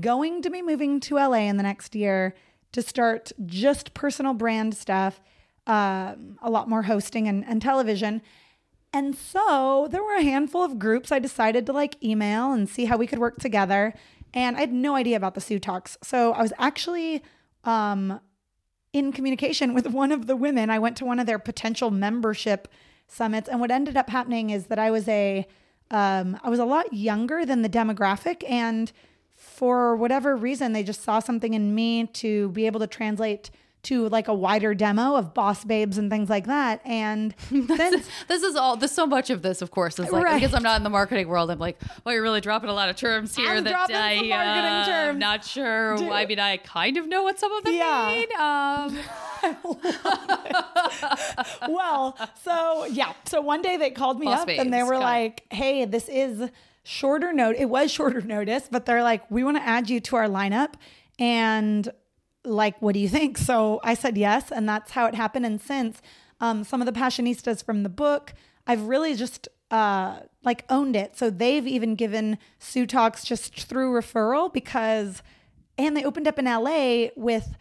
going 0.00 0.42
to 0.42 0.50
be 0.50 0.62
moving 0.62 1.00
to 1.00 1.16
LA 1.16 1.46
in 1.48 1.56
the 1.56 1.62
next 1.62 1.94
year 1.94 2.34
to 2.72 2.82
start 2.82 3.32
just 3.46 3.94
personal 3.94 4.34
brand 4.34 4.76
stuff, 4.76 5.20
um, 5.66 6.38
a 6.42 6.50
lot 6.50 6.68
more 6.68 6.82
hosting 6.82 7.28
and, 7.28 7.44
and 7.46 7.62
television. 7.62 8.22
And 8.92 9.16
so 9.16 9.88
there 9.90 10.02
were 10.02 10.16
a 10.16 10.22
handful 10.22 10.62
of 10.62 10.78
groups 10.78 11.12
I 11.12 11.18
decided 11.18 11.66
to 11.66 11.72
like 11.72 12.02
email 12.02 12.52
and 12.52 12.68
see 12.68 12.86
how 12.86 12.96
we 12.96 13.06
could 13.06 13.18
work 13.18 13.38
together. 13.38 13.94
And 14.34 14.56
I 14.56 14.60
had 14.60 14.72
no 14.72 14.94
idea 14.94 15.16
about 15.16 15.34
the 15.34 15.40
Sue 15.40 15.58
Talks. 15.58 15.96
So 16.02 16.32
I 16.32 16.42
was 16.42 16.52
actually 16.58 17.22
um, 17.64 18.20
in 18.92 19.12
communication 19.12 19.74
with 19.74 19.86
one 19.88 20.12
of 20.12 20.26
the 20.26 20.36
women. 20.36 20.70
I 20.70 20.78
went 20.78 20.96
to 20.98 21.04
one 21.04 21.18
of 21.18 21.26
their 21.26 21.38
potential 21.38 21.90
membership 21.90 22.68
summits, 23.08 23.48
and 23.48 23.60
what 23.60 23.70
ended 23.70 23.96
up 23.96 24.10
happening 24.10 24.50
is 24.50 24.66
that 24.66 24.78
I 24.78 24.90
was 24.90 25.08
a 25.08 25.46
um, 25.90 26.38
I 26.42 26.50
was 26.50 26.58
a 26.58 26.64
lot 26.66 26.92
younger 26.92 27.46
than 27.46 27.62
the 27.62 27.68
demographic, 27.68 28.48
and 28.48 28.92
for 29.34 29.96
whatever 29.96 30.36
reason, 30.36 30.72
they 30.72 30.82
just 30.82 31.02
saw 31.02 31.18
something 31.18 31.54
in 31.54 31.74
me 31.74 32.06
to 32.06 32.50
be 32.50 32.66
able 32.66 32.80
to 32.80 32.86
translate 32.86 33.50
to 33.88 34.08
like 34.08 34.28
a 34.28 34.34
wider 34.34 34.74
demo 34.74 35.14
of 35.16 35.34
boss 35.34 35.64
babes 35.64 35.98
and 35.98 36.10
things 36.10 36.28
like 36.30 36.46
that. 36.46 36.80
And 36.84 37.34
then 37.50 38.02
This 38.28 38.42
is 38.42 38.56
all. 38.56 38.76
There's 38.76 38.90
so 38.92 39.06
much 39.06 39.30
of 39.30 39.42
this, 39.42 39.60
of 39.62 39.70
course. 39.70 39.98
Is 39.98 40.10
like 40.10 40.24
Right. 40.24 40.40
because 40.40 40.54
I'm 40.54 40.62
not 40.62 40.76
in 40.78 40.82
the 40.84 40.90
marketing 40.90 41.28
world. 41.28 41.50
I'm 41.50 41.58
like, 41.58 41.80
well, 42.04 42.12
you're 42.14 42.22
really 42.22 42.40
dropping 42.40 42.70
a 42.70 42.74
lot 42.74 42.88
of 42.88 42.96
terms 42.96 43.36
here 43.36 43.50
I'm 43.50 43.64
that 43.64 43.90
I, 43.90 44.14
marketing 44.16 44.32
uh, 44.32 44.86
terms. 44.86 45.08
I'm 45.10 45.18
not 45.18 45.44
sure. 45.44 45.96
Do- 45.96 46.10
I 46.12 46.26
mean, 46.26 46.38
I 46.38 46.56
kind 46.58 46.96
of 46.96 47.06
know 47.06 47.22
what 47.22 47.38
some 47.38 47.52
of 47.52 47.64
them 47.64 47.74
Yeah. 47.74 48.08
mean. 48.08 48.28
Um, 48.40 48.98
well, 51.68 52.16
so 52.42 52.84
yeah. 52.86 53.12
So 53.26 53.40
one 53.40 53.62
day 53.62 53.76
they 53.76 53.90
called 53.90 54.18
me 54.18 54.26
Boss 54.26 54.40
up 54.40 54.48
and 54.48 54.72
they 54.72 54.82
were 54.82 54.98
like, 54.98 55.44
"Hey, 55.50 55.84
this 55.84 56.08
is 56.08 56.50
shorter 56.82 57.32
note. 57.32 57.56
It 57.58 57.66
was 57.66 57.90
shorter 57.90 58.20
notice, 58.36 58.68
but 58.70 58.86
they're 58.86 59.02
like, 59.02 59.30
we 59.30 59.44
want 59.44 59.56
to 59.56 59.62
add 59.62 59.88
you 59.90 60.00
to 60.00 60.16
our 60.16 60.26
lineup, 60.26 60.74
and 61.18 61.88
like, 62.48 62.80
what 62.80 62.94
do 62.94 63.00
you 63.00 63.08
think?" 63.08 63.38
So 63.38 63.80
I 63.84 63.94
said 63.94 64.16
yes, 64.16 64.50
and 64.50 64.68
that's 64.68 64.92
how 64.92 65.06
it 65.06 65.14
happened. 65.14 65.46
And 65.46 65.60
since 65.60 66.00
um, 66.40 66.64
some 66.64 66.80
of 66.80 66.86
the 66.86 66.92
passionistas 66.92 67.64
from 67.64 67.82
the 67.82 67.88
book, 67.88 68.34
I've 68.66 68.82
really 68.82 69.14
just 69.14 69.48
uh, 69.70 70.20
like 70.44 70.64
owned 70.68 70.96
it. 70.96 71.16
So 71.16 71.30
they've 71.30 71.66
even 71.66 71.94
given 71.94 72.38
Sue 72.58 72.86
Talks 72.86 73.24
just 73.24 73.54
through 73.54 73.92
referral 73.92 74.52
because, 74.52 75.22
and 75.76 75.96
they 75.96 76.04
opened 76.04 76.28
up 76.28 76.38
in 76.38 76.46
LA 76.46 77.08
with 77.16 77.56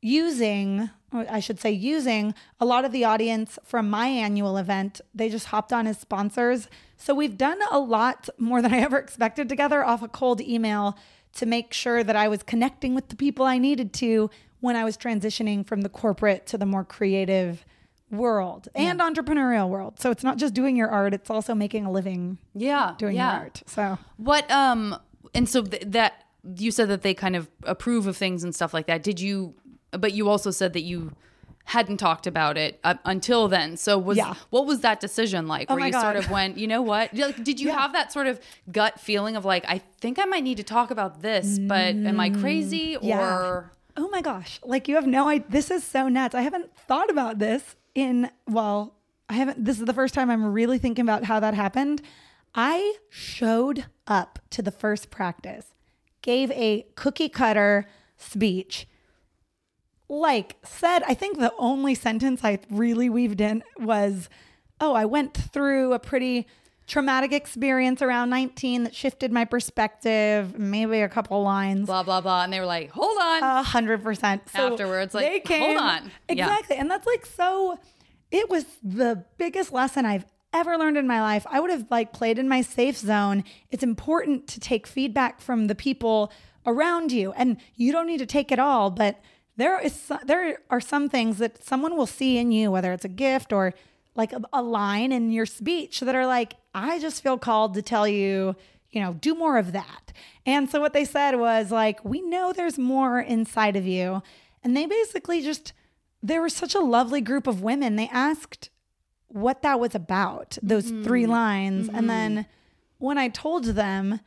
using 0.00 0.90
I 1.12 1.40
should 1.40 1.60
say 1.60 1.70
using 1.70 2.34
a 2.58 2.64
lot 2.64 2.84
of 2.84 2.92
the 2.92 3.04
audience 3.04 3.58
from 3.64 3.90
my 3.90 4.06
annual 4.06 4.56
event. 4.56 5.00
They 5.14 5.28
just 5.28 5.46
hopped 5.46 5.72
on 5.72 5.86
as 5.86 5.98
sponsors. 5.98 6.68
So 6.96 7.14
we've 7.14 7.36
done 7.36 7.58
a 7.70 7.78
lot 7.78 8.28
more 8.38 8.62
than 8.62 8.72
I 8.72 8.78
ever 8.80 8.98
expected 8.98 9.48
together 9.48 9.84
off 9.84 10.02
a 10.02 10.08
cold 10.08 10.40
email 10.40 10.96
to 11.34 11.46
make 11.46 11.72
sure 11.72 12.04
that 12.04 12.16
I 12.16 12.28
was 12.28 12.42
connecting 12.42 12.94
with 12.94 13.08
the 13.08 13.16
people 13.16 13.46
I 13.46 13.58
needed 13.58 13.92
to 13.94 14.30
when 14.60 14.76
I 14.76 14.84
was 14.84 14.96
transitioning 14.96 15.66
from 15.66 15.80
the 15.80 15.88
corporate 15.88 16.46
to 16.46 16.58
the 16.58 16.66
more 16.66 16.84
creative 16.84 17.64
world 18.10 18.68
and 18.74 19.00
entrepreneurial 19.00 19.68
world. 19.68 19.98
So 19.98 20.10
it's 20.10 20.22
not 20.22 20.36
just 20.36 20.52
doing 20.54 20.76
your 20.76 20.90
art, 20.90 21.14
it's 21.14 21.30
also 21.30 21.54
making 21.54 21.86
a 21.86 21.90
living 21.90 22.38
yeah, 22.54 22.94
doing 22.98 23.16
yeah. 23.16 23.32
your 23.32 23.42
art. 23.44 23.62
So 23.66 23.98
What 24.18 24.50
um 24.50 24.96
and 25.34 25.48
so 25.48 25.62
th- 25.62 25.84
that 25.86 26.24
you 26.56 26.70
said 26.70 26.88
that 26.88 27.02
they 27.02 27.14
kind 27.14 27.34
of 27.34 27.48
approve 27.62 28.06
of 28.06 28.16
things 28.16 28.44
and 28.44 28.54
stuff 28.54 28.74
like 28.74 28.86
that. 28.86 29.02
Did 29.02 29.20
you 29.20 29.54
but 29.92 30.12
you 30.12 30.28
also 30.28 30.50
said 30.50 30.74
that 30.74 30.82
you 30.82 31.12
hadn't 31.64 31.98
talked 31.98 32.26
about 32.26 32.56
it 32.58 32.80
up 32.82 32.98
until 33.04 33.48
then. 33.48 33.76
So 33.76 33.96
was 33.98 34.16
Yeah. 34.18 34.34
what 34.50 34.66
was 34.66 34.80
that 34.80 35.00
decision 35.00 35.46
like 35.46 35.70
Oh 35.70 35.74
where 35.76 35.86
you 35.86 35.92
sort 35.92 36.16
of 36.16 36.30
went, 36.30 36.58
you 36.58 36.66
know 36.66 36.82
what? 36.82 37.14
Like, 37.14 37.42
did 37.44 37.60
you 37.60 37.68
Yeah. 37.68 37.78
have 37.80 37.92
that 37.92 38.12
sort 38.12 38.26
of 38.26 38.40
gut 38.70 38.98
feeling 39.00 39.36
of 39.36 39.44
like 39.44 39.64
I 39.68 39.78
think 40.00 40.18
I 40.18 40.24
might 40.24 40.42
need 40.42 40.56
to 40.56 40.64
talk 40.64 40.90
about 40.90 41.22
this, 41.22 41.58
but 41.58 41.96
am 41.96 42.18
I 42.20 42.30
mm, 42.30 42.40
crazy 42.40 42.96
or 42.96 43.72
Oh 43.96 44.08
my 44.08 44.22
gosh. 44.22 44.58
Like 44.64 44.88
you 44.88 44.94
have 44.94 45.06
no 45.06 45.28
idea. 45.28 45.46
This 45.50 45.70
is 45.70 45.84
so 45.84 46.08
nuts. 46.08 46.34
I 46.34 46.40
haven't 46.42 46.74
thought 46.76 47.10
about 47.10 47.38
this 47.38 47.76
in, 47.94 48.30
well, 48.48 48.94
I 49.28 49.34
haven't, 49.34 49.62
this 49.64 49.78
is 49.78 49.84
the 49.84 49.92
first 49.94 50.14
time 50.14 50.30
I'm 50.30 50.44
really 50.52 50.78
thinking 50.78 51.04
about 51.04 51.24
how 51.24 51.40
that 51.40 51.52
happened. 51.54 52.00
I 52.54 52.96
showed 53.10 53.84
up 54.06 54.38
to 54.50 54.62
the 54.62 54.70
first 54.70 55.10
practice, 55.10 55.66
gave 56.22 56.50
a 56.52 56.86
cookie 56.96 57.28
cutter 57.28 57.86
speech, 58.16 58.86
like 60.12 60.56
said, 60.62 61.02
I 61.04 61.14
think 61.14 61.38
the 61.38 61.52
only 61.58 61.94
sentence 61.94 62.42
I 62.44 62.58
really 62.70 63.08
weaved 63.08 63.40
in 63.40 63.62
was, 63.78 64.28
oh, 64.78 64.92
I 64.92 65.06
went 65.06 65.32
through 65.34 65.94
a 65.94 65.98
pretty 65.98 66.46
traumatic 66.86 67.32
experience 67.32 68.02
around 68.02 68.28
19 68.28 68.82
that 68.84 68.94
shifted 68.94 69.32
my 69.32 69.46
perspective, 69.46 70.58
maybe 70.58 71.00
a 71.00 71.08
couple 71.08 71.42
lines. 71.42 71.86
blah 71.86 72.02
blah 72.02 72.20
blah 72.20 72.44
and 72.44 72.52
they 72.52 72.60
were 72.60 72.66
like, 72.66 72.90
"Hold 72.90 73.16
on." 73.22 73.42
A 73.42 73.62
hundred 73.62 74.02
percent. 74.02 74.42
Afterwards, 74.54 75.14
like, 75.14 75.24
they 75.24 75.40
came, 75.40 75.62
hold 75.62 75.78
on. 75.78 76.04
Yeah. 76.28 76.44
Exactly. 76.44 76.76
And 76.76 76.90
that's 76.90 77.06
like 77.06 77.24
so 77.24 77.78
it 78.30 78.50
was 78.50 78.66
the 78.82 79.24
biggest 79.38 79.72
lesson 79.72 80.04
I've 80.04 80.26
ever 80.52 80.76
learned 80.76 80.98
in 80.98 81.06
my 81.06 81.22
life. 81.22 81.46
I 81.50 81.58
would 81.60 81.70
have 81.70 81.86
like 81.90 82.12
played 82.12 82.38
in 82.38 82.48
my 82.48 82.60
safe 82.60 82.98
zone. 82.98 83.44
It's 83.70 83.82
important 83.82 84.46
to 84.48 84.60
take 84.60 84.86
feedback 84.86 85.40
from 85.40 85.68
the 85.68 85.74
people 85.74 86.30
around 86.66 87.12
you. 87.12 87.32
And 87.32 87.56
you 87.76 87.92
don't 87.92 88.06
need 88.06 88.18
to 88.18 88.26
take 88.26 88.52
it 88.52 88.58
all, 88.58 88.90
but 88.90 89.18
there 89.56 89.80
is 89.80 90.10
there 90.24 90.58
are 90.70 90.80
some 90.80 91.08
things 91.08 91.38
that 91.38 91.64
someone 91.64 91.96
will 91.96 92.06
see 92.06 92.38
in 92.38 92.52
you, 92.52 92.70
whether 92.70 92.92
it's 92.92 93.04
a 93.04 93.08
gift 93.08 93.52
or 93.52 93.74
like 94.14 94.32
a, 94.32 94.40
a 94.52 94.62
line 94.62 95.12
in 95.12 95.30
your 95.30 95.46
speech 95.46 96.00
that 96.00 96.14
are 96.14 96.26
like, 96.26 96.54
I 96.74 96.98
just 96.98 97.22
feel 97.22 97.38
called 97.38 97.74
to 97.74 97.82
tell 97.82 98.06
you, 98.06 98.56
you 98.90 99.00
know, 99.00 99.14
do 99.14 99.34
more 99.34 99.56
of 99.58 99.72
that. 99.72 100.12
And 100.44 100.68
so 100.70 100.80
what 100.80 100.92
they 100.92 101.04
said 101.04 101.38
was 101.38 101.70
like, 101.70 102.04
we 102.04 102.20
know 102.20 102.52
there's 102.52 102.78
more 102.78 103.20
inside 103.20 103.76
of 103.76 103.86
you. 103.86 104.22
And 104.62 104.76
they 104.76 104.86
basically 104.86 105.42
just, 105.42 105.72
they 106.22 106.38
were 106.38 106.48
such 106.48 106.74
a 106.74 106.80
lovely 106.80 107.20
group 107.20 107.46
of 107.46 107.62
women. 107.62 107.96
They 107.96 108.08
asked 108.08 108.70
what 109.28 109.62
that 109.62 109.80
was 109.80 109.94
about, 109.94 110.58
those 110.62 110.90
three 110.90 111.22
mm-hmm. 111.22 111.32
lines. 111.32 111.88
And 111.88 111.96
mm-hmm. 111.96 112.06
then 112.06 112.46
when 112.98 113.18
I 113.18 113.28
told 113.28 113.64
them, 113.64 114.20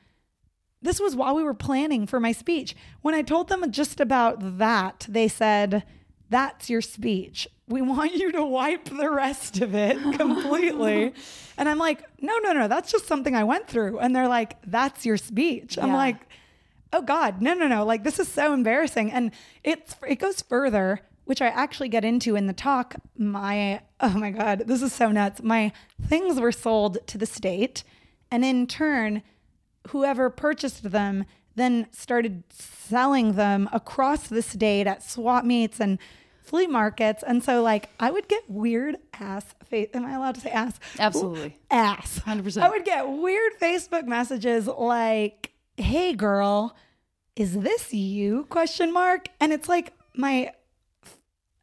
this 0.86 1.00
was 1.00 1.16
while 1.16 1.36
we 1.36 1.44
were 1.44 1.54
planning 1.54 2.08
for 2.08 2.20
my 2.20 2.32
speech. 2.32 2.76
When 3.02 3.14
I 3.16 3.22
told 3.22 3.50
them 3.50 3.70
just 3.72 4.00
about 4.00 4.58
that, 4.60 5.06
they 5.10 5.28
said, 5.28 5.84
That's 6.30 6.70
your 6.70 6.82
speech. 6.82 7.48
We 7.68 7.82
want 7.82 8.14
you 8.16 8.32
to 8.34 8.46
wipe 8.46 8.86
the 8.86 9.10
rest 9.10 9.60
of 9.62 9.74
it 9.74 9.98
completely. 10.18 11.14
and 11.58 11.68
I'm 11.68 11.78
like, 11.80 12.04
No, 12.22 12.38
no, 12.40 12.54
no, 12.54 12.68
that's 12.68 12.92
just 12.92 13.08
something 13.08 13.36
I 13.36 13.44
went 13.44 13.68
through. 13.68 14.00
And 14.00 14.16
they're 14.16 14.28
like, 14.28 14.58
That's 14.66 15.06
your 15.06 15.18
speech. 15.18 15.78
I'm 15.78 15.90
Yeah. 15.90 15.96
like, 15.96 16.18
Oh 16.94 17.02
God, 17.02 17.42
no, 17.42 17.54
no, 17.54 17.68
no. 17.68 17.84
Like, 17.84 18.04
this 18.04 18.20
is 18.20 18.28
so 18.28 18.54
embarrassing. 18.54 19.12
And 19.12 19.32
it's, 19.64 19.96
it 20.08 20.16
goes 20.20 20.42
further, 20.42 21.02
which 21.26 21.42
I 21.42 21.48
actually 21.48 21.90
get 21.90 22.06
into 22.06 22.36
in 22.38 22.48
the 22.48 22.54
talk. 22.54 22.96
My, 23.18 23.82
oh 24.00 24.18
my 24.18 24.30
God, 24.32 24.64
this 24.68 24.82
is 24.82 24.94
so 24.94 25.12
nuts. 25.12 25.42
My 25.44 25.74
things 26.08 26.40
were 26.40 26.54
sold 26.54 27.00
to 27.08 27.18
the 27.18 27.26
state. 27.26 27.84
And 28.32 28.46
in 28.46 28.66
turn, 28.68 29.24
whoever 29.90 30.30
purchased 30.30 30.92
them 30.92 31.26
then 31.56 31.88
started 31.92 32.44
selling 32.50 33.34
them 33.34 33.70
across 33.72 34.28
the 34.28 34.42
state 34.42 34.88
at 34.88 35.02
swap 35.02 35.46
meets 35.46 35.80
and 35.80 35.98
flea 36.44 36.68
markets. 36.68 37.24
And 37.26 37.42
so, 37.44 37.62
like, 37.64 37.90
I 38.00 38.12
would 38.12 38.28
get 38.28 38.44
weird 38.50 38.98
ass 39.14 39.46
face. 39.64 39.90
Am 39.94 40.06
I 40.06 40.14
allowed 40.14 40.36
to 40.36 40.42
say 40.42 40.52
ass? 40.52 40.80
Absolutely. 41.00 41.58
Ass. 41.72 42.20
100%. 42.26 42.62
I 42.62 42.70
would 42.70 42.86
get 42.86 43.08
weird 43.08 43.54
Facebook 43.60 44.06
messages 44.06 44.68
like, 44.68 45.52
"Hey, 45.78 46.14
girl, 46.14 46.76
is 47.36 47.54
this 47.60 47.94
you?" 47.94 48.46
Question 48.50 48.94
mark. 48.94 49.28
And 49.40 49.54
it's 49.54 49.70
like 49.70 49.94
my. 50.14 50.52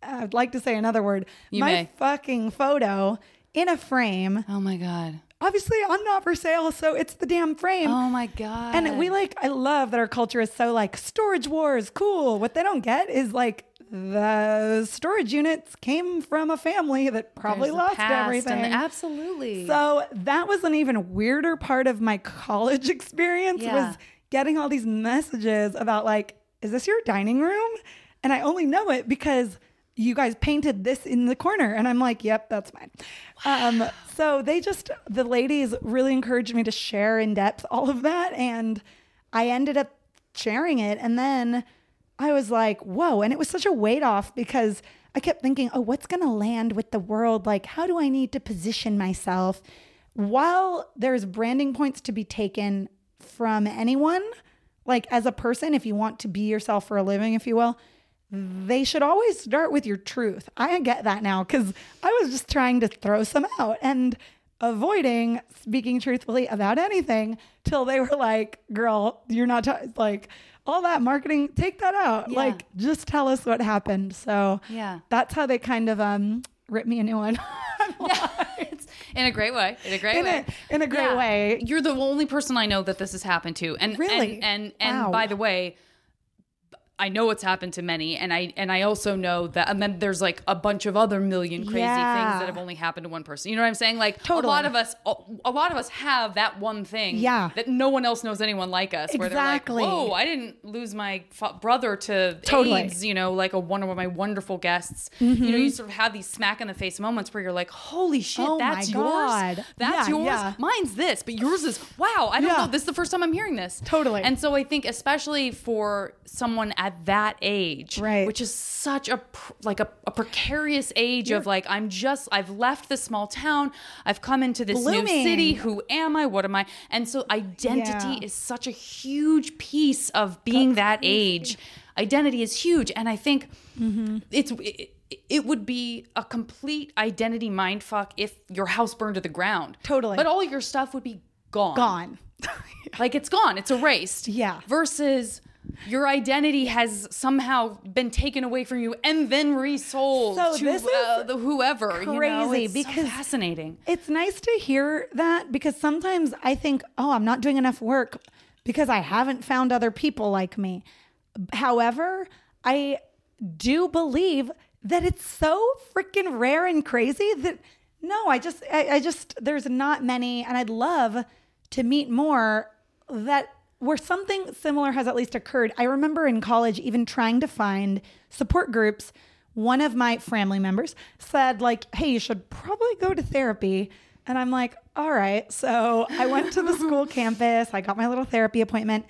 I'd 0.02 0.34
like 0.34 0.52
to 0.52 0.60
say 0.60 0.74
another 0.76 1.02
word. 1.02 1.26
You 1.50 1.60
my 1.60 1.72
may. 1.72 1.90
fucking 1.96 2.50
photo 2.50 3.18
in 3.54 3.68
a 3.68 3.76
frame. 3.76 4.44
Oh 4.48 4.60
my 4.60 4.76
god. 4.76 5.20
Obviously, 5.42 5.76
I'm 5.88 6.02
not 6.04 6.22
for 6.22 6.34
sale, 6.34 6.70
so 6.72 6.94
it's 6.94 7.14
the 7.14 7.26
damn 7.26 7.54
frame. 7.54 7.90
Oh 7.90 8.08
my 8.08 8.26
god. 8.26 8.74
And 8.74 8.98
we 8.98 9.10
like, 9.10 9.34
I 9.42 9.48
love 9.48 9.90
that 9.90 9.98
our 10.00 10.08
culture 10.08 10.40
is 10.40 10.52
so 10.52 10.72
like 10.72 10.96
storage 10.96 11.48
wars, 11.48 11.90
cool. 11.90 12.38
What 12.38 12.54
they 12.54 12.62
don't 12.62 12.80
get 12.80 13.10
is 13.10 13.32
like 13.32 13.64
the 13.90 14.86
storage 14.88 15.32
units 15.34 15.76
came 15.76 16.22
from 16.22 16.50
a 16.50 16.56
family 16.56 17.10
that 17.10 17.34
probably 17.34 17.68
There's 17.68 17.76
lost 17.76 17.98
everything. 17.98 18.62
the- 18.62 18.68
absolutely. 18.68 19.66
so 19.66 20.04
that 20.12 20.48
was 20.48 20.64
an 20.64 20.74
even 20.74 21.12
weirder 21.12 21.56
part 21.56 21.86
of 21.86 22.00
my 22.00 22.16
college 22.18 22.88
experience 22.96 23.62
Yeah. 23.62 23.88
was 23.88 23.98
getting 24.30 24.56
all 24.56 24.70
these 24.70 24.86
messages 24.86 25.74
about 25.74 26.06
like, 26.06 26.36
is 26.62 26.70
this 26.70 26.86
your 26.86 26.96
dining 27.04 27.40
room? 27.40 27.70
And 28.22 28.32
I 28.32 28.40
only 28.40 28.64
know 28.64 28.90
it 28.90 29.08
because 29.08 29.58
you 29.94 30.14
guys 30.14 30.34
painted 30.40 30.84
this 30.84 31.04
in 31.04 31.26
the 31.26 31.36
corner. 31.36 31.74
And 31.74 31.86
I'm 31.86 31.98
like, 31.98 32.24
yep, 32.24 32.48
that's 32.48 32.72
mine. 32.72 32.90
Um, 33.44 33.84
so 34.14 34.42
they 34.42 34.60
just, 34.60 34.90
the 35.08 35.24
ladies 35.24 35.74
really 35.82 36.12
encouraged 36.12 36.54
me 36.54 36.62
to 36.62 36.70
share 36.70 37.18
in 37.18 37.34
depth 37.34 37.66
all 37.70 37.90
of 37.90 38.02
that. 38.02 38.32
And 38.32 38.82
I 39.32 39.48
ended 39.48 39.76
up 39.76 39.94
sharing 40.34 40.78
it. 40.78 40.98
And 41.00 41.18
then 41.18 41.64
I 42.18 42.32
was 42.32 42.50
like, 42.50 42.80
whoa. 42.80 43.22
And 43.22 43.32
it 43.32 43.38
was 43.38 43.48
such 43.48 43.66
a 43.66 43.72
weight 43.72 44.02
off 44.02 44.34
because 44.34 44.82
I 45.14 45.20
kept 45.20 45.42
thinking, 45.42 45.70
oh, 45.74 45.80
what's 45.80 46.06
going 46.06 46.22
to 46.22 46.30
land 46.30 46.72
with 46.72 46.90
the 46.90 46.98
world? 46.98 47.44
Like, 47.44 47.66
how 47.66 47.86
do 47.86 47.98
I 47.98 48.08
need 48.08 48.32
to 48.32 48.40
position 48.40 48.96
myself? 48.96 49.60
While 50.14 50.90
there's 50.96 51.24
branding 51.24 51.74
points 51.74 52.00
to 52.02 52.12
be 52.12 52.24
taken 52.24 52.88
from 53.18 53.66
anyone, 53.66 54.22
like 54.86 55.06
as 55.10 55.26
a 55.26 55.32
person, 55.32 55.74
if 55.74 55.84
you 55.84 55.94
want 55.94 56.18
to 56.20 56.28
be 56.28 56.42
yourself 56.42 56.86
for 56.86 56.96
a 56.96 57.02
living, 57.02 57.34
if 57.34 57.46
you 57.46 57.56
will, 57.56 57.78
they 58.34 58.82
should 58.82 59.02
always 59.02 59.38
start 59.40 59.70
with 59.72 59.84
your 59.84 59.98
truth. 59.98 60.48
I 60.56 60.80
get 60.80 61.04
that 61.04 61.22
now 61.22 61.44
because 61.44 61.74
I 62.02 62.18
was 62.22 62.30
just 62.32 62.48
trying 62.48 62.80
to 62.80 62.88
throw 62.88 63.24
some 63.24 63.46
out 63.60 63.76
and 63.82 64.16
avoiding 64.60 65.40
speaking 65.60 66.00
truthfully 66.00 66.46
about 66.46 66.78
anything 66.78 67.36
till 67.64 67.84
they 67.84 68.00
were 68.00 68.16
like, 68.16 68.60
girl, 68.72 69.22
you're 69.28 69.46
not 69.46 69.64
t- 69.64 69.72
like 69.96 70.28
all 70.66 70.82
that 70.82 71.02
marketing, 71.02 71.48
take 71.56 71.80
that 71.80 71.94
out. 71.94 72.30
Yeah. 72.30 72.36
Like, 72.38 72.64
just 72.76 73.06
tell 73.06 73.28
us 73.28 73.44
what 73.44 73.60
happened. 73.60 74.14
So, 74.14 74.60
Yeah. 74.68 75.00
that's 75.08 75.34
how 75.34 75.44
they 75.46 75.58
kind 75.58 75.88
of 75.88 76.00
um, 76.00 76.42
ripped 76.68 76.86
me 76.88 77.00
a 77.00 77.04
new 77.04 77.16
one. 77.16 77.38
It's 78.58 78.86
in 79.16 79.26
a 79.26 79.30
great 79.32 79.52
way. 79.54 79.76
In 79.84 79.92
a 79.92 79.98
great 79.98 80.16
In 80.16 80.26
a- 80.26 80.30
way. 80.30 80.44
in 80.70 80.82
a 80.82 80.86
great 80.86 81.16
way. 81.16 81.60
You're 81.64 81.80
the 81.82 81.90
only 81.90 82.26
person 82.26 82.56
I 82.56 82.66
know 82.66 82.82
that 82.82 82.96
this 82.98 83.12
has 83.12 83.22
happened 83.24 83.56
to. 83.56 83.76
And 83.76 83.98
Really? 83.98 84.34
and 84.40 84.44
and, 84.44 84.72
and 84.80 84.98
Wow. 85.06 85.10
by 85.10 85.26
the 85.26 85.36
way, 85.36 85.76
I 87.02 87.08
know 87.08 87.30
it's 87.30 87.42
happened 87.42 87.72
to 87.74 87.82
many, 87.82 88.16
and 88.16 88.32
I 88.32 88.52
and 88.56 88.70
I 88.70 88.82
also 88.82 89.16
know 89.16 89.48
that, 89.48 89.68
and 89.68 89.82
then 89.82 89.98
there's 89.98 90.22
like 90.22 90.40
a 90.46 90.54
bunch 90.54 90.86
of 90.86 90.96
other 90.96 91.18
million 91.18 91.64
crazy 91.64 91.80
Yeah. 91.80 92.14
things 92.30 92.40
that 92.40 92.46
have 92.46 92.56
only 92.56 92.76
happened 92.76 93.04
to 93.04 93.08
one 93.08 93.24
person. 93.24 93.50
You 93.50 93.56
know 93.56 93.62
what 93.62 93.68
I'm 93.68 93.74
saying? 93.74 93.98
Like 93.98 94.22
Totally. 94.22 94.44
a 94.44 94.54
lot 94.54 94.64
of 94.64 94.76
us, 94.76 94.94
a 95.44 95.50
lot 95.50 95.72
of 95.72 95.76
us 95.78 95.88
have 95.88 96.34
that 96.34 96.60
one 96.60 96.84
thing, 96.84 97.16
Yeah. 97.16 97.50
that 97.56 97.66
no 97.66 97.88
one 97.88 98.04
else 98.04 98.22
knows 98.22 98.40
anyone 98.40 98.70
like 98.70 98.94
us. 98.94 99.10
Where 99.16 99.26
Exactly. 99.26 99.82
they're 99.82 99.92
like, 99.92 100.08
"Whoa, 100.08 100.12
I 100.12 100.24
didn't 100.24 100.64
lose 100.64 100.94
my 100.94 101.24
brother 101.60 101.96
to 101.96 102.34
Totally. 102.44 102.82
AIDS." 102.82 103.04
You 103.04 103.14
know, 103.14 103.32
like 103.32 103.52
a 103.52 103.58
one 103.58 103.82
of 103.82 103.96
my 103.96 104.06
wonderful 104.06 104.58
guests. 104.58 105.10
You 105.18 105.28
know, 105.28 105.34
mm-hmm. 105.34 105.44
you 105.44 105.70
sort 105.70 105.88
of 105.88 105.96
have 105.96 106.12
these 106.12 106.28
smack 106.28 106.60
in 106.60 106.68
the 106.68 106.74
face 106.74 107.00
moments 107.00 107.34
where 107.34 107.42
you're 107.42 107.50
like, 107.52 107.70
"Holy 107.70 108.20
shit, 108.20 108.46
Oh 108.48 108.58
that's 108.58 108.90
yours! 108.92 109.58
That's 109.76 110.08
Yeah, 110.08 110.14
yours! 110.14 110.26
yeah. 110.26 110.54
Mine's 110.58 110.94
this, 110.94 111.24
but 111.24 111.34
yours 111.34 111.64
is 111.64 111.80
wow! 111.98 112.30
I 112.32 112.40
don't 112.40 112.56
know. 112.56 112.66
This 112.68 112.82
is 112.82 112.86
the 112.86 112.94
first 112.94 113.10
time 113.10 113.22
I'm 113.24 113.32
hearing 113.32 113.56
this. 113.56 113.82
Totally. 113.84 114.22
And 114.22 114.38
so 114.38 114.54
I 114.54 114.62
think, 114.62 114.84
especially 114.84 115.50
for 115.50 116.14
someone 116.26 116.72
at 116.76 116.91
that 117.04 117.36
age, 117.42 117.98
Right. 117.98 118.26
which 118.26 118.40
is 118.40 118.52
such 118.52 119.08
a 119.08 119.20
like 119.62 119.80
a, 119.80 119.88
a 120.06 120.10
precarious 120.10 120.92
age 120.96 121.30
of 121.30 121.46
like 121.46 121.64
I'm 121.68 121.88
just 121.88 122.28
I've 122.32 122.50
left 122.50 122.88
the 122.88 122.96
small 122.96 123.26
town, 123.26 123.72
I've 124.04 124.20
come 124.20 124.42
into 124.42 124.64
this 124.64 124.84
new 124.84 125.06
city. 125.06 125.54
Who 125.54 125.82
am 125.90 126.16
I? 126.16 126.26
What 126.26 126.44
am 126.44 126.54
I? 126.54 126.66
And 126.90 127.08
so 127.08 127.24
identity 127.30 128.14
Yeah. 128.20 128.26
is 128.26 128.32
such 128.32 128.66
a 128.66 128.70
huge 128.70 129.58
piece 129.58 130.10
of 130.10 130.42
being 130.44 130.74
that 130.74 131.00
age. 131.02 131.58
Identity 131.98 132.42
is 132.42 132.56
huge, 132.62 132.90
and 132.96 133.08
I 133.08 133.16
think 133.16 133.48
Mm-hmm. 133.78 134.18
it's. 134.30 134.50
It, 134.52 134.96
it 135.28 135.44
would 135.44 135.66
be 135.66 136.06
a 136.16 136.24
complete 136.24 136.90
identity 136.96 137.50
mindfuck 137.50 138.12
if 138.16 138.34
your 138.48 138.64
house 138.64 138.94
burned 138.94 139.16
to 139.16 139.20
the 139.20 139.28
ground. 139.28 139.76
Totally. 139.82 140.16
But 140.16 140.24
all 140.24 140.42
your 140.42 140.62
stuff 140.62 140.94
would 140.94 141.02
be 141.02 141.20
gone. 141.50 141.76
Gone. 141.76 142.18
Like 142.98 143.14
it's 143.14 143.28
gone. 143.28 143.56
It's 143.58 143.70
erased. 143.70 144.26
Yeah. 144.26 144.60
Versus 144.66 145.40
your 145.86 146.06
identity 146.08 146.66
has 146.66 147.08
somehow 147.10 147.78
been 147.82 148.10
taken 148.10 148.44
away 148.44 148.64
from 148.64 148.78
you 148.80 148.94
and 149.02 149.30
then 149.30 149.54
resold 149.54 150.36
So 150.36 150.56
to 150.56 150.64
this 150.64 150.86
uh, 150.86 151.22
the 151.24 151.36
whoever. 151.36 152.00
you 152.00 152.06
know? 152.06 152.18
crazy 152.18 152.80
It's 152.80 152.94
so 152.94 153.02
fascinating. 153.04 153.78
It's 153.86 154.08
nice 154.08 154.40
to 154.40 154.50
hear 154.60 155.08
that 155.14 155.52
because 155.52 155.76
sometimes 155.76 156.34
I 156.42 156.54
think, 156.54 156.82
oh, 156.98 157.12
I'm 157.12 157.24
not 157.24 157.40
doing 157.40 157.56
enough 157.56 157.80
work 157.80 158.18
because 158.64 158.88
I 158.88 158.98
haven't 158.98 159.44
found 159.44 159.72
other 159.72 159.90
people 159.90 160.30
like 160.30 160.56
me. 160.58 160.84
However, 161.52 162.28
I 162.64 162.98
do 163.56 163.88
believe 163.88 164.50
that 164.84 165.04
it's 165.04 165.24
so 165.24 165.64
freaking 165.94 166.38
rare 166.38 166.66
and 166.66 166.84
crazy 166.84 167.32
that 167.38 167.58
no, 168.04 168.26
I 168.26 168.38
just, 168.38 168.64
I, 168.70 168.88
I 168.88 169.00
just, 169.00 169.36
there's 169.40 169.66
not 169.66 170.02
many, 170.02 170.44
and 170.44 170.56
I'd 170.56 170.68
love 170.68 171.24
to 171.70 171.82
meet 171.84 172.10
more 172.10 172.68
that 173.08 173.48
where 173.82 173.96
something 173.96 174.54
similar 174.54 174.92
has 174.92 175.08
at 175.08 175.16
least 175.16 175.34
occurred. 175.34 175.72
I 175.76 175.82
remember 175.82 176.24
in 176.24 176.40
college 176.40 176.78
even 176.78 177.04
trying 177.04 177.40
to 177.40 177.48
find 177.48 178.00
support 178.30 178.70
groups. 178.70 179.12
One 179.54 179.80
of 179.80 179.96
my 179.96 180.18
family 180.18 180.60
members 180.60 180.94
said, 181.18 181.60
like, 181.60 181.92
hey, 181.92 182.08
you 182.12 182.20
should 182.20 182.48
probably 182.48 182.94
go 183.00 183.12
to 183.12 183.20
therapy. 183.20 183.90
And 184.24 184.38
I'm 184.38 184.52
like, 184.52 184.76
all 184.94 185.10
right. 185.10 185.50
So 185.52 186.06
I 186.08 186.26
went 186.26 186.52
to 186.52 186.62
the 186.62 186.74
school 186.74 187.06
campus, 187.08 187.70
I 187.74 187.80
got 187.80 187.96
my 187.96 188.06
little 188.06 188.22
therapy 188.24 188.60
appointment. 188.60 189.04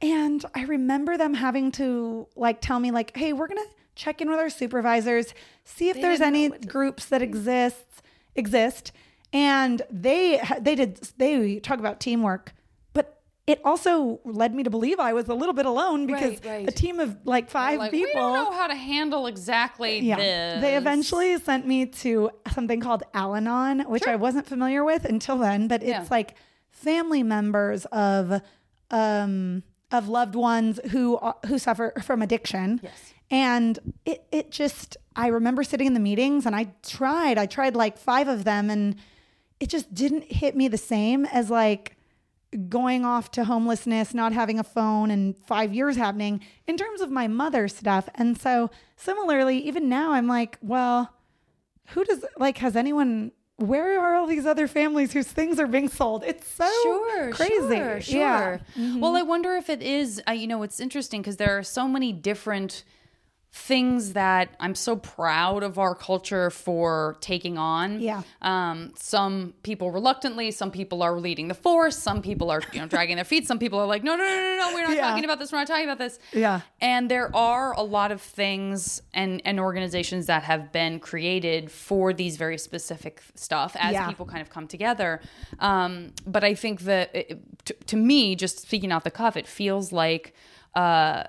And 0.00 0.44
I 0.52 0.64
remember 0.64 1.16
them 1.16 1.34
having 1.34 1.70
to 1.72 2.26
like 2.34 2.60
tell 2.60 2.80
me, 2.80 2.90
like, 2.90 3.16
hey, 3.16 3.32
we're 3.32 3.46
gonna 3.46 3.60
check 3.94 4.20
in 4.20 4.28
with 4.28 4.40
our 4.40 4.50
supervisors, 4.50 5.32
see 5.62 5.90
if 5.90 6.00
there's 6.00 6.20
any 6.20 6.48
groups 6.48 7.06
that 7.06 7.22
exists 7.22 8.02
exist. 8.34 8.90
And 9.32 9.80
they 9.92 10.42
they 10.60 10.74
did 10.74 10.96
they 11.18 11.60
talk 11.60 11.78
about 11.78 12.00
teamwork, 12.00 12.52
it 13.46 13.60
also 13.64 14.20
led 14.24 14.54
me 14.54 14.62
to 14.62 14.70
believe 14.70 15.00
I 15.00 15.12
was 15.12 15.28
a 15.28 15.34
little 15.34 15.52
bit 15.52 15.66
alone 15.66 16.06
because 16.06 16.32
Right, 16.44 16.46
right. 16.46 16.68
a 16.68 16.72
team 16.72 17.00
of 17.00 17.16
like 17.24 17.50
five 17.50 17.78
Like, 17.78 17.90
people. 17.90 18.06
we 18.06 18.12
don't 18.14 18.32
know 18.34 18.52
how 18.52 18.68
to 18.68 18.74
handle 18.76 19.26
exactly 19.26 19.98
Yeah. 19.98 20.16
this. 20.16 20.60
They 20.62 20.76
eventually 20.76 21.36
sent 21.38 21.66
me 21.66 21.86
to 21.86 22.30
something 22.54 22.78
called 22.80 23.02
Al 23.14 23.34
Anon, 23.34 23.80
which 23.88 24.06
I 24.06 24.14
wasn't 24.16 24.46
familiar 24.46 24.84
with 24.84 25.04
until 25.04 25.38
then, 25.38 25.66
but 25.66 25.82
it's 25.82 25.90
Yeah. 25.90 26.06
like 26.10 26.34
family 26.70 27.22
members 27.24 27.84
of 27.86 28.40
um 28.90 29.62
of 29.90 30.08
loved 30.08 30.34
ones 30.34 30.78
who 30.90 31.18
are- 31.18 31.36
who 31.46 31.58
suffer 31.58 31.92
from 32.02 32.22
addiction. 32.22 32.80
Yes. 32.82 32.92
And 33.30 33.78
it 34.06 34.24
it 34.30 34.50
just 34.50 34.96
I 35.16 35.26
remember 35.26 35.64
sitting 35.64 35.86
in 35.88 35.94
the 35.94 36.00
meetings 36.00 36.46
and 36.46 36.54
I 36.54 36.68
tried. 36.82 37.38
I 37.38 37.46
tried 37.46 37.74
like 37.74 37.98
5 37.98 38.28
of 38.28 38.44
them 38.44 38.70
and 38.70 38.94
it 39.60 39.68
just 39.68 39.92
didn't 39.92 40.24
hit 40.32 40.54
me 40.56 40.68
the 40.68 40.78
same 40.78 41.26
as 41.26 41.50
like 41.50 41.96
going 42.68 43.04
off 43.04 43.30
to 43.32 43.44
homelessness, 43.44 44.12
not 44.14 44.32
having 44.32 44.58
a 44.58 44.64
phone, 44.64 45.10
and 45.10 45.36
five 45.36 45.72
years 45.74 45.96
happening 45.96 46.40
in 46.66 46.76
terms 46.76 47.00
of 47.00 47.10
my 47.10 47.26
mother 47.28 47.66
stuff. 47.68 48.08
And 48.14 48.38
so, 48.38 48.70
similarly, 48.96 49.58
even 49.66 49.88
now, 49.88 50.12
I'm 50.12 50.26
like, 50.26 50.58
well, 50.60 51.14
who 51.88 52.04
does 52.04 52.24
like, 52.38 52.58
has 52.58 52.76
anyone, 52.76 53.32
where 53.56 54.00
are 54.00 54.14
all 54.16 54.26
these 54.26 54.46
other 54.46 54.66
families 54.68 55.12
whose 55.12 55.28
things 55.28 55.58
are 55.58 55.66
being 55.66 55.88
sold? 55.88 56.24
It's 56.24 56.46
so 56.46 56.70
Sure, 56.82 57.32
crazy. 57.32 57.76
Sure, 57.76 58.00
sure. 58.00 58.18
Yeah. 58.18 58.58
Well, 58.98 59.16
I 59.16 59.22
wonder 59.22 59.54
if 59.54 59.70
it 59.70 59.82
is. 59.82 60.20
Uh, 60.28 60.32
you 60.32 60.46
know, 60.46 60.62
it's 60.62 60.80
interesting 60.80 61.22
because 61.22 61.36
there 61.38 61.56
are 61.56 61.62
so 61.62 61.88
many 61.88 62.12
different 62.12 62.84
things 63.54 64.14
that 64.14 64.48
I'm 64.60 64.74
so 64.74 64.96
proud 64.96 65.62
of 65.62 65.78
our 65.78 65.94
culture 65.94 66.48
for 66.48 67.18
taking 67.20 67.58
on. 67.58 68.00
Yeah. 68.00 68.22
Um, 68.40 68.92
some 68.96 69.52
people 69.62 69.90
reluctantly, 69.90 70.50
some 70.52 70.70
people 70.70 71.02
are 71.02 71.20
leading 71.20 71.48
the 71.48 71.54
force, 71.54 71.96
some 71.98 72.22
people 72.22 72.50
are, 72.50 72.62
you 72.72 72.80
know, 72.80 72.86
dragging 72.86 73.16
their 73.16 73.26
feet, 73.26 73.46
some 73.46 73.58
people 73.58 73.78
are 73.78 73.86
like, 73.86 74.02
no, 74.02 74.16
no, 74.16 74.24
no, 74.24 74.30
no, 74.34 74.56
no, 74.56 74.74
we're 74.74 74.84
not 74.88 74.96
Yeah. 74.96 75.02
talking 75.10 75.24
about 75.26 75.38
this, 75.38 75.52
we're 75.52 75.58
not 75.58 75.66
talking 75.66 75.84
about 75.84 75.98
this. 75.98 76.18
Yeah. 76.32 76.62
And 76.80 77.10
there 77.10 77.34
are 77.36 77.72
a 77.74 77.82
lot 77.82 78.10
of 78.10 78.22
things 78.22 79.02
and, 79.12 79.42
and 79.44 79.60
organizations 79.60 80.26
that 80.26 80.44
have 80.44 80.72
been 80.72 80.98
created 80.98 81.70
for 81.70 82.14
these 82.14 82.38
very 82.38 82.56
specific 82.56 83.22
stuff 83.34 83.76
as 83.78 83.92
Yeah. 83.92 84.08
people 84.08 84.24
kind 84.24 84.40
of 84.40 84.48
come 84.48 84.66
together. 84.66 85.20
Um, 85.58 86.14
but 86.26 86.42
I 86.42 86.54
think 86.54 86.80
that 86.82 87.14
it, 87.14 87.64
to, 87.66 87.74
to 87.88 87.96
me, 87.96 88.34
just 88.34 88.60
speaking 88.60 88.92
off 88.92 89.04
the 89.04 89.10
cuff, 89.10 89.36
it 89.36 89.46
feels 89.46 89.92
like 89.92 90.34
uh, 90.74 91.24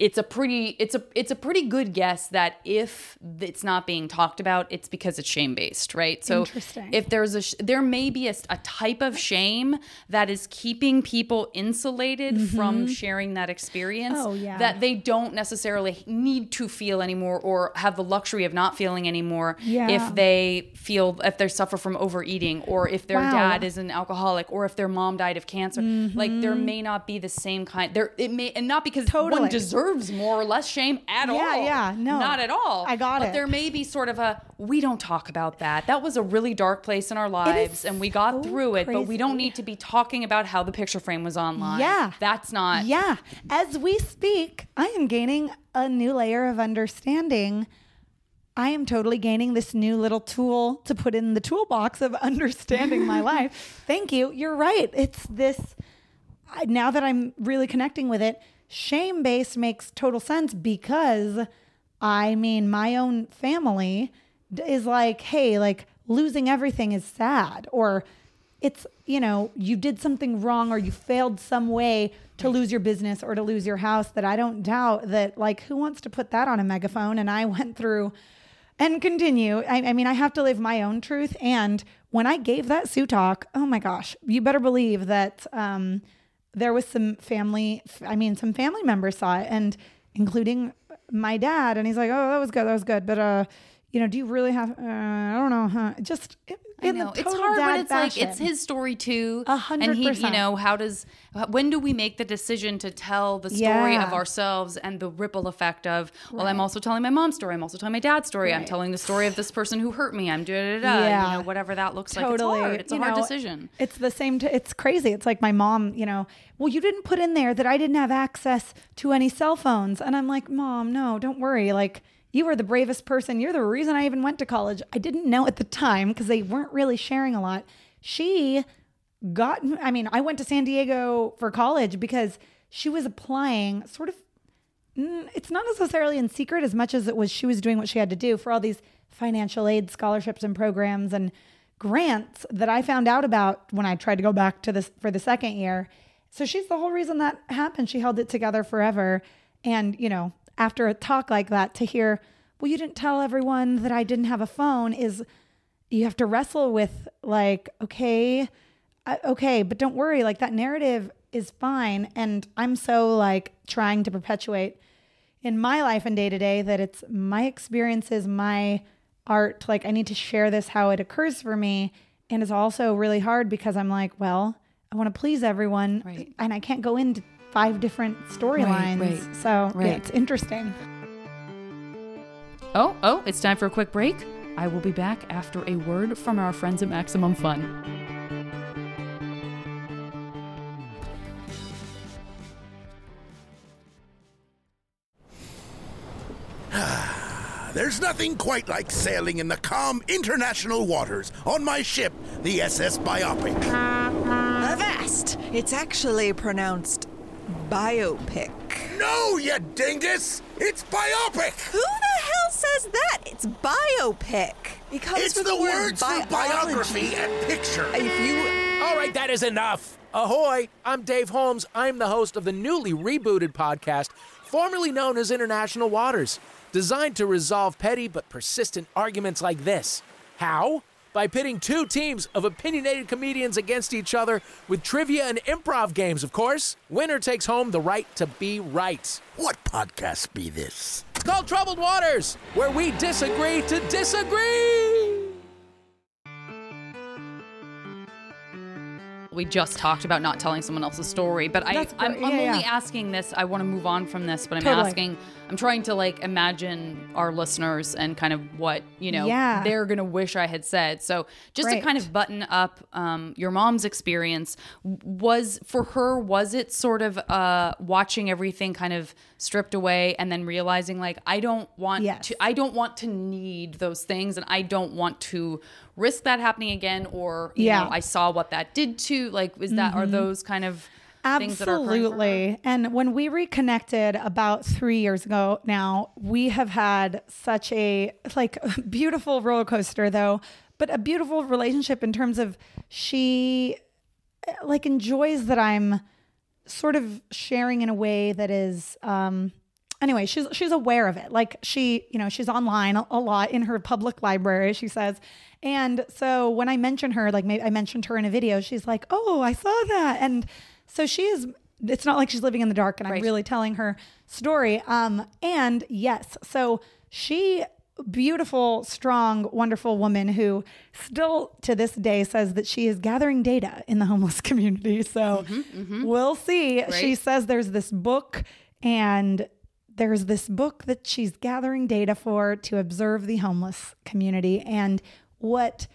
it's 0.00 0.16
a 0.18 0.22
pretty 0.22 0.68
it's 0.78 0.94
a 0.94 1.02
it's 1.14 1.30
a 1.30 1.36
pretty 1.36 1.66
good 1.66 1.92
guess 1.92 2.26
that 2.28 2.56
if 2.64 3.18
it's 3.40 3.62
not 3.62 3.86
being 3.86 4.08
talked 4.08 4.40
about, 4.40 4.66
it's 4.70 4.88
because 4.88 5.18
it's 5.18 5.28
shame 5.28 5.54
based, 5.54 5.94
right? 5.94 6.24
So 6.24 6.40
Interesting. 6.40 6.88
if 6.92 7.10
there's 7.10 7.34
a 7.34 7.42
sh- 7.42 7.54
there 7.60 7.82
may 7.82 8.08
be 8.08 8.26
a, 8.26 8.34
a 8.48 8.56
type 8.62 9.02
of 9.02 9.18
shame 9.18 9.76
that 10.08 10.30
is 10.30 10.48
keeping 10.50 11.02
people 11.02 11.50
insulated 11.52 12.40
from 12.50 12.86
sharing 12.88 13.34
that 13.34 13.50
experience 13.50 14.18
Mm-hmm. 14.18 14.26
Oh, 14.26 14.32
yeah. 14.32 14.56
that 14.58 14.80
they 14.80 14.94
don't 14.94 15.34
necessarily 15.34 16.02
need 16.06 16.50
to 16.52 16.68
feel 16.68 17.02
anymore 17.02 17.38
or 17.40 17.72
have 17.76 17.96
the 17.96 18.02
luxury 18.04 18.44
of 18.44 18.54
not 18.54 18.76
feeling 18.78 19.06
anymore 19.06 19.56
Yeah. 19.60 19.88
if 19.90 20.14
they 20.14 20.70
feel 20.74 21.20
if 21.22 21.36
they 21.36 21.48
suffer 21.48 21.76
from 21.76 21.96
overeating 21.98 22.62
or 22.62 22.88
if 22.88 23.06
their 23.06 23.18
Wow. 23.18 23.32
dad 23.32 23.64
is 23.64 23.76
an 23.76 23.90
alcoholic 23.90 24.50
or 24.50 24.64
if 24.64 24.76
their 24.76 24.88
mom 24.88 25.16
died 25.18 25.36
of 25.36 25.46
cancer 25.46 25.82
like 26.14 26.30
there 26.40 26.54
may 26.54 26.80
not 26.80 27.06
be 27.06 27.18
the 27.18 27.28
same 27.28 27.64
kind 27.66 27.92
there 27.92 28.12
it 28.16 28.30
may 28.30 28.50
and 28.52 28.66
not 28.66 28.82
because 28.84 29.04
Mm-hmm. 29.04 29.18
Totally. 29.18 29.40
one 29.42 29.50
deserves 29.50 29.89
more 30.12 30.40
or 30.40 30.44
less 30.44 30.66
shame 30.68 31.00
at 31.08 31.26
Yeah, 31.28 31.32
all 31.34 31.38
yeah, 31.38 31.64
yeah, 31.90 31.94
no. 31.96 32.18
not 32.18 32.38
at 32.40 32.50
all 32.50 32.84
I 32.88 32.96
got 32.96 33.20
but 33.20 33.28
it. 33.28 33.32
there 33.32 33.46
may 33.46 33.70
be 33.70 33.84
sort 33.84 34.08
of 34.08 34.18
a 34.18 34.40
we 34.58 34.80
don't 34.80 35.00
talk 35.00 35.28
about 35.28 35.58
that 35.58 35.86
that 35.86 36.02
was 36.02 36.16
a 36.16 36.22
really 36.22 36.54
dark 36.54 36.82
place 36.82 37.10
in 37.10 37.16
our 37.16 37.28
lives 37.28 37.84
and 37.84 37.98
we 38.00 38.08
got 38.10 38.42
so 38.44 38.50
through 38.50 38.76
it 38.76 38.86
but 38.86 39.06
we 39.06 39.16
don't 39.16 39.36
need 39.36 39.54
to 39.56 39.62
be 39.62 39.76
talking 39.76 40.22
about 40.24 40.46
how 40.46 40.62
the 40.62 40.72
picture 40.72 41.00
frame 41.00 41.24
was 41.24 41.36
online 41.36 41.80
Yeah. 41.80 42.12
that's 42.20 42.52
not 42.52 42.84
Yeah. 42.84 43.16
As 43.48 43.76
we 43.78 43.98
speak, 43.98 44.66
I 44.76 44.86
am 44.98 45.06
gaining 45.06 45.50
a 45.74 45.88
new 45.88 46.12
layer 46.12 46.46
of 46.48 46.58
understanding. 46.58 47.66
I 48.56 48.70
am 48.70 48.84
totally 48.84 49.16
gaining 49.18 49.54
this 49.54 49.72
new 49.74 49.96
little 49.96 50.20
tool 50.20 50.76
to 50.84 50.94
put 50.94 51.14
in 51.14 51.34
the 51.34 51.40
toolbox 51.40 52.02
of 52.02 52.14
understanding 52.16 53.06
my 53.06 53.20
life. 53.34 53.82
Thank 53.86 54.12
you. 54.12 54.32
You're 54.32 54.56
right. 54.56 54.90
It's 54.92 55.24
this, 55.28 55.74
now 56.66 56.90
that 56.90 57.02
I'm 57.04 57.32
really 57.38 57.66
connecting 57.66 58.08
with 58.08 58.20
it, 58.20 58.40
shame 58.72 59.22
based 59.22 59.56
makes 59.56 59.90
total 59.90 60.20
sense 60.20 60.54
because 60.54 61.46
I 62.00 62.34
mean, 62.34 62.70
my 62.70 62.96
own 62.96 63.26
family 63.26 64.12
is 64.64 64.86
like, 64.86 65.20
hey, 65.20 65.58
like 65.58 65.86
losing 66.06 66.48
everything 66.48 66.92
is 66.92 67.04
sad, 67.04 67.68
or 67.72 68.04
it's, 68.60 68.86
you 69.06 69.20
know, 69.20 69.50
you 69.56 69.76
did 69.76 70.00
something 70.00 70.40
wrong 70.40 70.70
or 70.70 70.78
you 70.78 70.92
failed 70.92 71.40
some 71.40 71.68
way 71.68 72.12
to 72.38 72.48
lose 72.48 72.70
your 72.70 72.80
business 72.80 73.22
or 73.22 73.34
to 73.34 73.42
lose 73.42 73.66
your 73.66 73.78
house. 73.78 74.08
That 74.10 74.24
I 74.24 74.36
don't 74.36 74.62
doubt 74.62 75.10
that, 75.10 75.36
like, 75.36 75.62
who 75.64 75.76
wants 75.76 76.00
to 76.02 76.10
put 76.10 76.30
that 76.30 76.48
on 76.48 76.60
a 76.60 76.64
megaphone? 76.64 77.18
And 77.18 77.30
I 77.30 77.44
went 77.46 77.76
through 77.76 78.12
and 78.78 79.02
continue. 79.02 79.62
I, 79.62 79.88
I 79.88 79.92
mean, 79.92 80.06
I 80.06 80.14
have 80.14 80.32
to 80.34 80.42
live 80.42 80.58
my 80.58 80.82
own 80.82 81.00
truth. 81.00 81.36
And 81.40 81.84
when 82.10 82.26
I 82.26 82.38
gave 82.38 82.68
that 82.68 82.88
Sue 82.88 83.06
talk, 83.06 83.46
oh 83.54 83.66
my 83.66 83.78
gosh, 83.78 84.16
you 84.26 84.40
better 84.40 84.60
believe 84.60 85.06
that 85.06 85.46
um, 85.52 86.02
there 86.52 86.72
was 86.72 86.84
some 86.84 87.16
family, 87.16 87.82
I 88.06 88.16
mean, 88.16 88.36
some 88.36 88.52
family 88.52 88.82
members 88.82 89.18
saw 89.18 89.38
it, 89.38 89.46
and 89.50 89.76
including 90.14 90.72
my 91.10 91.36
dad. 91.36 91.76
And 91.76 91.86
he's 91.86 91.96
like, 91.96 92.10
oh, 92.10 92.30
that 92.30 92.38
was 92.38 92.50
good. 92.50 92.66
That 92.66 92.72
was 92.72 92.84
good. 92.84 93.06
But, 93.06 93.18
uh, 93.18 93.44
you 93.90 94.00
know, 94.00 94.06
do 94.06 94.18
you 94.18 94.26
really 94.26 94.52
have, 94.52 94.70
uh, 94.70 94.82
I 94.82 95.34
don't 95.34 95.50
know, 95.50 95.68
huh? 95.68 95.94
Just 96.02 96.36
I 96.82 96.90
know 96.92 97.12
it's 97.14 97.34
hard, 97.34 97.58
dad 97.58 97.80
it's 97.80 97.90
like 97.90 98.16
it's 98.16 98.38
his 98.38 98.60
story 98.60 98.94
too. 98.96 99.44
Hundred 99.46 99.90
And 99.90 99.98
he, 99.98 100.10
you 100.10 100.30
know, 100.30 100.56
how 100.56 100.76
does 100.76 101.06
when 101.48 101.70
do 101.70 101.78
we 101.78 101.92
make 101.92 102.16
the 102.16 102.24
decision 102.24 102.78
to 102.80 102.90
tell 102.90 103.38
the 103.38 103.50
story 103.50 103.94
Yeah. 103.94 104.06
of 104.06 104.12
ourselves 104.12 104.76
and 104.76 105.00
the 105.00 105.08
ripple 105.08 105.46
effect 105.46 105.86
of? 105.86 106.10
Well, 106.32 106.46
I'm 106.46 106.60
also 106.60 106.80
telling 106.80 107.02
my 107.02 107.10
mom's 107.10 107.36
story. 107.36 107.54
I'm 107.54 107.62
also 107.62 107.78
telling 107.78 107.92
my 107.92 108.00
dad's 108.00 108.28
story. 108.28 108.52
I'm 108.52 108.64
telling 108.64 108.90
the 108.90 108.98
story 108.98 109.26
of 109.26 109.36
this 109.36 109.50
person 109.50 109.78
who 109.80 109.92
hurt 109.92 110.14
me. 110.14 110.30
I'm 110.30 110.44
da 110.44 110.78
da 110.78 110.80
da. 110.82 110.98
Yeah. 111.04 111.30
You 111.32 111.38
know, 111.38 111.44
whatever 111.44 111.74
that 111.74 111.94
looks 111.94 112.16
like. 112.16 112.26
totally. 112.26 112.58
It's 112.58 112.66
hard. 112.66 112.80
It's 112.80 112.92
a 112.92 112.94
you 112.96 113.00
hard 113.02 113.14
know, 113.14 113.20
decision. 113.22 113.68
It's 113.78 113.98
the 113.98 114.10
same. 114.10 114.38
T- 114.38 114.46
it's 114.46 114.72
crazy. 114.72 115.10
It's 115.12 115.26
like 115.26 115.40
my 115.40 115.52
mom. 115.52 115.94
You 115.94 116.06
know, 116.06 116.26
well, 116.58 116.68
you 116.68 116.80
didn't 116.80 117.02
put 117.04 117.18
in 117.18 117.34
there 117.34 117.54
that 117.54 117.66
I 117.66 117.76
didn't 117.76 117.96
have 117.96 118.10
access 118.10 118.74
to 118.96 119.12
any 119.12 119.28
cell 119.28 119.56
phones, 119.56 120.00
and 120.00 120.16
I'm 120.16 120.26
like, 120.28 120.48
Mom, 120.50 120.92
no, 120.92 121.18
don't 121.18 121.38
worry. 121.40 121.72
Like. 121.72 122.02
You 122.32 122.44
were 122.44 122.56
the 122.56 122.64
bravest 122.64 123.04
person. 123.04 123.40
You're 123.40 123.52
the 123.52 123.62
reason 123.62 123.96
I 123.96 124.06
even 124.06 124.22
went 124.22 124.38
to 124.38 124.46
college. 124.46 124.82
I 124.92 124.98
didn't 124.98 125.26
know 125.26 125.46
at 125.46 125.56
the 125.56 125.64
time 125.64 126.08
because 126.08 126.26
they 126.26 126.42
weren't 126.42 126.72
really 126.72 126.96
sharing 126.96 127.34
a 127.34 127.40
lot. 127.40 127.64
She 128.00 128.64
got, 129.32 129.60
I 129.82 129.90
mean, 129.90 130.08
I 130.12 130.20
went 130.20 130.38
to 130.38 130.44
San 130.44 130.64
Diego 130.64 131.34
for 131.38 131.50
college 131.50 131.98
because 131.98 132.38
she 132.68 132.88
was 132.88 133.04
applying 133.04 133.86
sort 133.86 134.08
of 134.08 134.14
Mm, 134.96 135.28
it's 135.34 135.50
not 135.50 135.64
necessarily 135.66 136.18
in 136.18 136.28
secret 136.28 136.64
as 136.64 136.74
much 136.74 136.94
as 136.94 137.06
it 137.06 137.16
was 137.16 137.30
she 137.30 137.46
was 137.46 137.60
doing 137.60 137.78
what 137.78 137.88
she 137.88 137.98
had 137.98 138.10
to 138.10 138.16
do 138.16 138.36
for 138.36 138.52
all 138.52 138.60
these 138.60 138.82
financial 139.08 139.68
aid 139.68 139.90
scholarships 139.90 140.42
and 140.42 140.54
programs 140.54 141.12
and 141.12 141.32
grants 141.78 142.44
that 142.50 142.68
I 142.68 142.82
found 142.82 143.08
out 143.08 143.24
about 143.24 143.72
when 143.72 143.86
I 143.86 143.94
tried 143.94 144.16
to 144.16 144.22
go 144.22 144.32
back 144.32 144.62
to 144.62 144.72
this 144.72 144.90
for 145.00 145.10
the 145.10 145.18
second 145.18 145.52
year. 145.52 145.88
So 146.30 146.44
she's 146.44 146.66
the 146.68 146.76
whole 146.76 146.90
reason 146.90 147.18
that 147.18 147.40
happened. 147.48 147.88
She 147.88 148.00
held 148.00 148.18
it 148.18 148.28
together 148.28 148.62
forever. 148.62 149.22
And, 149.64 149.98
you 149.98 150.08
know, 150.08 150.32
after 150.60 150.86
a 150.86 150.94
talk 150.94 151.30
like 151.30 151.48
that 151.48 151.74
to 151.74 151.84
hear, 151.86 152.20
well, 152.60 152.70
you 152.70 152.76
didn't 152.76 152.94
tell 152.94 153.22
everyone 153.22 153.82
that 153.82 153.90
I 153.90 154.04
didn't 154.04 154.26
have 154.26 154.42
a 154.42 154.46
phone 154.46 154.92
is 154.92 155.24
you 155.88 156.04
have 156.04 156.16
to 156.18 156.26
wrestle 156.26 156.72
with 156.72 157.08
like, 157.22 157.70
okay, 157.82 158.48
uh, 159.06 159.16
okay, 159.24 159.62
but 159.62 159.78
don't 159.78 159.94
worry, 159.94 160.22
like 160.22 160.38
that 160.38 160.52
narrative 160.52 161.10
is 161.32 161.50
fine. 161.50 162.12
And 162.14 162.46
I'm 162.56 162.76
so 162.76 163.16
like 163.16 163.54
trying 163.66 164.04
to 164.04 164.10
perpetuate 164.10 164.76
in 165.42 165.58
my 165.58 165.82
life 165.82 166.04
and 166.04 166.14
day 166.14 166.28
to 166.28 166.38
day 166.38 166.60
that 166.60 166.78
it's 166.78 167.02
my 167.08 167.46
experiences, 167.46 168.28
my 168.28 168.82
art. 169.26 169.64
Like 169.66 169.86
I 169.86 169.90
need 169.90 170.06
to 170.08 170.14
share 170.14 170.50
this 170.50 170.68
how 170.68 170.90
it 170.90 171.00
occurs 171.00 171.40
for 171.40 171.56
me. 171.56 171.92
And 172.28 172.42
it's 172.42 172.52
also 172.52 172.94
really 172.94 173.20
hard 173.20 173.48
because 173.48 173.76
I'm 173.76 173.88
like, 173.88 174.12
well, 174.20 174.56
I 174.92 174.96
want 174.96 175.12
to 175.12 175.18
please 175.18 175.42
everyone. 175.42 176.02
Right. 176.04 176.32
And 176.38 176.52
I 176.52 176.60
can't 176.60 176.82
go 176.82 176.98
into 176.98 177.22
five 177.50 177.80
different 177.80 178.16
storylines. 178.28 179.00
right. 179.00 179.36
So 179.36 179.72
yeah, 179.78 179.86
it's 179.94 180.10
interesting. 180.10 180.72
Oh, 182.74 182.96
oh, 183.02 183.22
it's 183.26 183.40
time 183.40 183.56
for 183.56 183.66
a 183.66 183.70
quick 183.70 183.90
break. 183.90 184.16
I 184.56 184.68
will 184.68 184.80
be 184.80 184.92
back 184.92 185.24
after 185.30 185.68
a 185.68 185.76
word 185.76 186.16
from 186.16 186.38
our 186.38 186.52
friends 186.52 186.82
at 186.82 186.88
Maximum 186.88 187.34
Fun. 187.34 187.82
There's 197.74 198.00
nothing 198.00 198.36
quite 198.36 198.68
like 198.68 198.90
sailing 198.90 199.38
in 199.38 199.48
the 199.48 199.56
calm 199.56 200.02
international 200.06 200.86
waters 200.86 201.32
on 201.46 201.64
my 201.64 201.82
ship, 201.82 202.12
the 202.42 202.62
SS 202.62 202.98
Biopic. 202.98 203.56
Avast! 203.64 205.38
It's 205.52 205.72
actually 205.72 206.32
pronounced 206.32 207.08
biopic. 207.70 208.50
No, 208.98 209.38
you 209.38 209.58
dingus! 209.74 210.42
It's 210.58 210.84
biopic! 210.84 211.58
Who 211.70 211.78
the 211.78 212.22
hell 212.22 212.50
says 212.50 212.88
that? 212.92 213.18
It's 213.26 213.46
biopic. 213.46 214.54
It 214.92 215.02
comes 215.02 215.22
It's 215.22 215.34
from 215.34 215.44
the, 215.44 215.56
word 215.56 215.84
words 215.84 216.02
for 216.02 216.26
biography 216.26 217.14
and 217.14 217.46
picture. 217.46 217.86
If 217.94 218.20
you 218.26 218.84
All 218.84 218.96
right, 218.96 219.12
that 219.14 219.30
is 219.30 219.42
enough. 219.42 219.96
Ahoy! 220.12 220.68
I'm 220.84 221.02
Dave 221.02 221.30
Holmes. 221.30 221.64
I'm 221.74 221.98
the 221.98 222.08
host 222.08 222.36
of 222.36 222.44
the 222.44 222.52
newly 222.52 222.92
rebooted 222.92 223.52
podcast, 223.52 224.10
formerly 224.44 224.90
known 224.90 225.16
as 225.16 225.30
International 225.30 225.88
Waters, 225.88 226.40
designed 226.72 227.16
to 227.16 227.26
resolve 227.26 227.78
petty 227.78 228.08
but 228.08 228.28
persistent 228.28 228.88
arguments 228.96 229.40
like 229.40 229.64
this. 229.64 230.02
How? 230.38 230.82
By 231.12 231.26
pitting 231.26 231.58
two 231.58 231.86
teams 231.86 232.26
of 232.36 232.44
opinionated 232.44 233.08
comedians 233.08 233.56
against 233.56 233.92
each 233.92 234.14
other 234.14 234.42
with 234.68 234.82
trivia 234.84 235.24
and 235.24 235.38
improv 235.44 235.92
games, 235.92 236.22
of 236.22 236.32
course. 236.32 236.76
Winner 236.88 237.18
takes 237.18 237.46
home 237.46 237.72
the 237.72 237.80
right 237.80 238.06
to 238.16 238.26
be 238.26 238.60
right. 238.60 239.20
What 239.36 239.62
podcast 239.64 240.32
be 240.34 240.50
this? 240.50 241.04
It's 241.16 241.24
called 241.24 241.48
Troubled 241.48 241.78
Waters, 241.78 242.36
where 242.54 242.70
we 242.70 242.92
disagree 242.92 243.62
to 243.62 243.80
disagree. 243.88 245.16
we 249.32 249.44
just 249.44 249.78
talked 249.78 250.04
about 250.04 250.20
not 250.22 250.40
telling 250.40 250.60
someone 250.60 250.82
else's 250.82 251.06
story, 251.06 251.46
but 251.46 251.64
I, 251.66 251.72
That's 251.72 251.94
I'm, 251.98 252.12
great. 252.14 252.24
I'm 252.24 252.30
Yeah, 252.32 252.46
only 252.50 252.60
yeah. 252.62 252.72
asking 252.72 253.12
this. 253.12 253.32
I 253.36 253.44
want 253.44 253.60
to 253.60 253.64
move 253.64 253.86
on 253.86 254.04
from 254.06 254.26
this, 254.26 254.46
but 254.46 254.56
I'm 254.56 254.62
Totally. 254.62 254.88
asking. 254.88 255.16
I'm 255.50 255.56
trying 255.56 255.82
to 255.82 255.94
like 255.94 256.20
imagine 256.20 257.10
our 257.16 257.32
listeners 257.32 257.96
and 257.96 258.16
kind 258.16 258.32
of 258.32 258.40
what 258.56 258.84
you 259.00 259.10
know 259.10 259.26
Yeah. 259.26 259.64
they're 259.64 259.84
gonna 259.84 260.04
wish 260.04 260.36
I 260.36 260.46
had 260.46 260.64
said. 260.64 261.02
So 261.02 261.26
just 261.54 261.68
to 261.70 261.80
kind 261.80 261.98
of 261.98 262.12
button 262.12 262.44
up 262.44 262.86
um, 262.92 263.34
your 263.36 263.50
mom's 263.50 263.84
experience 263.84 264.56
was 264.84 265.58
for 265.64 265.82
her. 265.82 266.20
Was 266.20 266.54
it 266.54 266.72
sort 266.72 267.02
of 267.02 267.18
uh, 267.18 267.72
watching 267.80 268.30
everything 268.30 268.72
kind 268.74 268.92
of 268.92 269.12
stripped 269.38 269.74
away 269.74 270.14
and 270.20 270.30
then 270.30 270.44
realizing 270.44 271.00
like 271.00 271.18
I 271.26 271.40
don't 271.40 271.68
want 271.76 272.04
Yes. 272.04 272.28
to. 272.28 272.36
I 272.40 272.52
don't 272.52 272.72
want 272.74 272.96
to 272.98 273.08
need 273.08 273.74
those 273.74 274.04
things, 274.04 274.36
and 274.36 274.46
I 274.48 274.62
don't 274.62 274.92
want 274.92 275.20
to 275.32 275.60
risk 275.96 276.22
that 276.24 276.38
happening 276.38 276.70
again. 276.70 277.06
Or 277.10 277.52
you 277.56 277.64
Yeah. 277.66 277.82
know, 277.84 277.90
I 277.90 277.98
saw 278.00 278.30
what 278.30 278.50
that 278.50 278.72
did 278.72 278.98
to. 279.00 279.30
Like, 279.30 279.54
is 279.60 279.72
that 279.72 279.94
are 279.94 280.06
those 280.06 280.44
kind 280.44 280.64
of 280.64 280.86
Absolutely. 281.24 282.58
And 282.64 282.92
when 282.92 283.12
we 283.12 283.28
reconnected 283.28 284.16
about 284.16 284.64
three 284.64 285.00
years 285.00 285.26
ago 285.26 285.60
now, 285.64 286.12
we 286.16 286.48
have 286.48 286.70
had 286.70 287.22
such 287.28 287.72
a 287.72 288.12
like 288.36 288.58
beautiful 288.90 289.42
roller 289.42 289.64
coaster 289.64 290.08
though, 290.08 290.40
but 290.78 290.88
a 290.90 290.98
beautiful 290.98 291.44
relationship 291.44 292.02
in 292.02 292.12
terms 292.12 292.38
of 292.38 292.56
she 292.88 293.76
like 294.64 294.86
enjoys 294.86 295.46
that 295.46 295.58
I'm 295.58 296.00
sort 296.64 296.96
of 296.96 297.20
sharing 297.30 297.82
in 297.82 297.88
a 297.88 297.94
way 297.94 298.32
that 298.32 298.50
is 298.50 298.96
um 299.02 299.52
anyway 300.00 300.24
she's 300.24 300.46
she's 300.52 300.72
aware 300.72 301.06
of 301.06 301.18
it. 301.18 301.30
Like 301.30 301.56
she 301.62 302.06
you 302.10 302.18
know 302.18 302.30
she's 302.30 302.48
online 302.48 302.96
a, 302.96 303.06
a 303.10 303.18
lot 303.18 303.50
in 303.50 303.62
her 303.62 303.78
public 303.78 304.22
library 304.22 304.72
she 304.72 304.88
says. 304.88 305.20
And 305.62 306.06
so 306.08 306.48
when 306.48 306.70
i 306.70 306.78
mention 306.78 307.10
her 307.10 307.30
like 307.30 307.44
maybe 307.44 307.62
i 307.62 307.68
mentioned 307.68 308.06
her 308.06 308.16
in 308.16 308.24
a 308.24 308.30
video 308.30 308.62
she's 308.62 308.86
like 308.86 309.04
oh 309.10 309.42
i 309.42 309.52
saw 309.52 309.82
that. 309.88 310.18
And 310.22 310.46
so 310.90 311.06
she 311.06 311.22
is 311.22 311.46
it's 311.86 312.04
not 312.04 312.16
like 312.16 312.28
she's 312.28 312.42
living 312.42 312.60
in 312.60 312.68
the 312.68 312.74
dark 312.74 313.00
and 313.00 313.06
i'm 313.08 313.14
really 313.22 313.42
telling 313.42 313.76
her 313.76 313.96
story 314.26 314.82
um 314.86 315.26
and 315.42 315.84
yes 315.88 316.36
so 316.42 316.80
she 317.08 317.64
beautiful 318.10 318.84
strong 318.84 319.48
wonderful 319.52 319.98
woman 319.98 320.28
who 320.28 320.64
still 320.92 321.56
to 321.62 321.74
this 321.74 321.92
day 321.92 322.24
says 322.24 322.54
that 322.54 322.66
she 322.66 322.86
is 322.86 322.98
gathering 322.98 323.42
data 323.42 323.82
in 323.86 323.98
the 323.98 324.06
homeless 324.06 324.40
community. 324.50 325.02
So 325.02 325.44
we'll 326.02 326.34
see. 326.34 326.82
She 326.92 327.14
says 327.14 327.46
there's 327.46 327.70
this 327.72 327.90
book 327.90 328.42
and 328.82 329.48
there's 329.94 330.26
this 330.26 330.48
book 330.48 330.84
that 330.84 331.06
she's 331.06 331.36
gathering 331.36 331.86
data 331.86 332.14
for 332.14 332.56
to 332.56 332.78
observe 332.78 333.26
the 333.26 333.36
homeless 333.38 333.94
community. 334.04 334.60
And 334.60 335.02
what 335.38 335.86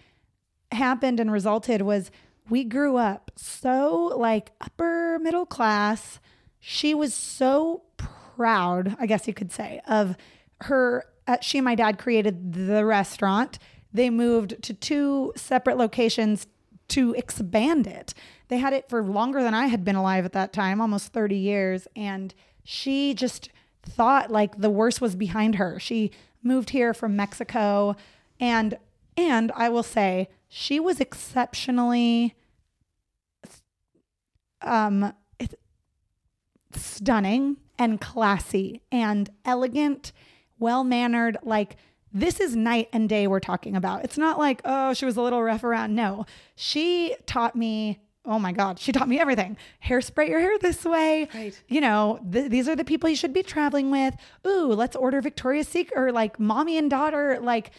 happened 0.70 1.18
and 1.18 1.32
resulted 1.32 1.82
was 1.82 2.10
we 2.48 2.64
grew 2.64 2.96
up 2.96 3.30
so 3.36 4.12
like 4.16 4.52
upper 4.60 5.18
middle 5.20 5.46
class. 5.46 6.20
She 6.60 6.94
was 6.94 7.14
so 7.14 7.82
proud, 7.96 8.96
I 8.98 9.06
guess 9.06 9.26
you 9.26 9.34
could 9.34 9.52
say, 9.52 9.80
of 9.86 10.16
her. 10.62 11.04
Uh, 11.26 11.38
she 11.40 11.58
and 11.58 11.64
my 11.64 11.74
dad 11.74 11.98
created 11.98 12.52
the 12.52 12.84
restaurant. 12.84 13.58
They 13.92 14.10
moved 14.10 14.62
to 14.62 14.74
two 14.74 15.32
separate 15.36 15.76
locations 15.76 16.46
to 16.88 17.14
expand 17.14 17.86
it. 17.86 18.14
They 18.48 18.58
had 18.58 18.72
it 18.72 18.88
for 18.88 19.02
longer 19.02 19.42
than 19.42 19.54
I 19.54 19.66
had 19.66 19.84
been 19.84 19.96
alive 19.96 20.24
at 20.24 20.32
that 20.34 20.52
time, 20.52 20.80
almost 20.80 21.12
30 21.12 21.36
years. 21.36 21.88
And 21.96 22.32
she 22.62 23.14
just 23.14 23.48
thought 23.82 24.30
like 24.30 24.58
the 24.58 24.70
worst 24.70 25.00
was 25.00 25.16
behind 25.16 25.56
her. 25.56 25.80
She 25.80 26.12
moved 26.42 26.70
here 26.70 26.94
from 26.94 27.16
Mexico 27.16 27.96
and 28.38 28.76
and 29.16 29.52
I 29.54 29.68
will 29.68 29.82
say 29.82 30.28
she 30.48 30.80
was 30.80 31.00
exceptionally 31.00 32.34
um 34.62 35.12
stunning 36.72 37.56
and 37.78 38.00
classy 38.00 38.82
and 38.90 39.30
elegant, 39.44 40.12
well-mannered 40.58 41.38
like 41.42 41.76
this 42.12 42.40
is 42.40 42.56
night 42.56 42.88
and 42.92 43.08
day 43.08 43.26
we're 43.26 43.40
talking 43.40 43.76
about. 43.76 44.02
It's 44.02 44.16
not 44.16 44.38
like, 44.38 44.62
oh, 44.64 44.94
she 44.94 45.04
was 45.04 45.18
a 45.18 45.22
little 45.22 45.42
rough 45.42 45.64
around. 45.64 45.94
No. 45.94 46.24
She 46.54 47.14
taught 47.26 47.54
me 47.54 48.00
Oh 48.28 48.40
my 48.40 48.50
God, 48.50 48.80
she 48.80 48.90
taught 48.90 49.08
me 49.08 49.20
everything. 49.20 49.56
Hairspray 49.84 50.28
your 50.28 50.40
hair 50.40 50.58
this 50.58 50.84
way. 50.84 51.28
Right. 51.32 51.62
You 51.68 51.80
know, 51.80 52.18
th- 52.32 52.50
these 52.50 52.68
are 52.68 52.74
the 52.74 52.84
people 52.84 53.08
you 53.08 53.14
should 53.14 53.32
be 53.32 53.44
traveling 53.44 53.90
with. 53.92 54.16
Ooh, 54.44 54.72
let's 54.72 54.96
order 54.96 55.20
Victoria's 55.20 55.68
Secret 55.68 55.96
or 55.96 56.10
like 56.10 56.40
mommy 56.40 56.76
and 56.76 56.90
daughter. 56.90 57.38
Like, 57.40 57.70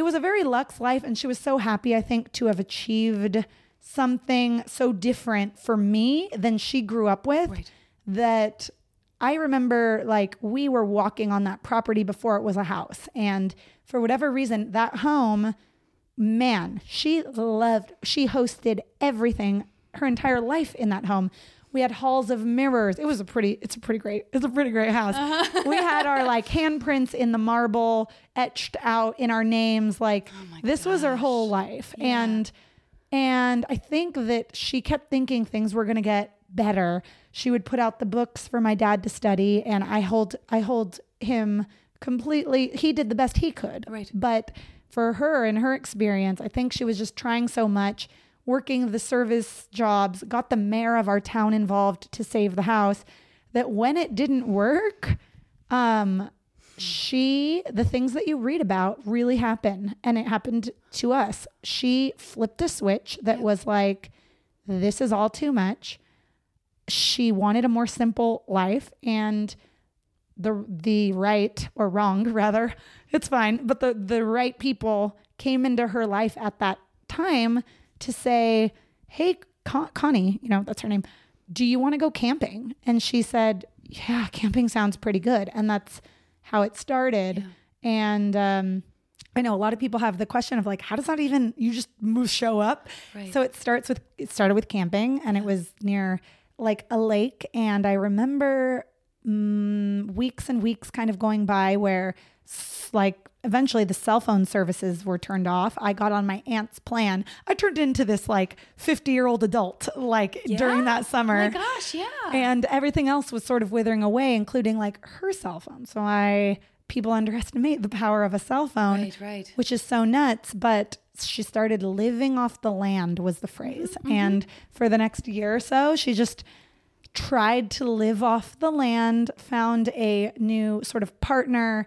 it 0.00 0.02
was 0.02 0.14
a 0.14 0.20
very 0.20 0.42
luxe 0.42 0.80
life. 0.80 1.04
And 1.04 1.18
she 1.18 1.26
was 1.26 1.38
so 1.38 1.58
happy, 1.58 1.94
I 1.94 2.00
think, 2.00 2.32
to 2.32 2.46
have 2.46 2.58
achieved 2.58 3.44
something 3.80 4.62
so 4.66 4.94
different 4.94 5.58
for 5.58 5.76
me 5.76 6.30
than 6.34 6.56
she 6.56 6.80
grew 6.80 7.06
up 7.06 7.26
with 7.26 7.70
that 8.06 8.70
I 9.20 9.34
remember 9.34 10.02
like 10.06 10.38
we 10.40 10.70
were 10.70 10.86
walking 10.86 11.30
on 11.30 11.44
that 11.44 11.62
property 11.62 12.02
before 12.02 12.36
it 12.36 12.42
was 12.42 12.56
a 12.56 12.64
house. 12.64 13.10
And 13.14 13.54
for 13.84 14.00
whatever 14.00 14.32
reason, 14.32 14.72
that 14.72 14.96
home, 14.96 15.54
man, 16.16 16.80
she 16.86 17.20
loved, 17.22 17.92
she 18.02 18.26
hosted 18.26 18.80
everything 19.02 19.66
her 19.96 20.06
entire 20.06 20.40
life 20.40 20.74
in 20.76 20.88
that 20.88 21.04
home. 21.04 21.30
We 21.72 21.80
had 21.80 21.92
halls 21.92 22.30
of 22.30 22.44
mirrors. 22.44 22.98
It 22.98 23.06
was 23.06 23.20
a 23.20 23.24
pretty, 23.24 23.58
it's 23.62 23.76
a 23.76 23.80
pretty 23.80 23.98
great, 23.98 24.26
it's 24.32 24.44
a 24.44 24.48
pretty 24.48 24.70
great 24.70 24.90
house. 24.90 25.14
Uh-huh. 25.14 25.62
We 25.66 25.76
had 25.76 26.06
our 26.06 26.24
like 26.24 26.46
handprints 26.46 27.14
in 27.14 27.32
the 27.32 27.38
marble 27.38 28.10
etched 28.34 28.76
out 28.80 29.18
in 29.20 29.30
our 29.30 29.44
names. 29.44 30.00
Like 30.00 30.30
oh 30.32 30.58
this 30.62 30.84
was 30.84 31.02
her 31.02 31.16
whole 31.16 31.48
life. 31.48 31.94
And, 31.98 32.50
and 33.12 33.66
I 33.68 33.76
think 33.76 34.14
that 34.14 34.56
she 34.56 34.80
kept 34.80 35.10
thinking 35.10 35.44
things 35.44 35.74
were 35.74 35.84
going 35.84 35.96
to 35.96 36.02
get 36.02 36.36
better. 36.48 37.02
She 37.30 37.50
would 37.50 37.64
put 37.64 37.78
out 37.78 37.98
the 37.98 38.06
books 38.06 38.48
for 38.48 38.60
my 38.60 38.74
dad 38.74 39.02
to 39.04 39.08
study 39.08 39.62
and 39.62 39.84
I 39.84 40.00
hold 40.00 40.36
I 40.48 40.60
hold 40.60 41.00
him 41.20 41.66
completely 42.00 42.68
he 42.68 42.92
did 42.92 43.08
the 43.08 43.14
best 43.14 43.38
he 43.38 43.52
could. 43.52 43.84
Right. 43.88 44.10
But 44.12 44.50
for 44.88 45.14
her 45.14 45.44
and 45.44 45.58
her 45.58 45.74
experience, 45.74 46.40
I 46.40 46.48
think 46.48 46.72
she 46.72 46.84
was 46.84 46.98
just 46.98 47.14
trying 47.16 47.46
so 47.48 47.68
much, 47.68 48.08
working 48.46 48.90
the 48.90 48.98
service 48.98 49.68
jobs, 49.72 50.24
got 50.24 50.50
the 50.50 50.56
mayor 50.56 50.96
of 50.96 51.08
our 51.08 51.20
town 51.20 51.54
involved 51.54 52.10
to 52.12 52.24
save 52.24 52.56
the 52.56 52.62
house 52.62 53.04
that 53.52 53.70
when 53.70 53.96
it 53.96 54.14
didn't 54.14 54.46
work, 54.46 55.16
um 55.70 56.30
she 56.80 57.62
the 57.70 57.84
things 57.84 58.14
that 58.14 58.26
you 58.26 58.38
read 58.38 58.62
about 58.62 58.98
really 59.04 59.36
happen 59.36 59.94
and 60.02 60.16
it 60.16 60.26
happened 60.26 60.70
to 60.92 61.12
us. 61.12 61.46
She 61.62 62.14
flipped 62.16 62.62
a 62.62 62.68
switch 62.68 63.18
that 63.22 63.40
was 63.40 63.66
like 63.66 64.10
this 64.66 65.00
is 65.00 65.12
all 65.12 65.28
too 65.28 65.52
much. 65.52 65.98
She 66.88 67.32
wanted 67.32 67.64
a 67.64 67.68
more 67.68 67.86
simple 67.86 68.44
life 68.48 68.90
and 69.02 69.54
the 70.36 70.64
the 70.66 71.12
right 71.12 71.68
or 71.74 71.88
wrong 71.88 72.24
rather 72.32 72.74
it's 73.10 73.28
fine 73.28 73.66
but 73.66 73.80
the 73.80 73.92
the 73.92 74.24
right 74.24 74.58
people 74.58 75.18
came 75.36 75.66
into 75.66 75.88
her 75.88 76.06
life 76.06 76.36
at 76.38 76.58
that 76.60 76.78
time 77.08 77.62
to 78.00 78.12
say 78.12 78.72
hey 79.08 79.38
Con- 79.64 79.90
Connie 79.94 80.38
you 80.42 80.48
know 80.48 80.62
that's 80.66 80.82
her 80.82 80.88
name 80.88 81.04
do 81.52 81.64
you 81.64 81.78
want 81.78 81.94
to 81.94 81.98
go 81.98 82.10
camping 82.10 82.74
and 82.84 83.02
she 83.02 83.22
said 83.22 83.64
yeah 83.84 84.26
camping 84.32 84.68
sounds 84.68 84.96
pretty 84.96 85.20
good 85.20 85.50
and 85.54 85.68
that's 85.70 86.00
how 86.42 86.62
it 86.62 86.76
started 86.76 87.44
and 87.82 88.34
um 88.36 88.82
I 89.36 89.42
know 89.42 89.54
a 89.54 89.56
lot 89.56 89.72
of 89.72 89.78
people 89.78 90.00
have 90.00 90.18
the 90.18 90.26
question 90.26 90.58
of 90.58 90.66
like, 90.66 90.82
how 90.82 90.96
does 90.96 91.06
that 91.06 91.20
even? 91.20 91.54
You 91.56 91.72
just 91.72 91.88
move, 92.00 92.28
show 92.28 92.58
up. 92.58 92.88
So 93.30 93.42
it 93.42 93.54
starts 93.54 93.88
with 93.88 94.00
it 94.18 94.30
started 94.30 94.54
with 94.54 94.66
camping, 94.66 95.20
and 95.24 95.36
it 95.36 95.44
was 95.44 95.72
near 95.82 96.20
like 96.58 96.84
a 96.90 96.98
lake. 96.98 97.46
And 97.54 97.86
I 97.86 97.92
remember 97.92 98.84
mm, 99.26 100.12
weeks 100.12 100.48
and 100.48 100.60
weeks 100.60 100.90
kind 100.90 101.08
of 101.10 101.18
going 101.18 101.46
by 101.46 101.76
where, 101.76 102.16
like, 102.92 103.29
eventually 103.44 103.84
the 103.84 103.94
cell 103.94 104.20
phone 104.20 104.44
services 104.44 105.04
were 105.04 105.18
turned 105.18 105.46
off. 105.46 105.76
I 105.80 105.92
got 105.92 106.12
on 106.12 106.26
my 106.26 106.42
aunt's 106.46 106.78
plan. 106.78 107.24
I 107.46 107.54
turned 107.54 107.78
into 107.78 108.04
this 108.04 108.28
like 108.28 108.56
fifty 108.76 109.12
year 109.12 109.26
old 109.26 109.42
adult 109.42 109.88
like 109.96 110.42
during 110.44 110.84
that 110.84 111.06
summer. 111.06 111.40
Oh 111.42 111.48
my 111.48 111.50
gosh, 111.50 111.94
yeah. 111.94 112.06
And 112.32 112.64
everything 112.66 113.08
else 113.08 113.32
was 113.32 113.44
sort 113.44 113.62
of 113.62 113.72
withering 113.72 114.02
away, 114.02 114.34
including 114.34 114.78
like 114.78 115.04
her 115.06 115.32
cell 115.32 115.60
phone. 115.60 115.86
So 115.86 116.00
I 116.00 116.58
people 116.88 117.12
underestimate 117.12 117.82
the 117.82 117.88
power 117.88 118.24
of 118.24 118.34
a 118.34 118.38
cell 118.38 118.66
phone, 118.66 119.02
Right, 119.02 119.20
right. 119.20 119.52
which 119.54 119.70
is 119.70 119.80
so 119.80 120.04
nuts. 120.04 120.52
But 120.54 120.96
she 121.22 121.42
started 121.42 121.82
living 121.82 122.36
off 122.38 122.60
the 122.62 122.72
land 122.72 123.18
was 123.20 123.38
the 123.38 123.46
phrase, 123.48 123.90
Mm-hmm, 123.98 124.12
and 124.12 124.46
for 124.70 124.88
the 124.88 124.98
next 124.98 125.28
year 125.28 125.54
or 125.54 125.60
so, 125.60 125.94
she 125.96 126.14
just 126.14 126.42
tried 127.12 127.70
to 127.72 127.84
live 127.84 128.22
off 128.22 128.58
the 128.58 128.70
land, 128.70 129.30
found 129.36 129.88
a 129.90 130.32
new 130.38 130.80
sort 130.84 131.02
of 131.02 131.20
partner, 131.20 131.86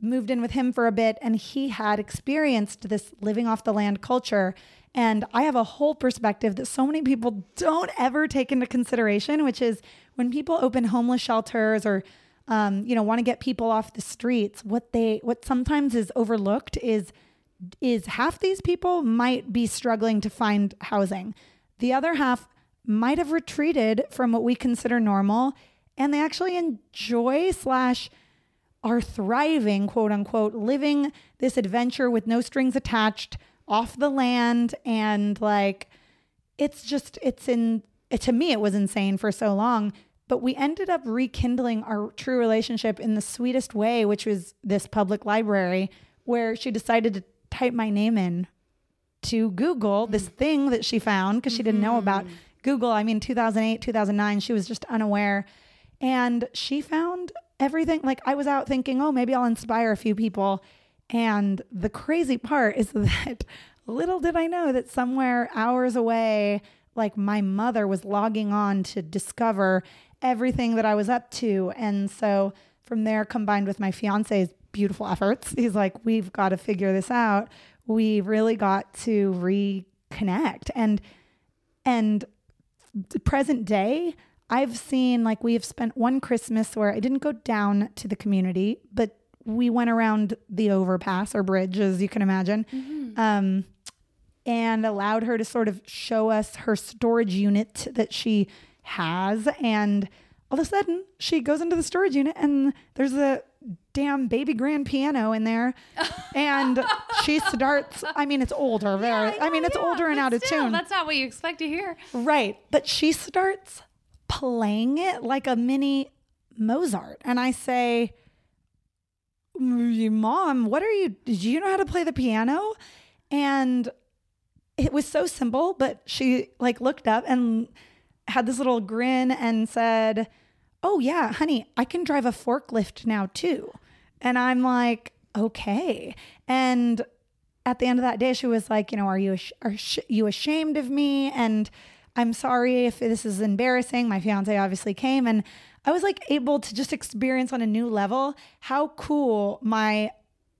moved 0.00 0.30
in 0.30 0.40
with 0.40 0.52
him 0.52 0.72
for 0.72 0.86
a 0.86 0.92
bit, 0.92 1.18
and 1.20 1.36
he 1.36 1.68
had 1.68 1.98
experienced 1.98 2.88
this 2.88 3.12
living 3.20 3.46
off 3.46 3.64
the 3.64 3.72
land 3.72 4.00
culture. 4.00 4.54
And 4.94 5.24
I 5.32 5.42
have 5.42 5.54
a 5.54 5.64
whole 5.64 5.94
perspective 5.94 6.56
that 6.56 6.66
so 6.66 6.86
many 6.86 7.02
people 7.02 7.44
don't 7.56 7.90
ever 7.98 8.26
take 8.26 8.50
into 8.50 8.66
consideration, 8.66 9.44
which 9.44 9.62
is 9.62 9.80
when 10.16 10.30
people 10.30 10.58
open 10.60 10.84
homeless 10.84 11.20
shelters 11.20 11.86
or 11.86 12.02
um, 12.48 12.84
you 12.84 12.96
know 12.96 13.02
want 13.02 13.20
to 13.20 13.22
get 13.22 13.38
people 13.38 13.70
off 13.70 13.92
the 13.92 14.00
streets, 14.00 14.64
what 14.64 14.92
they 14.92 15.20
what 15.22 15.44
sometimes 15.44 15.94
is 15.94 16.10
overlooked 16.16 16.76
is 16.78 17.12
is 17.80 18.06
half 18.06 18.38
these 18.40 18.60
people 18.60 19.02
might 19.02 19.52
be 19.52 19.66
struggling 19.66 20.20
to 20.22 20.30
find 20.30 20.74
housing. 20.80 21.34
The 21.78 21.92
other 21.92 22.14
half 22.14 22.48
might 22.84 23.18
have 23.18 23.30
retreated 23.30 24.04
from 24.10 24.32
what 24.32 24.42
we 24.42 24.54
consider 24.54 24.98
normal 24.98 25.54
and 26.00 26.14
they 26.14 26.20
actually 26.20 26.56
enjoy 26.56 27.50
slash 27.50 28.10
are 28.82 29.00
thriving 29.00 29.86
quote 29.86 30.12
unquote 30.12 30.54
living 30.54 31.12
this 31.38 31.56
adventure 31.56 32.10
with 32.10 32.26
no 32.26 32.40
strings 32.40 32.74
attached 32.74 33.36
off 33.68 33.98
the 33.98 34.08
land 34.08 34.74
and 34.84 35.40
like 35.40 35.88
it's 36.58 36.82
just 36.82 37.18
it's 37.22 37.48
in 37.48 37.82
it, 38.10 38.20
to 38.20 38.32
me 38.32 38.52
it 38.52 38.60
was 38.60 38.74
insane 38.74 39.16
for 39.16 39.30
so 39.30 39.54
long. 39.54 39.92
But 40.28 40.42
we 40.42 40.54
ended 40.54 40.88
up 40.88 41.02
rekindling 41.04 41.82
our 41.82 42.12
true 42.12 42.38
relationship 42.38 43.00
in 43.00 43.14
the 43.14 43.20
sweetest 43.20 43.74
way 43.74 44.04
which 44.04 44.26
was 44.26 44.54
this 44.62 44.86
public 44.86 45.24
library 45.24 45.90
where 46.24 46.56
she 46.56 46.70
decided 46.70 47.14
to 47.14 47.24
type 47.50 47.72
my 47.72 47.90
name 47.90 48.16
in 48.16 48.46
to 49.22 49.50
google 49.50 50.06
this 50.06 50.28
mm. 50.28 50.34
thing 50.34 50.70
that 50.70 50.84
she 50.84 50.98
found 50.98 51.38
because 51.42 51.54
she 51.54 51.62
didn't 51.62 51.80
know 51.80 51.90
mm-hmm. 51.90 52.08
about 52.08 52.26
google 52.62 52.90
i 52.90 53.02
mean 53.02 53.20
2008 53.20 53.82
2009 53.82 54.40
she 54.40 54.52
was 54.52 54.66
just 54.66 54.84
unaware. 54.86 55.44
And 56.00 56.48
she 56.54 56.80
found 56.80 57.32
everything 57.60 58.00
like 58.02 58.20
i 58.26 58.34
was 58.34 58.48
out 58.48 58.66
thinking 58.66 59.00
oh 59.00 59.12
maybe 59.12 59.32
i'll 59.32 59.44
inspire 59.44 59.92
a 59.92 59.96
few 59.96 60.14
people 60.14 60.62
and 61.10 61.62
the 61.70 61.88
crazy 61.88 62.38
part 62.38 62.76
is 62.76 62.92
that 62.94 63.44
little 63.86 64.20
did 64.20 64.36
I 64.36 64.46
know 64.46 64.72
that 64.72 64.88
somewhere 64.88 65.50
hours 65.54 65.96
away, 65.96 66.62
like 66.94 67.16
my 67.16 67.40
mother 67.40 67.86
was 67.86 68.04
logging 68.04 68.52
on 68.52 68.82
to 68.84 69.02
discover 69.02 69.82
everything 70.22 70.76
that 70.76 70.84
I 70.84 70.94
was 70.94 71.08
up 71.08 71.30
to. 71.32 71.72
And 71.76 72.10
so 72.10 72.52
from 72.82 73.04
there, 73.04 73.24
combined 73.24 73.66
with 73.66 73.80
my 73.80 73.90
fiance's 73.90 74.50
beautiful 74.72 75.06
efforts, 75.06 75.52
he's 75.56 75.74
like, 75.74 76.04
we've 76.04 76.32
got 76.32 76.50
to 76.50 76.56
figure 76.56 76.92
this 76.92 77.10
out. 77.10 77.48
We 77.86 78.20
really 78.20 78.56
got 78.56 78.92
to 78.94 79.32
reconnect. 79.32 80.70
And, 80.74 81.00
and 81.84 82.24
present 83.24 83.64
day, 83.64 84.14
I've 84.50 84.76
seen 84.76 85.22
like 85.22 85.42
we 85.44 85.52
have 85.54 85.64
spent 85.64 85.96
one 85.96 86.20
Christmas 86.20 86.74
where 86.74 86.92
I 86.92 86.98
didn't 86.98 87.18
go 87.18 87.32
down 87.32 87.90
to 87.94 88.08
the 88.08 88.16
community, 88.16 88.78
but 88.92 89.16
we 89.44 89.70
went 89.70 89.88
around 89.88 90.36
the 90.48 90.70
overpass 90.70 91.34
or 91.34 91.42
bridge, 91.42 91.78
as 91.78 92.02
you 92.02 92.08
can 92.08 92.20
imagine, 92.20 92.66
um, 93.16 93.64
and 94.44 94.84
allowed 94.84 95.22
her 95.22 95.38
to 95.38 95.44
sort 95.44 95.68
of 95.68 95.80
show 95.86 96.30
us 96.30 96.56
her 96.56 96.76
storage 96.76 97.32
unit 97.32 97.86
that 97.92 98.12
she 98.12 98.48
has. 98.82 99.48
And 99.62 100.08
all 100.50 100.58
of 100.58 100.66
a 100.66 100.68
sudden, 100.68 101.04
she 101.18 101.40
goes 101.40 101.60
into 101.60 101.76
the 101.76 101.82
storage 101.82 102.16
unit, 102.16 102.36
and 102.36 102.72
there's 102.94 103.14
a 103.14 103.42
damn 103.92 104.28
baby 104.28 104.54
grand 104.54 104.86
piano 104.86 105.32
in 105.32 105.44
there. 105.44 105.74
and 106.34 106.84
she 107.22 107.38
starts, 107.38 108.02
I 108.16 108.26
mean, 108.26 108.42
it's 108.42 108.52
older, 108.52 108.96
very, 108.96 109.38
I, 109.40 109.48
mean, 109.50 109.64
it's 109.64 109.76
older 109.76 110.08
and 110.08 110.18
out 110.18 110.32
of 110.32 110.42
tune. 110.42 110.72
That's 110.72 110.90
not 110.90 111.06
what 111.06 111.16
you 111.16 111.26
expect 111.26 111.60
to 111.60 111.68
hear. 111.68 111.96
Right. 112.12 112.58
But 112.70 112.86
she 112.88 113.12
starts 113.12 113.82
playing 114.30 114.96
it 114.98 115.24
like 115.24 115.48
a 115.48 115.56
mini 115.56 116.08
Mozart. 116.56 117.20
And 117.22 117.40
I 117.40 117.50
say, 117.50 118.14
mm, 119.60 120.12
Mom, 120.12 120.66
what 120.66 120.84
are 120.84 120.90
you? 120.92 121.10
Do 121.24 121.32
you 121.32 121.58
know 121.58 121.68
how 121.70 121.76
to 121.76 121.84
play 121.84 122.04
the 122.04 122.12
piano? 122.12 122.74
And 123.32 123.90
it 124.76 124.92
was 124.92 125.04
so 125.04 125.26
simple, 125.26 125.74
but 125.74 126.02
she 126.06 126.50
like 126.60 126.80
looked 126.80 127.08
up 127.08 127.24
and 127.26 127.68
had 128.28 128.46
this 128.46 128.58
little 128.58 128.80
grin 128.80 129.32
and 129.32 129.68
said, 129.68 130.28
Oh, 130.82 131.00
yeah, 131.00 131.32
honey, 131.32 131.66
I 131.76 131.84
can 131.84 132.04
drive 132.04 132.24
a 132.24 132.30
forklift 132.30 133.04
now 133.04 133.28
too. 133.34 133.72
And 134.20 134.38
I'm 134.38 134.62
like, 134.62 135.12
Okay. 135.36 136.14
And 136.46 137.04
at 137.66 137.78
the 137.80 137.86
end 137.86 137.98
of 137.98 138.02
that 138.04 138.18
day, 138.20 138.32
she 138.32 138.46
was 138.46 138.70
like, 138.70 138.92
You 138.92 138.98
know, 138.98 139.06
are 139.06 139.18
you, 139.18 139.32
ash- 139.32 139.52
are 139.62 139.76
sh- 139.76 139.98
you 140.08 140.28
ashamed 140.28 140.76
of 140.76 140.88
me? 140.88 141.32
And 141.32 141.68
I'm 142.16 142.32
sorry 142.32 142.86
if 142.86 142.98
this 142.98 143.24
is 143.24 143.40
embarrassing. 143.40 144.08
My 144.08 144.20
fiance 144.20 144.56
obviously 144.56 144.94
came 144.94 145.26
and 145.26 145.44
I 145.84 145.92
was 145.92 146.02
like 146.02 146.20
able 146.28 146.60
to 146.60 146.74
just 146.74 146.92
experience 146.92 147.52
on 147.52 147.62
a 147.62 147.66
new 147.66 147.88
level 147.88 148.34
how 148.60 148.88
cool 148.88 149.58
my 149.62 150.10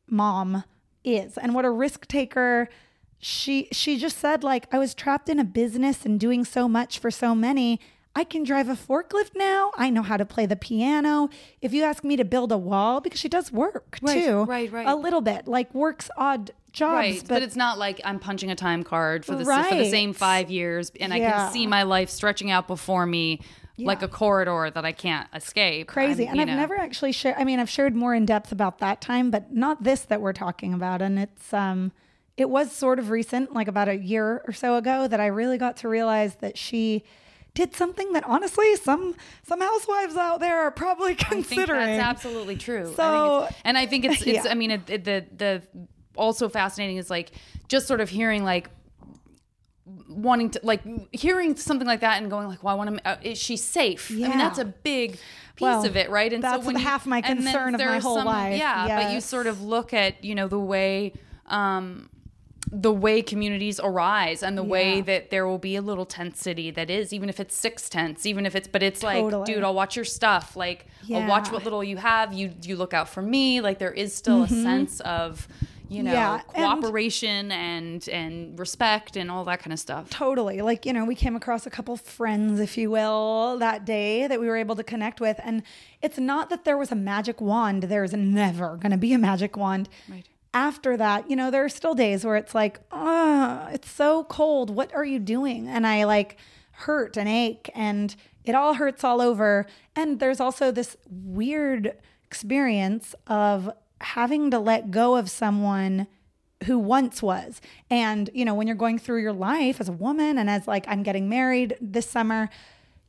mom 0.07 0.65
is 1.05 1.39
and 1.39 1.55
what 1.55 1.65
a 1.65 1.71
risk 1.71 2.07
taker 2.07 2.69
she 3.19 3.69
she 3.71 3.99
just 3.99 4.19
said 4.19 4.43
like 4.43 4.67
I 4.73 4.79
was 4.79 4.95
trapped 4.95 5.29
in 5.29 5.39
a 5.39 5.45
business 5.45 6.07
and 6.07 6.19
doing 6.19 6.45
so 6.45 6.69
much 6.69 6.99
for 6.99 7.11
so 7.11 7.35
many 7.35 7.81
I 8.15 8.25
can 8.25 8.43
drive 8.43 8.69
a 8.69 8.75
forklift 8.75 9.37
now. 9.37 9.71
I 9.77 9.89
know 9.91 10.03
how 10.03 10.17
to 10.17 10.25
play 10.25 10.45
the 10.47 10.57
piano. 10.57 11.31
If 11.63 11.73
you 11.73 11.85
ask 11.85 12.03
me 12.03 12.17
to 12.17 12.25
build 12.25 12.51
a 12.51 12.59
wall, 12.59 13.01
because 13.01 13.21
she 13.21 13.29
does 13.29 13.53
work 13.53 13.99
Right, 14.03 14.25
too, 14.25 14.45
right, 14.45 14.71
right. 14.71 14.87
a 14.87 14.97
little 14.97 15.21
bit, 15.21 15.47
like 15.47 15.73
works 15.75 16.11
odd 16.17 16.51
jobs, 16.73 16.93
Right, 16.95 17.25
but, 17.27 17.43
it's 17.43 17.57
not 17.57 17.79
like 17.79 18.01
I'm 18.05 18.19
punching 18.19 18.51
a 18.51 18.57
time 18.57 18.83
card 18.83 19.25
for 19.25 19.35
the 19.37 19.45
for 19.45 19.77
the 19.77 19.91
same 19.91 20.13
five 20.13 20.51
years, 20.51 20.91
and 21.01 21.13
I 21.13 21.19
can 21.21 21.53
see 21.53 21.67
my 21.67 21.85
life 21.85 22.11
stretching 22.11 22.51
out 22.51 22.67
before 22.67 23.07
me 23.07 23.41
like 23.79 24.03
a 24.03 24.09
corridor 24.09 24.71
that 24.75 24.85
I 24.85 24.93
can't 24.93 25.29
escape. 25.35 25.87
crazy. 25.89 26.27
And 26.27 26.41
I've 26.41 26.49
know. 26.49 26.57
never 26.57 26.77
actually 26.77 27.13
shared. 27.13 27.37
I 27.39 27.45
mean, 27.45 27.59
I've 27.59 27.71
shared 27.71 27.95
more 27.95 28.15
in 28.15 28.27
depth 28.27 28.53
about 28.53 28.79
that 28.81 29.01
time, 29.01 29.31
but 29.31 29.55
not 29.55 29.83
this 29.85 30.03
that 30.03 30.21
we're 30.21 30.33
talking 30.33 30.75
about. 30.75 31.01
And 31.01 31.19
it's 31.19 31.53
um, 31.55 31.93
it 32.37 32.51
was 32.51 32.73
sort 32.73 32.99
of 32.99 33.11
recent, 33.11 33.55
like 33.55 33.69
about 33.69 33.89
a 33.89 33.97
year 33.97 34.43
or 34.47 34.53
so 34.53 34.77
ago, 34.77 35.09
that 35.09 35.21
I 35.21 35.27
really 35.27 35.59
got 35.59 35.77
to 35.79 35.89
realize 35.89 36.37
that 36.37 36.59
she 36.59 37.05
did 37.55 37.75
something 37.75 38.13
that 38.13 38.25
honestly 38.27 38.77
some 38.77 39.15
some 39.47 39.61
housewives 39.61 40.17
out 40.17 40.41
there 40.41 40.61
are 40.63 40.71
probably 40.71 41.13
I 41.21 41.25
think 41.25 41.49
considering. 41.49 41.97
that's 41.97 42.03
absolutely 42.03 42.57
true. 42.57 42.91
I 42.93 42.95
So- 42.95 43.45
think 43.49 43.61
and 43.65 43.79
I 43.79 43.87
think 43.87 44.05
it's 44.05 44.23
it's. 44.23 44.45
Yeah. 44.45 44.51
I 44.51 44.55
mean, 44.55 44.71
it, 44.71 44.89
it, 44.89 45.05
the 45.05 45.25
the 45.37 45.63
also 46.17 46.49
fascinating 46.49 46.97
is 46.97 47.11
like 47.11 47.33
just 47.69 47.87
sort 47.87 48.01
of 48.01 48.09
hearing 48.09 48.45
like 48.45 48.69
wanting 50.09 50.51
to 50.51 50.61
like 50.63 50.83
hearing 51.13 51.57
something 51.57 51.87
like 51.87 52.01
that 52.01 52.21
and 52.23 52.31
going 52.31 52.47
like, 52.49 52.63
well, 52.63 52.75
I 52.75 52.77
want 52.77 52.99
to. 52.99 53.09
Uh, 53.09 53.17
is 53.23 53.39
she 53.39 53.57
safe? 53.57 54.11
I 54.11 54.15
Yeah. 54.15 54.29
mean, 54.29 54.39
that's 54.39 54.59
a 54.59 54.65
big 54.65 55.13
piece 55.13 55.21
Well, 55.61 55.85
of 55.85 55.97
it, 55.97 56.11
right? 56.11 56.33
And 56.33 56.43
that's 56.43 56.65
when 56.65 56.77
you- 56.79 56.85
half 56.85 57.07
my 57.07 57.21
concern 57.21 57.75
of 57.75 57.81
my 57.81 57.99
whole 57.99 58.23
life. 58.25 58.59
Yeah, 58.59 59.03
but 59.05 59.13
you 59.15 59.21
sort 59.21 59.47
of 59.47 59.63
look 59.63 59.93
at 59.93 60.23
you 60.25 60.35
know 60.35 60.49
the 60.49 60.59
way. 60.59 61.13
um 61.47 62.09
the 62.71 62.93
way 62.93 63.23
communities 63.23 63.81
arise 63.83 64.43
and 64.43 64.57
the 64.57 64.63
way 64.63 65.01
that 65.01 65.31
there 65.31 65.47
will 65.47 65.59
be 65.59 65.77
a 65.77 65.83
little 65.83 66.05
tent 66.07 66.37
city 66.37 66.71
that 66.71 66.91
is 66.91 67.13
even 67.13 67.29
if 67.29 67.41
it's 67.41 67.55
six 67.57 67.89
tents 67.89 68.27
even 68.27 68.45
if 68.47 68.55
it's 68.55 68.69
but 68.69 68.83
it's 68.83 69.03
like 69.03 69.25
dude 69.45 69.65
i'll 69.65 69.75
watch 69.75 69.97
your 69.97 70.05
stuff 70.05 70.57
like 70.57 70.87
i'll 71.13 71.27
watch 71.29 71.51
what 71.51 71.65
little 71.65 71.83
you 71.83 71.97
have 71.97 72.33
you 72.33 72.53
you 72.63 72.77
look 72.77 72.93
out 72.95 73.09
for 73.09 73.23
me 73.23 73.61
like 73.61 73.79
there 73.79 73.93
is 73.93 74.15
still 74.15 74.45
a 74.45 74.49
sense 74.49 75.01
of 75.01 75.49
you 75.89 76.03
know 76.05 76.11
Mm-hmm. 76.13 76.15
Yeah, 76.15 76.35
and- 76.55 76.81
cooperation 76.81 77.51
and 77.51 78.09
and 78.09 78.57
respect 78.59 79.17
and 79.17 79.29
all 79.31 79.45
that 79.47 79.59
kind 79.61 79.73
of 79.73 79.79
stuff 79.81 80.09
Totally. 80.11 80.61
Like, 80.63 80.87
you 80.87 80.93
know, 80.93 81.05
we 81.05 81.17
came 81.17 81.35
across 81.35 81.67
a 81.67 81.71
couple 81.71 81.97
friends, 81.97 82.61
if 82.61 82.79
you 82.79 82.91
will, 82.93 83.59
that 83.59 83.85
day 83.85 84.29
that 84.29 84.39
we 84.39 84.47
were 84.47 84.57
able 84.57 84.77
to 84.77 84.85
connect 84.85 85.21
with. 85.21 85.41
And 85.43 85.65
it's 86.01 86.17
not 86.19 86.49
that 86.51 86.65
there 86.65 86.79
was 86.79 86.93
a 86.93 86.95
magic 86.95 87.41
wand, 87.41 87.85
there's 87.85 88.13
never 88.13 88.77
going 88.77 88.93
to 88.93 88.97
be 88.99 89.13
a 89.13 89.19
magic 89.19 89.57
wand. 89.57 89.89
Right. 90.09 90.25
After 90.53 90.97
that, 90.97 91.31
you 91.31 91.37
know, 91.37 91.51
there 91.51 91.65
are 91.65 91.69
still 91.69 91.95
days 91.95 92.25
where 92.25 92.37
it's 92.37 92.55
like, 92.55 92.81
oh, 92.91 93.69
it's 93.73 93.91
so 93.91 94.25
cold. 94.25 94.71
What 94.71 94.95
are 94.95 95.05
you 95.05 95.19
doing? 95.19 95.69
And 95.69 95.87
I 95.87 96.05
like 96.05 96.39
hurt 96.73 97.17
and 97.17 97.29
ache 97.29 97.71
and 97.75 98.15
it 98.45 98.55
all 98.55 98.75
hurts 98.75 99.05
all 99.05 99.21
over. 99.21 99.67
And 99.95 100.19
there's 100.19 100.41
also 100.41 100.71
this 100.71 100.97
weird 101.09 101.97
experience 102.25 103.15
of 103.27 103.71
having 104.01 104.51
to 104.51 104.59
let 104.59 104.91
go 104.91 105.17
of 105.17 105.31
someone 105.31 106.07
who 106.65 106.79
once 106.79 107.23
was. 107.23 107.61
And, 107.89 108.29
you 108.35 108.45
know, 108.45 108.55
when 108.55 108.67
you're 108.67 108.77
going 108.77 108.99
through 108.99 109.23
your 109.23 109.33
life 109.33 109.81
as 109.81 109.89
a 109.89 109.93
woman 109.93 110.39
and 110.39 110.51
as 110.51 110.67
like 110.67 110.85
I'm 110.89 111.03
getting 111.03 111.29
married 111.29 111.77
this 111.81 112.09
summer, 112.09 112.51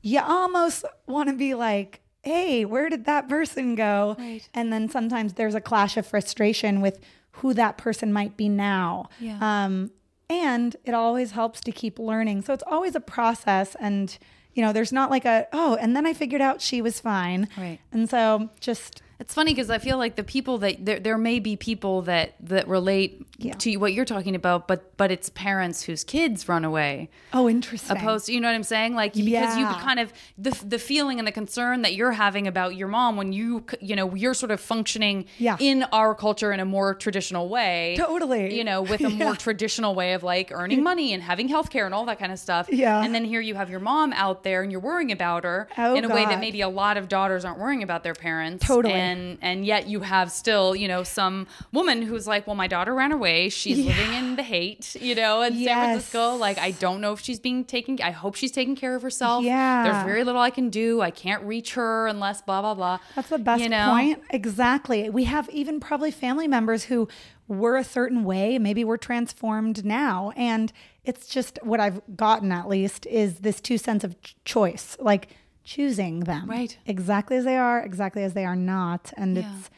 you 0.01 0.19
almost 0.21 0.85
want 1.07 1.29
to 1.29 1.35
be 1.35 1.53
like, 1.53 2.01
hey, 2.23 2.65
where 2.65 2.89
did 2.89 3.05
that 3.05 3.27
person 3.27 3.75
go? 3.75 4.15
Right. 4.17 4.47
And 4.53 4.71
then 4.71 4.89
sometimes 4.89 5.33
there's 5.33 5.55
a 5.55 5.61
clash 5.61 5.97
of 5.97 6.05
frustration 6.05 6.81
with 6.81 6.99
who 7.33 7.53
that 7.53 7.77
person 7.77 8.11
might 8.11 8.37
be 8.37 8.49
now. 8.49 9.09
Yeah. 9.19 9.37
Um, 9.41 9.91
and 10.29 10.75
it 10.85 10.93
always 10.93 11.31
helps 11.31 11.59
to 11.61 11.71
keep 11.71 11.99
learning. 11.99 12.41
So 12.43 12.53
it's 12.53 12.63
always 12.65 12.95
a 12.95 12.99
process. 13.01 13.75
And, 13.79 14.17
you 14.53 14.63
know, 14.63 14.71
there's 14.71 14.93
not 14.93 15.09
like 15.09 15.25
a, 15.25 15.47
oh, 15.51 15.75
and 15.75 15.95
then 15.95 16.05
I 16.05 16.13
figured 16.13 16.41
out 16.41 16.61
she 16.61 16.81
was 16.81 16.99
fine. 16.99 17.47
Right. 17.57 17.79
And 17.91 18.09
so 18.09 18.49
just, 18.59 19.01
It's 19.21 19.33
funny 19.35 19.53
because 19.53 19.69
I 19.69 19.77
feel 19.77 19.97
like 19.97 20.15
the 20.15 20.23
people 20.23 20.57
that 20.57 20.83
there, 20.85 20.99
there 20.99 21.17
may 21.17 21.39
be 21.39 21.55
people 21.55 22.01
that 22.03 22.33
that 22.41 22.67
relate 22.67 23.25
Yeah. 23.37 23.53
to 23.53 23.77
what 23.77 23.93
you're 23.93 24.03
talking 24.05 24.35
about, 24.35 24.67
but 24.67 24.97
but 24.97 25.11
it's 25.11 25.29
parents 25.29 25.83
whose 25.83 26.03
kids 26.03 26.49
run 26.49 26.65
away. 26.65 27.09
oh, 27.33 27.47
interesting. 27.47 27.95
Opposed, 27.97 28.25
to, 28.25 28.33
you 28.33 28.39
know 28.41 28.47
what 28.47 28.55
I'm 28.55 28.63
saying? 28.63 28.95
Like 28.95 29.13
because 29.13 29.57
you 29.57 29.65
kind 29.65 29.99
of 29.99 30.11
the 30.37 30.51
the 30.67 30.79
feeling 30.79 31.19
and 31.19 31.27
the 31.27 31.31
concern 31.31 31.83
that 31.83 31.93
you're 31.93 32.11
having 32.11 32.47
about 32.47 32.75
your 32.75 32.87
mom 32.87 33.15
when 33.15 33.31
you 33.31 33.63
you 33.79 33.95
know 33.95 34.13
you're 34.15 34.33
sort 34.33 34.51
of 34.51 34.59
functioning 34.59 35.25
Yeah. 35.37 35.55
in 35.59 35.83
our 35.93 36.15
culture 36.15 36.51
in 36.51 36.59
a 36.59 36.65
more 36.65 36.95
traditional 36.95 37.47
way. 37.47 37.95
Totally. 37.97 38.57
You 38.57 38.63
know, 38.63 38.81
with 38.81 39.01
a 39.01 39.09
more 39.23 39.35
traditional 39.35 39.93
way 39.95 40.13
of 40.13 40.23
like 40.23 40.51
earning 40.51 40.81
money 40.81 41.13
and 41.13 41.21
having 41.21 41.47
healthcare 41.47 41.85
and 41.85 41.93
all 41.93 42.05
that 42.05 42.17
kind 42.17 42.31
of 42.31 42.39
stuff. 42.39 42.69
Yeah. 42.71 43.03
And 43.03 43.13
then 43.13 43.23
here 43.25 43.41
you 43.41 43.53
have 43.55 43.69
your 43.69 43.79
mom 43.79 44.13
out 44.13 44.43
there 44.43 44.63
and 44.63 44.71
you're 44.71 44.81
worrying 44.81 45.11
about 45.11 45.43
her 45.43 45.67
Oh, 45.77 45.93
in 45.95 46.05
a 46.05 46.09
way 46.09 46.25
that 46.25 46.39
maybe 46.39 46.61
a 46.61 46.69
lot 46.69 46.97
of 46.97 47.07
daughters 47.07 47.45
aren't 47.45 47.59
worrying 47.59 47.83
about 47.83 48.01
their 48.03 48.15
parents. 48.15 48.65
Totally. 48.65 48.93
And 49.11 49.37
and 49.41 49.65
yet 49.65 49.87
you 49.87 49.99
have 50.01 50.31
still 50.31 50.75
you 50.75 50.87
know 50.87 51.03
some 51.03 51.47
woman 51.71 52.01
who's 52.01 52.25
like 52.27 52.47
well 52.47 52.55
my 52.55 52.67
daughter 52.67 52.93
ran 52.93 53.11
away 53.11 53.49
she's 53.49 53.77
living 53.85 54.13
in 54.13 54.35
the 54.35 54.43
Haight 54.43 54.95
you 54.99 55.15
know 55.15 55.41
in 55.41 55.53
san 55.53 55.77
francisco 55.83 56.35
like 56.35 56.57
i 56.57 56.71
don't 56.71 56.99
know 57.01 57.11
if 57.13 57.19
she's 57.19 57.39
being 57.39 57.63
taken 57.65 57.97
i 58.01 58.11
hope 58.11 58.35
she's 58.35 58.51
taking 58.51 58.75
care 58.75 58.95
of 58.95 59.01
herself 59.01 59.43
Yeah. 59.43 59.83
there's 59.83 60.03
very 60.05 60.23
little 60.23 60.41
i 60.41 60.49
can 60.49 60.69
do 60.69 61.01
i 61.01 61.11
can't 61.11 61.43
reach 61.43 61.73
her 61.73 62.07
unless 62.07 62.41
blah 62.41 62.61
blah 62.61 62.73
blah 62.75 62.97
That's 63.15 63.29
the 63.29 63.37
best 63.39 63.61
you 63.63 63.69
know? 63.69 63.87
point. 63.91 64.19
Exactly. 64.31 65.09
We 65.09 65.23
have 65.25 65.49
even 65.49 65.79
probably 65.79 66.11
family 66.11 66.47
members 66.47 66.85
who 66.85 67.07
were 67.47 67.75
a 67.77 67.83
certain 67.83 68.23
way. 68.23 68.57
Maybe 68.59 68.83
we're 68.83 68.97
transformed 68.97 69.83
now. 69.85 70.31
And 70.37 70.71
it's 71.03 71.27
just 71.27 71.59
what 71.63 71.79
I've 71.79 71.99
gotten 72.15 72.51
at 72.51 72.67
least 72.69 73.05
is 73.07 73.39
this 73.39 73.59
two 73.59 73.77
sense 73.77 74.03
of 74.03 74.15
choice, 74.45 74.95
like 74.99 75.29
choosing 75.63 76.21
them. 76.21 76.49
Right. 76.49 76.77
Exactly 76.85 77.37
as 77.37 77.45
they 77.45 77.57
are, 77.57 77.79
exactly 77.79 78.23
as 78.23 78.33
they 78.33 78.45
are 78.45 78.55
not. 78.55 79.13
And 79.17 79.37
it's 79.37 79.69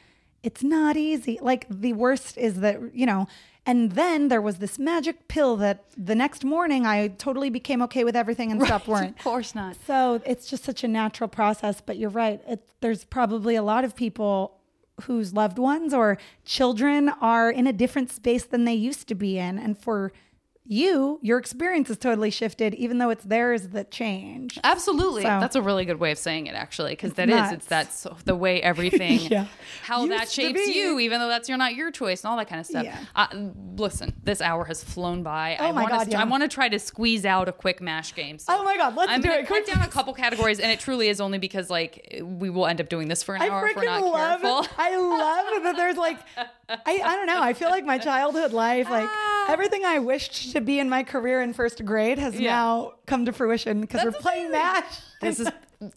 it's 0.44 0.64
not 0.64 0.98
easy. 0.98 1.40
Like 1.42 1.66
the 1.70 1.94
worst 1.94 2.38
is 2.38 2.60
that, 2.60 2.94
you 2.94 3.06
know, 3.06 3.28
and 3.66 3.94
then 3.94 4.28
there 4.28 4.42
was 4.42 4.58
this 4.58 4.78
magic 4.78 5.30
pill 5.30 5.56
that 5.58 5.86
the 5.98 6.16
next 6.16 6.44
morning 6.44 6.86
I 6.86 7.08
totally 7.08 7.50
became 7.50 7.82
okay 7.84 8.04
with 8.04 8.16
everything 8.16 8.52
and 8.52 8.62
stopped 8.66 8.88
worrying. 8.88 9.12
of 9.18 9.24
course 9.24 9.56
not 9.56 9.78
So 9.88 10.22
it's 10.26 10.48
just 10.50 10.66
such 10.66 10.84
a 10.84 10.88
natural 10.88 11.30
process. 11.30 11.80
But 11.80 11.98
you're 11.98 12.10
right. 12.10 12.42
It, 12.48 12.68
there's 12.82 13.06
probably 13.06 13.56
a 13.56 13.64
lot 13.64 13.86
of 13.86 13.96
people 13.96 14.60
whose 15.04 15.34
loved 15.34 15.58
ones 15.58 15.94
or 15.94 16.18
children 16.46 17.10
are 17.10 17.50
in 17.50 17.66
a 17.66 17.74
different 17.74 18.12
space 18.12 18.44
than 18.44 18.66
they 18.66 18.74
used 18.76 19.08
to 19.08 19.16
be 19.16 19.40
in. 19.40 19.58
And 19.58 19.78
for 19.78 20.12
you, 20.66 21.20
your 21.22 21.38
experience 21.40 21.90
has 21.90 21.98
totally 21.98 22.30
shifted, 22.32 22.74
even 22.76 22.98
though 22.98 23.10
it's 23.10 23.26
theirs 23.26 23.70
that 23.70 23.92
change. 23.92 24.58
Absolutely. 24.64 25.24
So- 25.24 25.28
That's 25.28 25.58
a 25.58 25.62
really 25.62 25.84
good 25.84 26.00
way 26.00 26.12
of 26.12 26.18
saying 26.18 26.48
it, 26.48 26.56
actually, 26.56 26.92
because 26.94 27.14
that 27.14 27.28
is 27.30 27.36
nuts. 27.36 27.54
it's 27.54 27.66
that's 27.66 28.08
the 28.24 28.36
way 28.36 28.62
everything, 28.64 29.20
Yeah. 29.20 29.48
how 29.84 30.06
that 30.08 30.22
Used 30.22 30.36
to 30.36 30.42
shapes 30.42 30.68
you, 30.68 31.00
even 31.00 31.20
though 31.20 31.28
that's 31.28 31.50
you're 31.50 31.58
not 31.58 31.76
your 31.76 31.92
choice 31.92 32.24
and 32.24 32.32
all 32.32 32.38
that 32.38 32.48
kind 32.48 32.62
of 32.62 32.66
stuff. 32.66 32.86
Yeah. 32.86 32.98
Uh, 33.16 33.28
listen, 33.76 34.14
this 34.24 34.40
hour 34.42 34.64
has 34.66 34.82
flown 34.84 35.22
by. 35.22 35.58
I 35.60 35.70
Oh 35.70 35.74
my 35.74 35.82
wanna 35.84 35.90
God, 35.96 36.00
st- 36.02 36.12
yeah. 36.14 36.22
I 36.22 36.26
want 36.26 36.44
to 36.44 36.48
try 36.50 36.70
to 36.70 36.80
squeeze 36.80 37.26
out 37.26 37.50
a 37.50 37.52
quick 37.52 37.82
mash 37.82 38.16
game. 38.16 38.40
So 38.40 38.56
Oh 38.58 38.64
my 38.64 38.78
God, 38.78 38.96
let's 38.96 39.12
I'm 39.12 39.20
do 39.22 39.30
it. 39.30 39.40
Put 39.48 39.66
Quick. 39.66 39.68
down 39.68 39.82
a 39.84 39.88
couple 39.90 40.14
categories, 40.14 40.60
and 40.62 40.72
it 40.72 40.80
truly 40.80 41.10
is 41.10 41.20
only 41.20 41.40
because 41.40 41.70
like 41.70 42.20
we 42.24 42.50
will 42.50 42.68
end 42.68 42.80
up 42.80 42.88
doing 42.88 43.10
this 43.10 43.22
for 43.22 43.36
an 43.36 43.42
I 43.42 43.50
hour 43.50 43.68
if 43.68 43.76
we're 43.76 43.84
not 43.84 44.02
love 44.02 44.42
careful. 44.42 44.66
I 44.78 44.96
love 44.96 45.64
that 45.64 45.76
there's 45.76 45.98
like, 45.98 46.20
I, 46.70 46.78
I 46.86 47.16
don't 47.18 47.28
know. 47.28 47.42
I 47.42 47.52
feel 47.54 47.70
like 47.70 47.84
my 47.84 47.98
childhood 47.98 48.54
life, 48.54 48.90
like 48.90 49.10
everything 49.50 49.84
I 49.84 50.00
wished 50.00 50.53
to 50.54 50.62
be 50.62 50.80
in 50.80 50.90
my 50.90 51.04
career 51.04 51.42
in 51.42 51.54
first 51.54 51.84
grade 51.86 52.18
has 52.20 52.40
Yeah. 52.40 52.52
now 52.52 52.94
come 53.06 53.26
to 53.26 53.34
fruition 53.34 53.82
because 53.82 54.04
we're 54.04 54.12
That's 54.12 54.24
playing 54.24 54.52
MASH. 54.52 55.00
This 55.22 55.40
is 55.40 55.50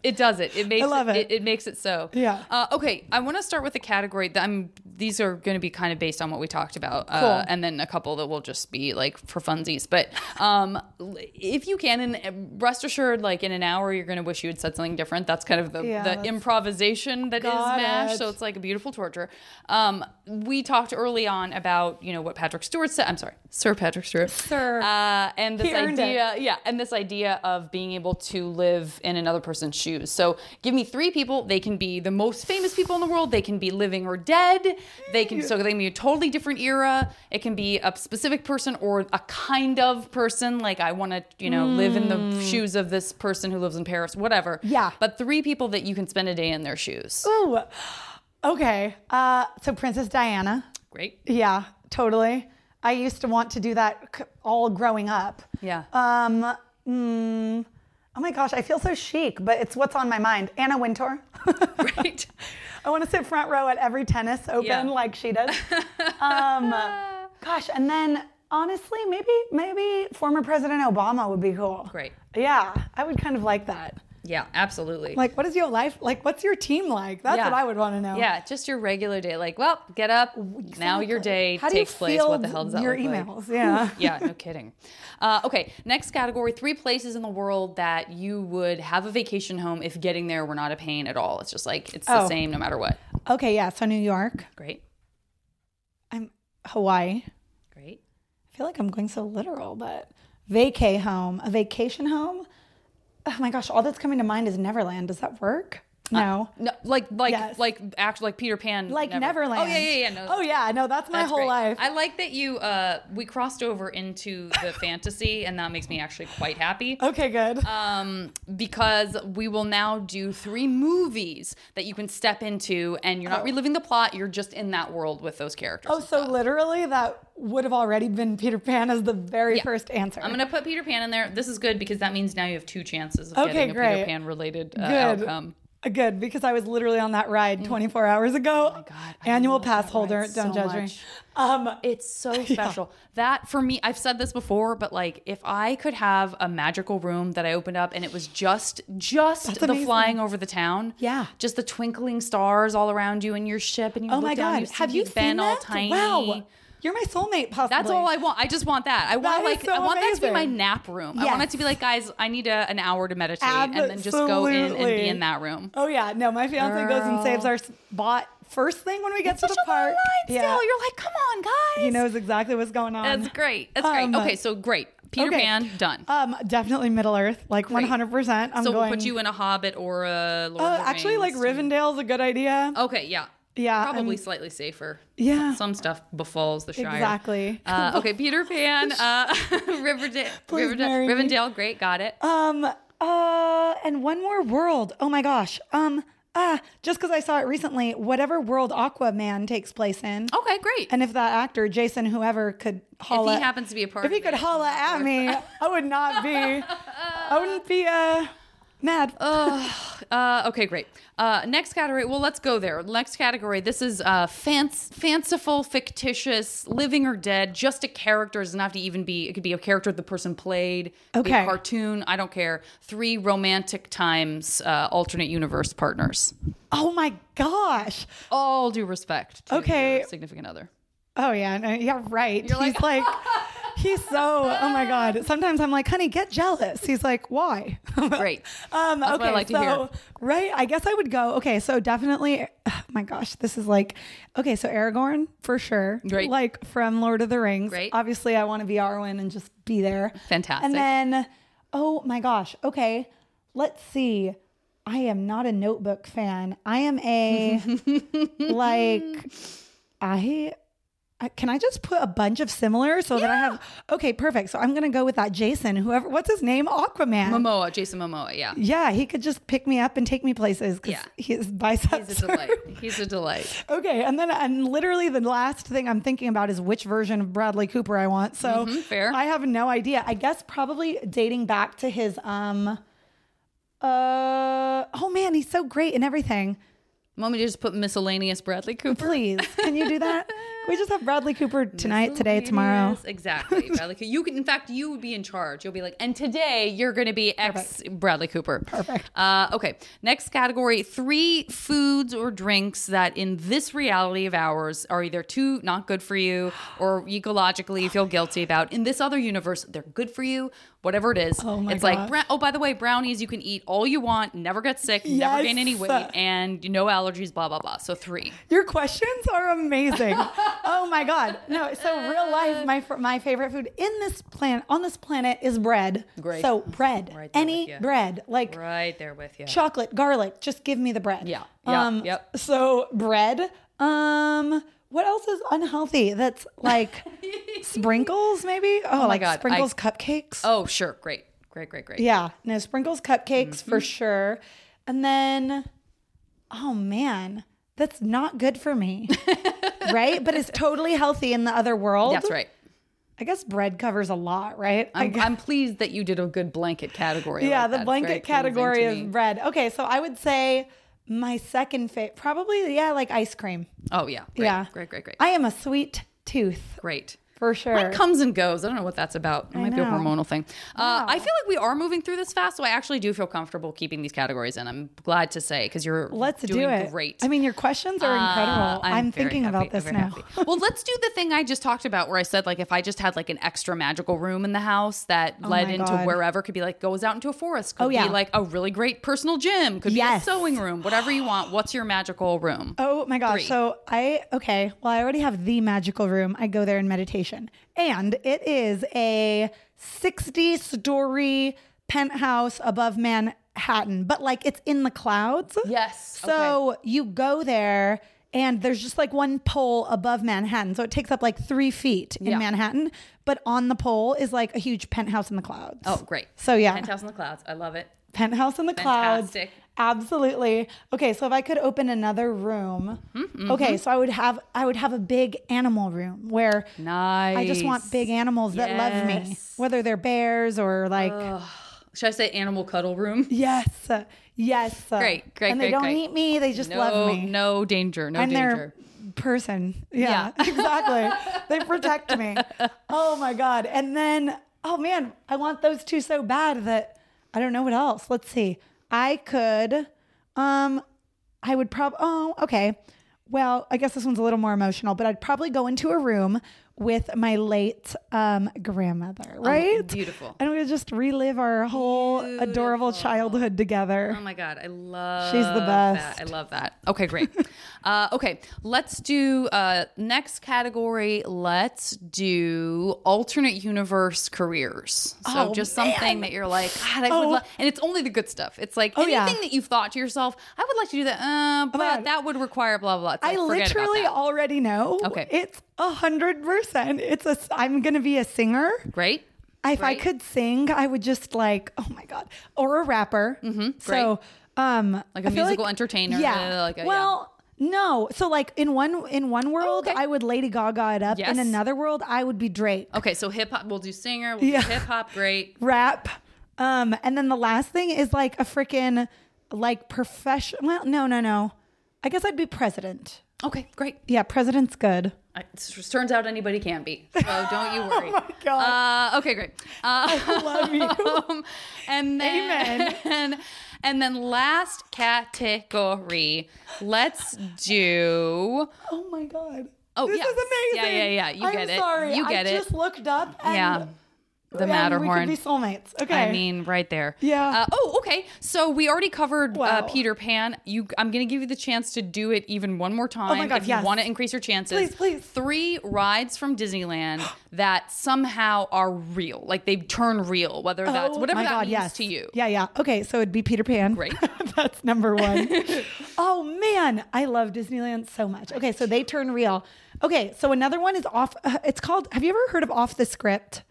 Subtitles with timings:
[0.03, 0.57] it does it.
[0.57, 1.17] It makes love it.
[1.17, 1.31] it.
[1.33, 1.43] it.
[1.43, 2.11] makes it so.
[2.13, 2.43] Yeah.
[2.51, 4.71] Uh, okay, I want to start with a category that I'm.
[4.97, 7.19] These are going to be kind of based on what we talked about, Cool.
[7.19, 9.87] uh, and then a couple that will just be like for funsies.
[9.89, 10.09] But
[10.41, 14.43] um, if you can, and rest assured, like in an hour, you're going to wish
[14.43, 15.27] you had said something different.
[15.27, 18.13] That's kind of the, Yeah, the improvisation that is Mash.
[18.15, 18.19] it.
[18.19, 19.29] So it's like a beautiful torture.
[19.69, 23.07] Um, we talked early on about you know what Patrick Stewart said.
[23.07, 24.31] I'm sorry, Sir Patrick Stewart.
[24.31, 24.81] Sir.
[24.81, 29.17] Uh, and this He idea, yeah, and this idea of being able to live in
[29.17, 30.11] another person's shoes.
[30.11, 31.45] So give me three people.
[31.45, 33.31] They can be the most famous people in the world.
[33.31, 34.77] They can be living or dead.
[35.13, 37.13] They can so they can be a totally different era.
[37.31, 40.59] It can be a specific person or a kind of person.
[40.59, 43.77] Like I want to, you know, live in the shoes of this person who lives
[43.77, 44.61] in Paris, whatever.
[44.63, 44.91] Yeah.
[44.99, 47.25] But three people that you can spend a day in their shoes.
[47.29, 47.59] Ooh.
[48.45, 48.95] Okay.
[49.11, 50.65] Uh, so Princess Diana.
[50.91, 51.19] Great.
[51.27, 52.49] Yeah, totally.
[52.83, 55.43] I used to want to do that all growing up.
[55.61, 55.85] Yeah.
[55.93, 56.57] Um.
[56.87, 57.65] mm,
[58.17, 60.51] oh my gosh, I feel so chic, but it's what's on my mind.
[60.57, 61.21] Anna Wintour.
[61.97, 62.27] Right.
[62.85, 64.83] I want to sit front row at every tennis open Yeah.
[64.83, 65.51] like she does.
[66.21, 66.71] um,
[67.41, 71.89] gosh, and then honestly, maybe maybe former President Obama would be cool.
[71.91, 72.13] Great.
[72.37, 73.99] Yeah, I would kind of like that.
[74.29, 75.15] Yeah, absolutely.
[75.15, 76.25] Like, what is your life like?
[76.25, 77.23] What's your team like?
[77.23, 77.45] That's Yeah.
[77.45, 78.17] what I would want to know.
[78.17, 79.37] Yeah, just your regular day.
[79.37, 80.37] Like, well, get up.
[80.79, 82.21] Now your day How takes place.
[82.21, 83.27] What the hell does that your look like?
[83.27, 83.49] emails?
[83.49, 83.89] Yeah.
[83.99, 84.73] yeah, no kidding.
[85.21, 89.59] Uh, okay, next category: three places in the world that you would have a vacation
[89.59, 91.39] home if getting there were not a pain at all.
[91.41, 92.29] It's just like it's the Oh.
[92.29, 92.99] same no matter what.
[93.31, 93.69] Okay, yeah.
[93.71, 94.45] So New York.
[94.57, 94.83] Great,
[96.11, 96.31] I'm
[96.67, 97.23] Hawaii.
[97.73, 98.01] great.
[98.53, 100.11] I feel like I'm going so literal, but
[100.51, 102.47] vacay home, a vacation home.
[103.27, 105.09] Oh my gosh, all that's coming to mind is Neverland.
[105.09, 105.83] Does that work?
[106.11, 106.49] No.
[106.59, 107.59] No, like like Yes.
[107.59, 109.63] like act like Peter Pan, like never- Neverland.
[109.63, 110.15] Oh yeah, yeah, yeah.
[110.15, 111.47] No, oh yeah, no, that's my that's whole great.
[111.49, 111.77] life.
[111.81, 115.99] I like that you uh we crossed over into the fantasy, and that makes me
[116.01, 116.97] actually quite happy.
[117.03, 117.65] okay, good.
[117.67, 123.31] um, because we will now do three movies that you can step into, and you're
[123.31, 124.15] not reliving the plot.
[124.15, 125.91] You're just in that world with those characters.
[125.95, 126.29] oh, so stuff.
[126.31, 129.63] literally that would have already been Peter Pan as the very Yeah.
[129.65, 130.21] first answer.
[130.23, 131.29] I'm gonna put Peter Pan in there.
[131.31, 133.75] This is good because that means now you have two chances of Okay, getting a
[133.75, 133.95] great.
[133.95, 135.55] Peter Pan related uh, outcome.
[135.93, 138.73] Good because I was literally on that ride 24 hours ago.
[138.75, 138.79] Mm.
[138.79, 140.27] Oh God, I Annual pass holder.
[140.35, 140.99] Don't so judge me.
[141.37, 142.91] Um, It's so special.
[143.15, 146.99] That for me, I've said this before, but like if I could have a magical
[146.99, 149.85] room that I opened up and it was just just the amazing.
[149.87, 150.95] flying over the town.
[150.99, 151.27] Yeah.
[151.39, 154.35] Just the twinkling stars all around you in your ship and you oh look my
[154.35, 155.91] down, God, you have you been all tiny.
[155.91, 156.45] Wow,
[156.83, 157.51] you're my soulmate.
[157.51, 157.77] Possibly.
[157.77, 158.39] That's all I want.
[158.39, 159.09] I just want that.
[159.11, 161.19] I want That like so I want that to be my nap room.
[161.19, 163.75] I want it to be like, guys, I need a, an hour to meditate and
[163.75, 165.71] then just go in and be in that room.
[165.75, 169.39] Oh yeah, no, my fiance goes and saves our spot first thing when we get
[169.39, 169.95] to the park.
[170.27, 171.85] Still, you're like, come on, guys.
[171.85, 173.05] he knows exactly what's going on.
[173.21, 173.75] That's great.
[173.75, 174.05] That's great.
[174.05, 174.89] Um, Okay, so great.
[175.11, 175.41] Peter okay.
[175.43, 176.05] Pan done.
[176.09, 178.11] Um, definitely Middle Earth, like 100.
[178.11, 178.91] percent I'm so going.
[178.91, 181.59] we'll put you in a Hobbit or a Lord Uh, of the actually, like Rings.
[181.59, 182.73] Rivendell's a good idea.
[182.77, 183.27] Okay, yeah.
[183.57, 185.01] Yeah, Probably I'm- slightly safer.
[185.17, 185.55] Yeah.
[185.55, 186.89] Some stuff befalls the Shire.
[186.95, 187.61] Exactly.
[187.65, 189.35] Uh, okay, Peter Pan, uh,
[189.67, 191.15] Riverdale, Riverdale, marry me.
[191.15, 192.15] Rivendell, great, got it.
[192.23, 192.65] Um.
[193.01, 193.75] Uh.
[193.85, 194.93] And one more world.
[195.01, 195.59] Oh my gosh.
[195.73, 196.05] Um.
[196.35, 196.61] Ah.
[196.83, 200.29] Just because I saw it recently, whatever world Aquaman takes place in.
[200.35, 200.89] Okay, great.
[200.91, 204.05] And if that actor, Jason, whoever, could holla, if he happens to be a part
[204.05, 208.27] if he could holla at me, I would not be, I wouldn't be uh,
[208.83, 209.15] mad.
[209.19, 210.87] Uh, okay, great.
[211.19, 212.05] Uh, next category.
[212.05, 212.83] Well, let's go there.
[212.83, 213.61] Next category.
[213.61, 217.55] This is uh, fanc- fanciful, fictitious, living or dead.
[217.55, 218.41] Just a character.
[218.43, 219.29] It doesn't have to even be.
[219.29, 220.89] It could be a character the person played.
[220.89, 220.93] It
[221.25, 221.45] be a Okay.
[221.45, 222.05] cartoon.
[222.07, 222.63] I don't care.
[222.83, 226.35] Three romantic times uh, alternate universe partners.
[226.73, 228.07] Oh my gosh.
[228.31, 229.47] All due respect.
[229.47, 230.05] To Okay.
[230.09, 230.71] significant other.
[231.17, 232.45] Oh yeah, no, yeah, right.
[232.49, 233.17] You're he's like- like,
[233.77, 234.57] he's so.
[234.61, 235.25] Oh my god.
[235.27, 236.85] Sometimes I'm like, honey, get jealous.
[236.85, 237.79] He's like, why?
[237.95, 238.43] Great.
[238.73, 239.89] Um, That's okay, I like to so hear.
[240.21, 241.35] right, I guess I would go.
[241.37, 242.47] Okay, so definitely.
[242.69, 243.95] Oh my gosh, this is like,
[244.39, 246.01] okay, so Aragorn for sure.
[246.09, 246.31] Great.
[246.31, 247.69] Like from Lord of the Rings.
[247.71, 247.91] Great.
[247.93, 250.13] Obviously, I want to be Arwen and just be there.
[250.31, 250.65] Fantastic.
[250.65, 251.27] And then,
[251.75, 252.57] oh my gosh.
[252.65, 253.09] Okay,
[253.55, 254.33] let's see.
[254.87, 256.57] I am not a Notebook fan.
[256.65, 257.61] I am a
[258.39, 259.03] like.
[260.01, 260.55] I.
[261.37, 263.59] Can I just put a bunch of similar so that I have
[263.91, 267.73] okay perfect so I'm gonna go with that Jason whoever what's his name Aquaman Momoa,
[267.73, 268.37] Jason Momoa.
[268.37, 268.53] Yeah.
[268.57, 271.05] yeah, he could just pick me up and take me places because Yeah.
[271.17, 272.09] his biceps.
[272.09, 272.51] He's a are- delight.
[272.83, 273.65] He's a delight.
[273.71, 277.33] okay, and then and literally the last thing I'm thinking about is which version of
[277.33, 278.37] Bradley Cooper I want.
[278.37, 279.11] So Mhm, fair.
[279.15, 280.05] I have no idea.
[280.07, 282.79] I guess probably dating back to his um.
[283.81, 286.57] Uh oh man, he's so great and everything.
[287.17, 289.07] Want me to just put miscellaneous Bradley Cooper?
[289.07, 290.29] Please, can you do that?
[290.69, 292.91] We just have Bradley Cooper tonight, today, tomorrow?
[292.91, 293.69] Yes, exactly.
[293.75, 294.05] Bradley Cooper.
[294.05, 295.65] You can, in fact, you would be in charge.
[295.65, 298.65] You'll be like, and today you're going to be X Bradley Cooper.
[298.67, 299.11] Perfect.
[299.15, 299.77] Uh, okay.
[300.03, 305.61] Next category: three foods or drinks that, in this reality of ours, are either too
[305.63, 308.73] not good for you or ecologically you feel guilty about.
[308.73, 310.51] In this other universe, they're good for you.
[310.87, 312.11] Whatever it is, Oh my it's gosh.
[312.11, 315.05] like oh, by the way, brownies you can eat all you want, never get sick,
[315.05, 317.35] never gain any weight, and no allergies.
[317.35, 317.79] Blah blah blah.
[317.79, 318.33] So three.
[318.51, 320.15] Your questions are amazing.
[320.65, 321.39] oh my god.
[321.49, 325.59] No, so real life my my favorite food in this planet on this planet is
[325.59, 326.05] bread.
[326.21, 326.41] Great.
[326.43, 327.13] So bread.
[327.15, 328.23] Right Any bread.
[328.29, 329.47] Like Right there with you.
[329.47, 331.27] chocolate, garlic, just give me the bread.
[331.29, 331.43] Yeah.
[331.67, 331.85] Yeah.
[331.87, 332.37] Um Yep.
[332.37, 333.51] so bread.
[333.81, 334.63] Um
[334.97, 336.15] what else is unhealthy?
[336.15, 337.03] That's like
[337.63, 338.81] sprinkles maybe?
[338.85, 340.41] Oh, my like God, sprinkles I- cupcakes.
[340.43, 340.97] Oh, sure.
[341.01, 341.25] Great.
[341.51, 342.01] Great, great, great.
[342.01, 343.81] Yeah, no sprinkles cupcakes for Mm-hmm.
[343.81, 344.41] sure.
[344.87, 345.65] And then,
[346.51, 347.45] oh man,
[347.77, 349.09] that's not good for me,
[349.93, 350.23] right?
[350.25, 352.15] But it's totally healthy in the other world.
[352.15, 352.49] That's right.
[353.19, 354.91] I guess bread covers a lot, right?
[354.95, 357.49] I'm, I'm pleased that you did a good blanket category.
[357.49, 357.85] yeah, like the that.
[357.87, 359.03] Blanket category me.
[359.05, 359.39] bread.
[359.47, 360.69] Okay, so I would say
[361.09, 363.67] my second favorite, probably yeah, like ice cream.
[363.93, 364.25] Oh yeah.
[364.35, 365.17] Great, yeah, Great, great, great.
[365.21, 367.17] I am a sweet tooth great.
[367.37, 367.75] For sure.
[367.75, 368.65] Mine comes and goes.
[368.65, 369.49] I don't know what that's about.
[369.55, 370.45] It might be a hormonal thing.
[370.75, 373.27] Uh, I feel like we are moving through this fast, so I actually do feel
[373.27, 374.67] comfortable keeping these categories in.
[374.67, 376.91] I'm glad to say because you're Let's doing do it.
[376.91, 377.23] great.
[377.23, 378.81] I mean, your questions are Uh, incredible.
[378.83, 379.57] I'm, thinking happy.
[379.57, 380.13] about this now.
[380.47, 382.81] well, let's do the thing I just talked about where I said like if I
[382.83, 385.85] just had like an extra magical room in the house that led Oh my into
[385.85, 386.07] God.
[386.07, 388.07] wherever could be like goes out into a forest, could Oh, yeah.
[388.07, 390.25] be like a really great personal gym, could Yes.
[390.25, 391.51] be a sewing room, whatever you want.
[391.53, 392.75] What's your magical room?
[392.79, 393.33] Oh my gosh.
[393.41, 393.43] Three.
[393.45, 396.35] So I, okay, well, I already have the magical room.
[396.39, 397.26] I go there in meditation.
[397.77, 401.57] And it is a 60 story
[401.89, 405.57] penthouse above Manhattan, but like it's in the clouds.
[405.67, 406.19] Yes.
[406.19, 408.01] So you go there
[408.33, 410.75] and there's just like one pole above Manhattan.
[410.75, 412.39] So it takes up like three feet in Yeah.
[412.39, 412.91] Manhattan,
[413.25, 415.81] but on the pole is like a huge penthouse in the clouds.
[415.87, 416.27] Oh, great.
[416.37, 416.75] So yeah.
[416.75, 417.43] Penthouse in the clouds.
[417.47, 417.87] I love it.
[418.13, 419.51] Penthouse in the Fantastic.
[419.51, 419.63] clouds.
[419.79, 420.69] Absolutely.
[420.93, 423.51] Okay, so if I could open another room, Mm-hmm.
[423.53, 427.37] okay, so I would have I would have a big animal room where Nice.
[427.37, 431.13] I just want big animals that love me, whether they're bears or like
[431.95, 433.27] Should I say animal cuddle room?
[433.31, 433.69] yes,
[434.35, 435.97] yes, Great, great, and they great, don't great.
[435.97, 437.27] eat me; they just no, love me.
[437.27, 438.11] No danger.
[438.11, 438.75] No and danger.
[439.15, 439.87] person.
[439.93, 441.09] Yeah, exactly.
[441.49, 442.37] they protect me.
[442.91, 443.67] Oh my god!
[443.67, 446.99] And then, oh man, I want those two so bad that
[447.35, 448.09] I don't know what else.
[448.11, 448.59] Let's see.
[448.91, 449.87] I could,
[450.37, 450.83] um,
[451.43, 451.99] I would probably.
[452.01, 452.79] Oh, okay.
[453.29, 455.99] Well, I guess this one's a little more emotional, but I'd probably go into a
[455.99, 456.41] room
[456.79, 459.79] with my late um, grandmother, right?
[459.79, 460.37] Oh, beautiful.
[460.39, 464.15] And we would just relive our whole adorable childhood together.
[464.19, 465.33] Oh my god, I love.
[465.33, 466.19] She's the best.
[466.19, 466.21] That.
[466.29, 466.75] I love that.
[466.87, 467.31] Okay, great.
[467.85, 471.23] uh, okay, let's do uh, next category.
[471.25, 475.15] Let's do alternate universe careers.
[475.27, 476.21] So Oh, just something man.
[476.21, 477.21] that you're like, God, I Oh.
[477.21, 478.59] would love, and it's only the good stuff.
[478.59, 479.41] It's like Oh, anything yeah.
[479.41, 482.05] that you've thought to yourself, I would like to do that, uh, but God.
[482.05, 483.17] that would require blah blah.
[483.23, 485.01] I like, about literally already know.
[485.05, 485.27] Okay.
[485.31, 487.01] It's a hundred percent.
[487.01, 487.37] It's a.
[487.51, 488.71] I'm gonna be a singer.
[488.91, 489.25] Great.
[489.65, 493.37] If I could sing, I would just like, oh my god, or a rapper.
[493.43, 493.71] Mm-hmm.
[493.81, 494.21] So,
[494.57, 496.63] um, Like a musical entertainer, Yeah.
[496.63, 496.87] like a- yeah.
[496.87, 497.33] well.
[497.59, 499.97] No, so like in one in one world, okay.
[499.97, 501.19] I would Lady Gaga it up.
[501.19, 501.31] Yes.
[501.31, 502.91] In another world, I would be Drake.
[502.95, 503.65] Okay, so hip hop.
[503.65, 504.37] We'll do singer.
[504.37, 504.61] We'll Yeah.
[504.61, 505.11] do hip hop.
[505.15, 505.57] Great.
[505.61, 506.07] rap.
[506.59, 509.09] Um, and then the last thing is like a freaking
[509.51, 510.61] like professional.
[510.67, 511.53] Well, no, no, no.
[512.05, 513.23] I guess I'd be president.
[513.45, 513.97] Okay, great.
[514.09, 515.13] Yeah, president's good.
[515.35, 517.09] I- It turns out anybody can be.
[517.13, 518.09] So don't you worry.
[518.11, 519.13] Oh my God.
[519.15, 519.51] Uh, okay, great.
[519.85, 521.05] Uh, I love you.
[521.29, 521.45] um,
[521.89, 523.41] and then, Amen.
[523.83, 526.49] And then last category,
[526.81, 528.69] let's do.
[528.91, 529.69] Oh my god.
[529.99, 530.27] Oh, this yes.
[530.29, 530.97] is amazing.
[530.97, 531.31] Yeah, yeah, yeah.
[531.31, 531.79] You I'm get it.
[531.79, 532.17] Sorry.
[532.17, 532.57] You get I it.
[532.57, 533.39] just looked up.
[533.45, 533.87] And, Yeah.
[534.59, 535.29] The Matterhorn.
[535.29, 536.01] We could be soulmates.
[536.01, 536.15] Okay.
[536.15, 537.17] I mean, right there.
[537.21, 537.63] Yeah.
[537.63, 538.27] Uh, oh, okay.
[538.41, 540.57] So we already covered uh, Peter Pan.
[540.65, 543.33] You, I'm going to give you the chance to do it even one more time.
[543.33, 543.81] Oh my God, if yes.
[543.81, 544.77] you want to increase your chances.
[544.77, 545.27] Please, please.
[545.27, 550.63] Three rides from Disneyland that somehow are real, like they turn real.
[550.63, 551.93] Whether that's Oh whatever that God, means yes.
[551.95, 552.29] to you.
[552.35, 552.67] Yeah, yeah.
[552.79, 553.95] Okay, so it'd be Peter Pan.
[553.95, 554.15] Great.
[554.57, 555.49] That's number one.
[556.19, 558.53] oh man, I love Disneyland so much.
[558.53, 559.65] Okay, so they turn real.
[560.03, 561.35] Okay, so another one is off.
[561.45, 562.09] Uh, it's called.
[562.13, 563.63] Have you ever heard of Off the Script?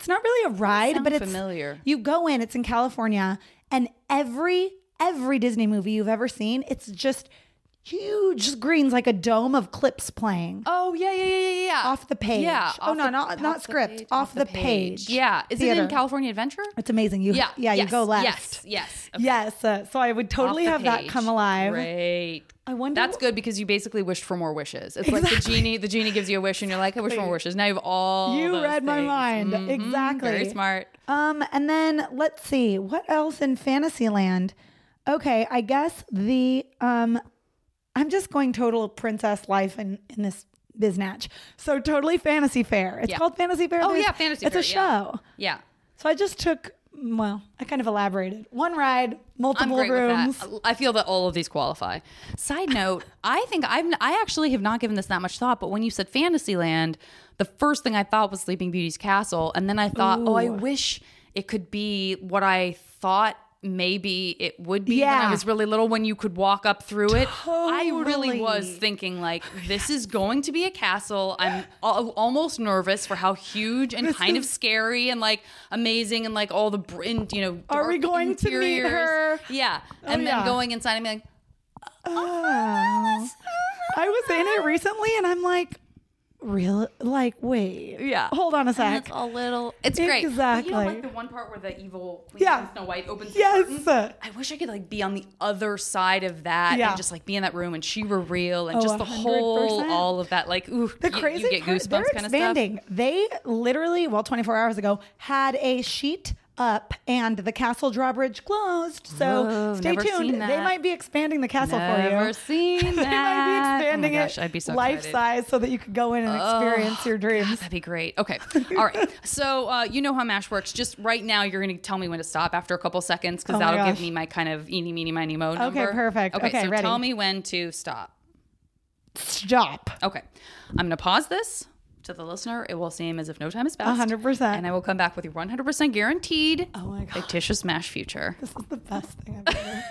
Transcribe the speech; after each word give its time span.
It's 0.00 0.08
not 0.08 0.24
really 0.24 0.54
a 0.54 0.56
ride, 0.56 1.04
but 1.04 1.12
it's 1.12 1.22
familiar. 1.22 1.78
You 1.84 1.98
go 1.98 2.26
in. 2.26 2.40
It's 2.40 2.54
in 2.54 2.62
California, 2.62 3.38
and 3.70 3.90
every 4.08 4.70
every 4.98 5.38
Disney 5.38 5.66
movie 5.66 5.92
you've 5.92 6.08
ever 6.08 6.26
seen, 6.26 6.64
it's 6.68 6.86
just 6.86 7.28
huge 7.82 8.48
screens 8.50 8.92
like 8.92 9.06
a 9.06 9.12
dome 9.12 9.54
of 9.54 9.70
clips 9.72 10.10
playing. 10.10 10.62
Oh 10.66 10.94
yeah, 10.94 11.12
yeah, 11.12 11.24
yeah, 11.24 11.38
yeah, 11.50 11.66
yeah. 11.66 11.82
Off 11.86 12.08
the 12.08 12.16
page. 12.16 12.42
Yeah. 12.44 12.72
Oh, 12.80 12.92
no, 12.94 13.04
the- 13.04 13.10
not- 13.10 13.40
not 13.40 13.56
off 13.56 13.62
script. 13.62 13.98
page, 13.98 14.06
Off 14.10 14.34
the 14.34 14.46
page. 14.46 15.08
Yeah. 15.08 15.42
Is 15.50 15.60
it 15.60 15.76
in 15.76 15.88
California 15.88 16.30
Adventure? 16.30 16.62
It's 16.76 16.90
amazing. 16.90 17.22
You 17.22 17.32
Yeah. 17.34 17.48
yeah, 17.56 17.72
you 17.74 17.86
go 17.86 18.04
left. 18.04 18.24
Yes. 18.24 18.60
Yes. 18.64 19.10
Okay. 19.14 19.24
Yes. 19.24 19.64
uh, 19.64 19.84
so 19.86 19.98
I 20.00 20.12
would 20.12 20.30
totally 20.30 20.66
Off 20.66 20.72
have 20.72 20.82
that 20.84 21.08
come 21.08 21.26
alive. 21.28 21.72
Great. 21.72 22.42
I 22.66 22.74
wonder 22.74 23.00
That's 23.00 23.16
wh- 23.16 23.20
good 23.20 23.34
because 23.34 23.58
you 23.58 23.66
basically 23.66 24.02
wished 24.02 24.22
for 24.22 24.36
more 24.36 24.52
wishes. 24.52 24.96
It's 24.96 25.08
like 25.10 25.22
the 25.22 25.40
genie. 25.50 25.76
The 25.76 25.88
genie 25.88 26.12
gives 26.12 26.30
you 26.30 26.38
a 26.38 26.40
wish, 26.40 26.62
and 26.62 26.70
you're 26.70 26.78
like, 26.78 26.96
I 26.96 27.00
wish 27.00 27.14
for 27.14 27.22
more 27.22 27.32
wishes. 27.32 27.56
Now 27.56 27.64
you 27.66 27.74
have 27.74 27.82
all. 27.82 28.36
You 28.38 28.62
read 28.62 28.84
my 28.84 28.96
things. 28.96 29.06
mind. 29.08 29.52
Mhm. 29.52 29.68
Exactly. 29.70 30.30
Very 30.30 30.48
smart. 30.50 30.86
Um, 31.08 31.42
and 31.50 31.68
then 31.68 32.06
let's 32.12 32.46
see 32.46 32.78
what 32.78 33.04
else 33.08 33.40
in 33.40 33.56
Fantasyland. 33.56 34.54
Okay, 35.08 35.48
I 35.50 35.62
guess 35.62 36.04
the 36.12 36.64
um, 36.80 37.20
I'm 38.00 38.10
just 38.10 38.30
going 38.30 38.52
total 38.52 38.88
princess 38.88 39.48
life 39.48 39.78
in 39.78 39.98
in 40.16 40.22
this 40.22 40.46
biznatch. 40.78 41.28
So 41.56 41.78
totally 41.80 42.16
Fantasy 42.18 42.62
Fair. 42.62 42.98
It's 43.00 43.10
Yeah. 43.10 43.18
called 43.18 43.36
Fantasy 43.36 43.66
Fair. 43.68 43.82
Oh 43.82 43.88
There's- 43.88 44.04
yeah, 44.04 44.12
fantasy. 44.12 44.46
It's 44.46 44.54
Fair, 44.54 44.62
a 44.62 44.64
yeah. 44.64 45.02
show. 45.12 45.20
Yeah. 45.36 45.58
So 45.96 46.08
I 46.08 46.14
just 46.14 46.38
took. 46.38 46.70
Well, 47.02 47.42
I 47.58 47.64
kind 47.64 47.80
of 47.80 47.86
elaborated. 47.86 48.44
One 48.50 48.76
ride, 48.76 49.18
multiple 49.38 49.78
rooms. 49.78 50.42
I 50.64 50.74
feel 50.74 50.92
that 50.94 51.06
all 51.06 51.28
of 51.28 51.34
these 51.34 51.48
qualify. 51.48 52.00
Side 52.36 52.68
note, 52.74 53.04
I 53.24 53.44
think 53.48 53.64
I've 53.66 53.86
I 54.00 54.18
actually 54.20 54.50
have 54.50 54.60
not 54.60 54.80
given 54.80 54.96
this 54.96 55.06
that 55.06 55.22
much 55.22 55.38
thought, 55.38 55.60
but 55.60 55.68
when 55.68 55.82
you 55.82 55.90
said 55.90 56.08
Fantasyland, 56.08 56.98
the 57.38 57.44
first 57.46 57.84
thing 57.84 57.96
I 57.96 58.02
thought 58.02 58.30
was 58.30 58.40
Sleeping 58.42 58.70
Beauty's 58.70 58.98
castle, 58.98 59.52
and 59.54 59.68
then 59.68 59.78
I 59.78 59.88
thought, 59.88 60.20
oh, 60.24 60.34
I 60.34 60.48
wish 60.50 61.00
it 61.34 61.46
could 61.48 61.70
be 61.70 62.14
what 62.16 62.42
I 62.42 62.72
thought 63.00 63.36
maybe 63.62 64.36
it 64.38 64.58
would 64.58 64.84
be 64.84 65.00
when 65.00 65.08
I 65.08 65.30
was 65.30 65.44
really 65.44 65.66
little 65.66 65.88
when 65.88 66.04
you 66.04 66.14
could 66.14 66.36
walk 66.36 66.64
up 66.64 66.82
through 66.82 67.14
it. 67.14 67.28
I 67.46 67.90
really 67.92 68.40
was 68.40 68.70
thinking 68.70 69.20
like 69.20 69.44
this 69.66 69.90
is 69.90 70.06
going 70.06 70.42
to 70.42 70.52
be 70.52 70.64
a 70.64 70.70
castle. 70.70 71.36
I'm 71.38 71.64
al- 71.82 72.10
almost 72.10 72.58
nervous 72.58 73.06
for 73.06 73.16
how 73.16 73.34
huge 73.34 73.92
and 73.94 74.14
kind 74.16 74.36
of 74.36 74.44
scary 74.44 75.10
and 75.10 75.20
like 75.20 75.42
amazing 75.70 76.24
and 76.24 76.34
like 76.34 76.50
all 76.52 76.70
the 76.70 76.78
br- 76.78 77.02
in, 77.02 77.28
you 77.32 77.42
know 77.42 77.62
Are 77.68 77.86
we 77.88 77.98
going 77.98 78.36
to 78.36 78.58
meet 78.58 78.80
her? 78.80 79.40
Yeah. 79.50 79.80
Oh, 80.04 80.12
and 80.12 80.26
then 80.26 80.38
yeah. 80.38 80.44
going 80.44 80.70
inside 80.70 80.94
and 80.94 81.04
being 81.04 81.16
like, 81.16 81.24
ah. 82.06 82.08
Oh. 82.08 83.28
I 83.96 84.08
was 84.08 84.30
in 84.30 84.46
it 84.46 84.64
recently, 84.64 85.10
and 85.16 85.26
I'm 85.26 85.42
like, 85.42 85.79
really? 86.40 86.86
Like, 87.00 87.34
wait. 87.40 87.98
Yeah. 88.00 88.28
Hold 88.32 88.54
on 88.54 88.66
a 88.68 88.72
sec. 88.74 89.02
it's 89.06 89.10
a 89.14 89.24
little, 89.26 89.74
it's 89.84 89.98
great. 89.98 90.08
But 90.08 90.16
you 90.22 90.22
know, 90.22 90.28
Exactly. 90.32 90.72
like 90.72 91.02
the 91.02 91.08
one 91.08 91.28
part 91.28 91.50
where 91.50 91.58
the 91.58 91.78
evil 91.80 92.24
Queen 92.30 92.42
Yeah. 92.42 92.72
Snow 92.72 92.84
White 92.84 93.08
opens 93.08 93.34
Yes. 93.36 93.66
curtain? 93.84 94.14
I 94.22 94.30
wish 94.36 94.50
I 94.52 94.56
could 94.56 94.68
like 94.68 94.88
be 94.88 95.02
on 95.02 95.14
the 95.14 95.24
other 95.40 95.76
side 95.76 96.24
of 96.24 96.44
that 96.44 96.78
Yeah. 96.78 96.88
and 96.88 96.96
just 96.96 97.12
like 97.12 97.24
be 97.24 97.36
in 97.36 97.42
that 97.42 97.54
room 97.54 97.74
and 97.74 97.84
she 97.84 98.02
were 98.02 98.20
real 98.20 98.68
and 98.68 98.78
Oh, 98.78 98.82
just 98.82 98.98
the 98.98 99.04
whole, 99.04 99.80
100%. 99.80 99.90
all 99.90 100.20
of 100.20 100.28
that. 100.30 100.48
Like, 100.48 100.68
ooh, 100.68 100.88
The 101.00 101.10
you- 101.10 101.18
crazy 101.20 101.42
you, 101.44 101.50
get 101.50 101.64
part, 101.64 101.76
goosebumps 101.78 101.88
they're 101.88 102.04
kind 102.20 102.26
of 102.26 102.32
stuff. 102.32 102.84
They 102.88 103.28
literally, 103.44 104.06
well, 104.06 104.22
24 104.22 104.56
hours 104.56 104.78
ago, 104.78 105.00
had 105.18 105.56
a 105.56 105.82
sheet 105.82 106.34
up 106.60 106.92
and 107.08 107.38
the 107.38 107.52
castle 107.52 107.90
drawbridge 107.90 108.44
closed. 108.44 109.06
So 109.06 109.44
Whoa, 109.44 109.74
stay 109.76 109.96
tuned. 109.96 110.34
They 110.42 110.58
might 110.58 110.82
be 110.82 110.90
expanding 110.90 111.40
the 111.40 111.48
castle 111.48 111.78
for 111.78 112.02
you. 112.02 112.10
Never 112.10 112.32
seen 112.34 112.80
they 112.82 112.92
might 112.94 113.78
be 113.80 113.84
expanding 113.86 114.14
oh 114.16 114.18
gosh, 114.22 114.38
it 114.38 114.44
I'd 114.44 114.52
be 114.52 114.60
so 114.60 114.74
life 114.74 114.98
excited. 114.98 115.12
size 115.12 115.46
so 115.48 115.58
that 115.58 115.70
you 115.70 115.78
could 115.78 115.94
go 115.94 116.12
in 116.14 116.24
and 116.24 116.36
experience 116.36 117.04
your 117.06 117.16
dreams. 117.16 117.58
That'd 117.60 117.70
be 117.72 117.80
great. 117.80 118.16
Okay. 118.18 118.38
All 118.76 118.84
right. 118.84 119.08
So 119.24 119.68
uh, 119.70 119.84
you 119.84 120.02
know 120.02 120.12
how 120.12 120.22
MASH 120.22 120.50
works. 120.50 120.72
Just 120.72 120.96
right 120.98 121.24
now, 121.24 121.42
you're 121.44 121.62
going 121.62 121.74
to 121.74 121.82
tell 121.82 121.96
me 121.98 122.08
when 122.08 122.18
to 122.18 122.24
stop 122.24 122.54
after 122.54 122.74
a 122.74 122.78
couple 122.78 123.00
seconds 123.00 123.42
because 123.42 123.56
Oh 123.56 123.58
that'll 123.60 123.86
give 123.86 124.00
me 124.00 124.10
my 124.10 124.26
kind 124.26 124.50
of 124.50 124.68
eeny, 124.68 124.92
meeny, 124.92 125.12
miny, 125.12 125.38
mo 125.38 125.52
Okay, 125.52 125.60
number. 125.62 125.92
perfect. 125.92 126.36
Okay, 126.36 126.46
Okay, 126.48 126.62
so 126.64 126.68
ready. 126.68 126.82
tell 126.82 126.98
me 126.98 127.14
when 127.14 127.42
to 127.44 127.72
stop. 127.72 128.14
Stop. 129.14 129.90
Okay. 130.02 130.22
I'm 130.70 130.76
going 130.86 130.90
to 130.90 130.96
pause 130.96 131.28
this 131.28 131.66
to 132.10 132.16
the 132.16 132.24
listener. 132.24 132.66
It 132.68 132.74
will 132.74 132.90
seem 132.90 133.18
as 133.18 133.28
if 133.28 133.40
no 133.40 133.50
time 133.50 133.66
has 133.66 133.76
passed. 133.76 134.00
100%. 134.00 134.40
And 134.40 134.66
I 134.66 134.72
will 134.72 134.82
come 134.82 134.96
back 134.96 135.16
with 135.16 135.24
your 135.24 135.34
100% 135.34 135.92
guaranteed 135.92 136.68
Oh 136.74 136.86
my 136.86 137.04
God. 137.04 137.14
fictitious 137.14 137.64
MASH 137.64 137.88
future. 137.90 138.36
This 138.40 138.50
is 138.50 138.64
the 138.68 138.76
best 138.76 139.18
thing 139.20 139.42
I've 139.46 139.54
ever. 139.56 139.84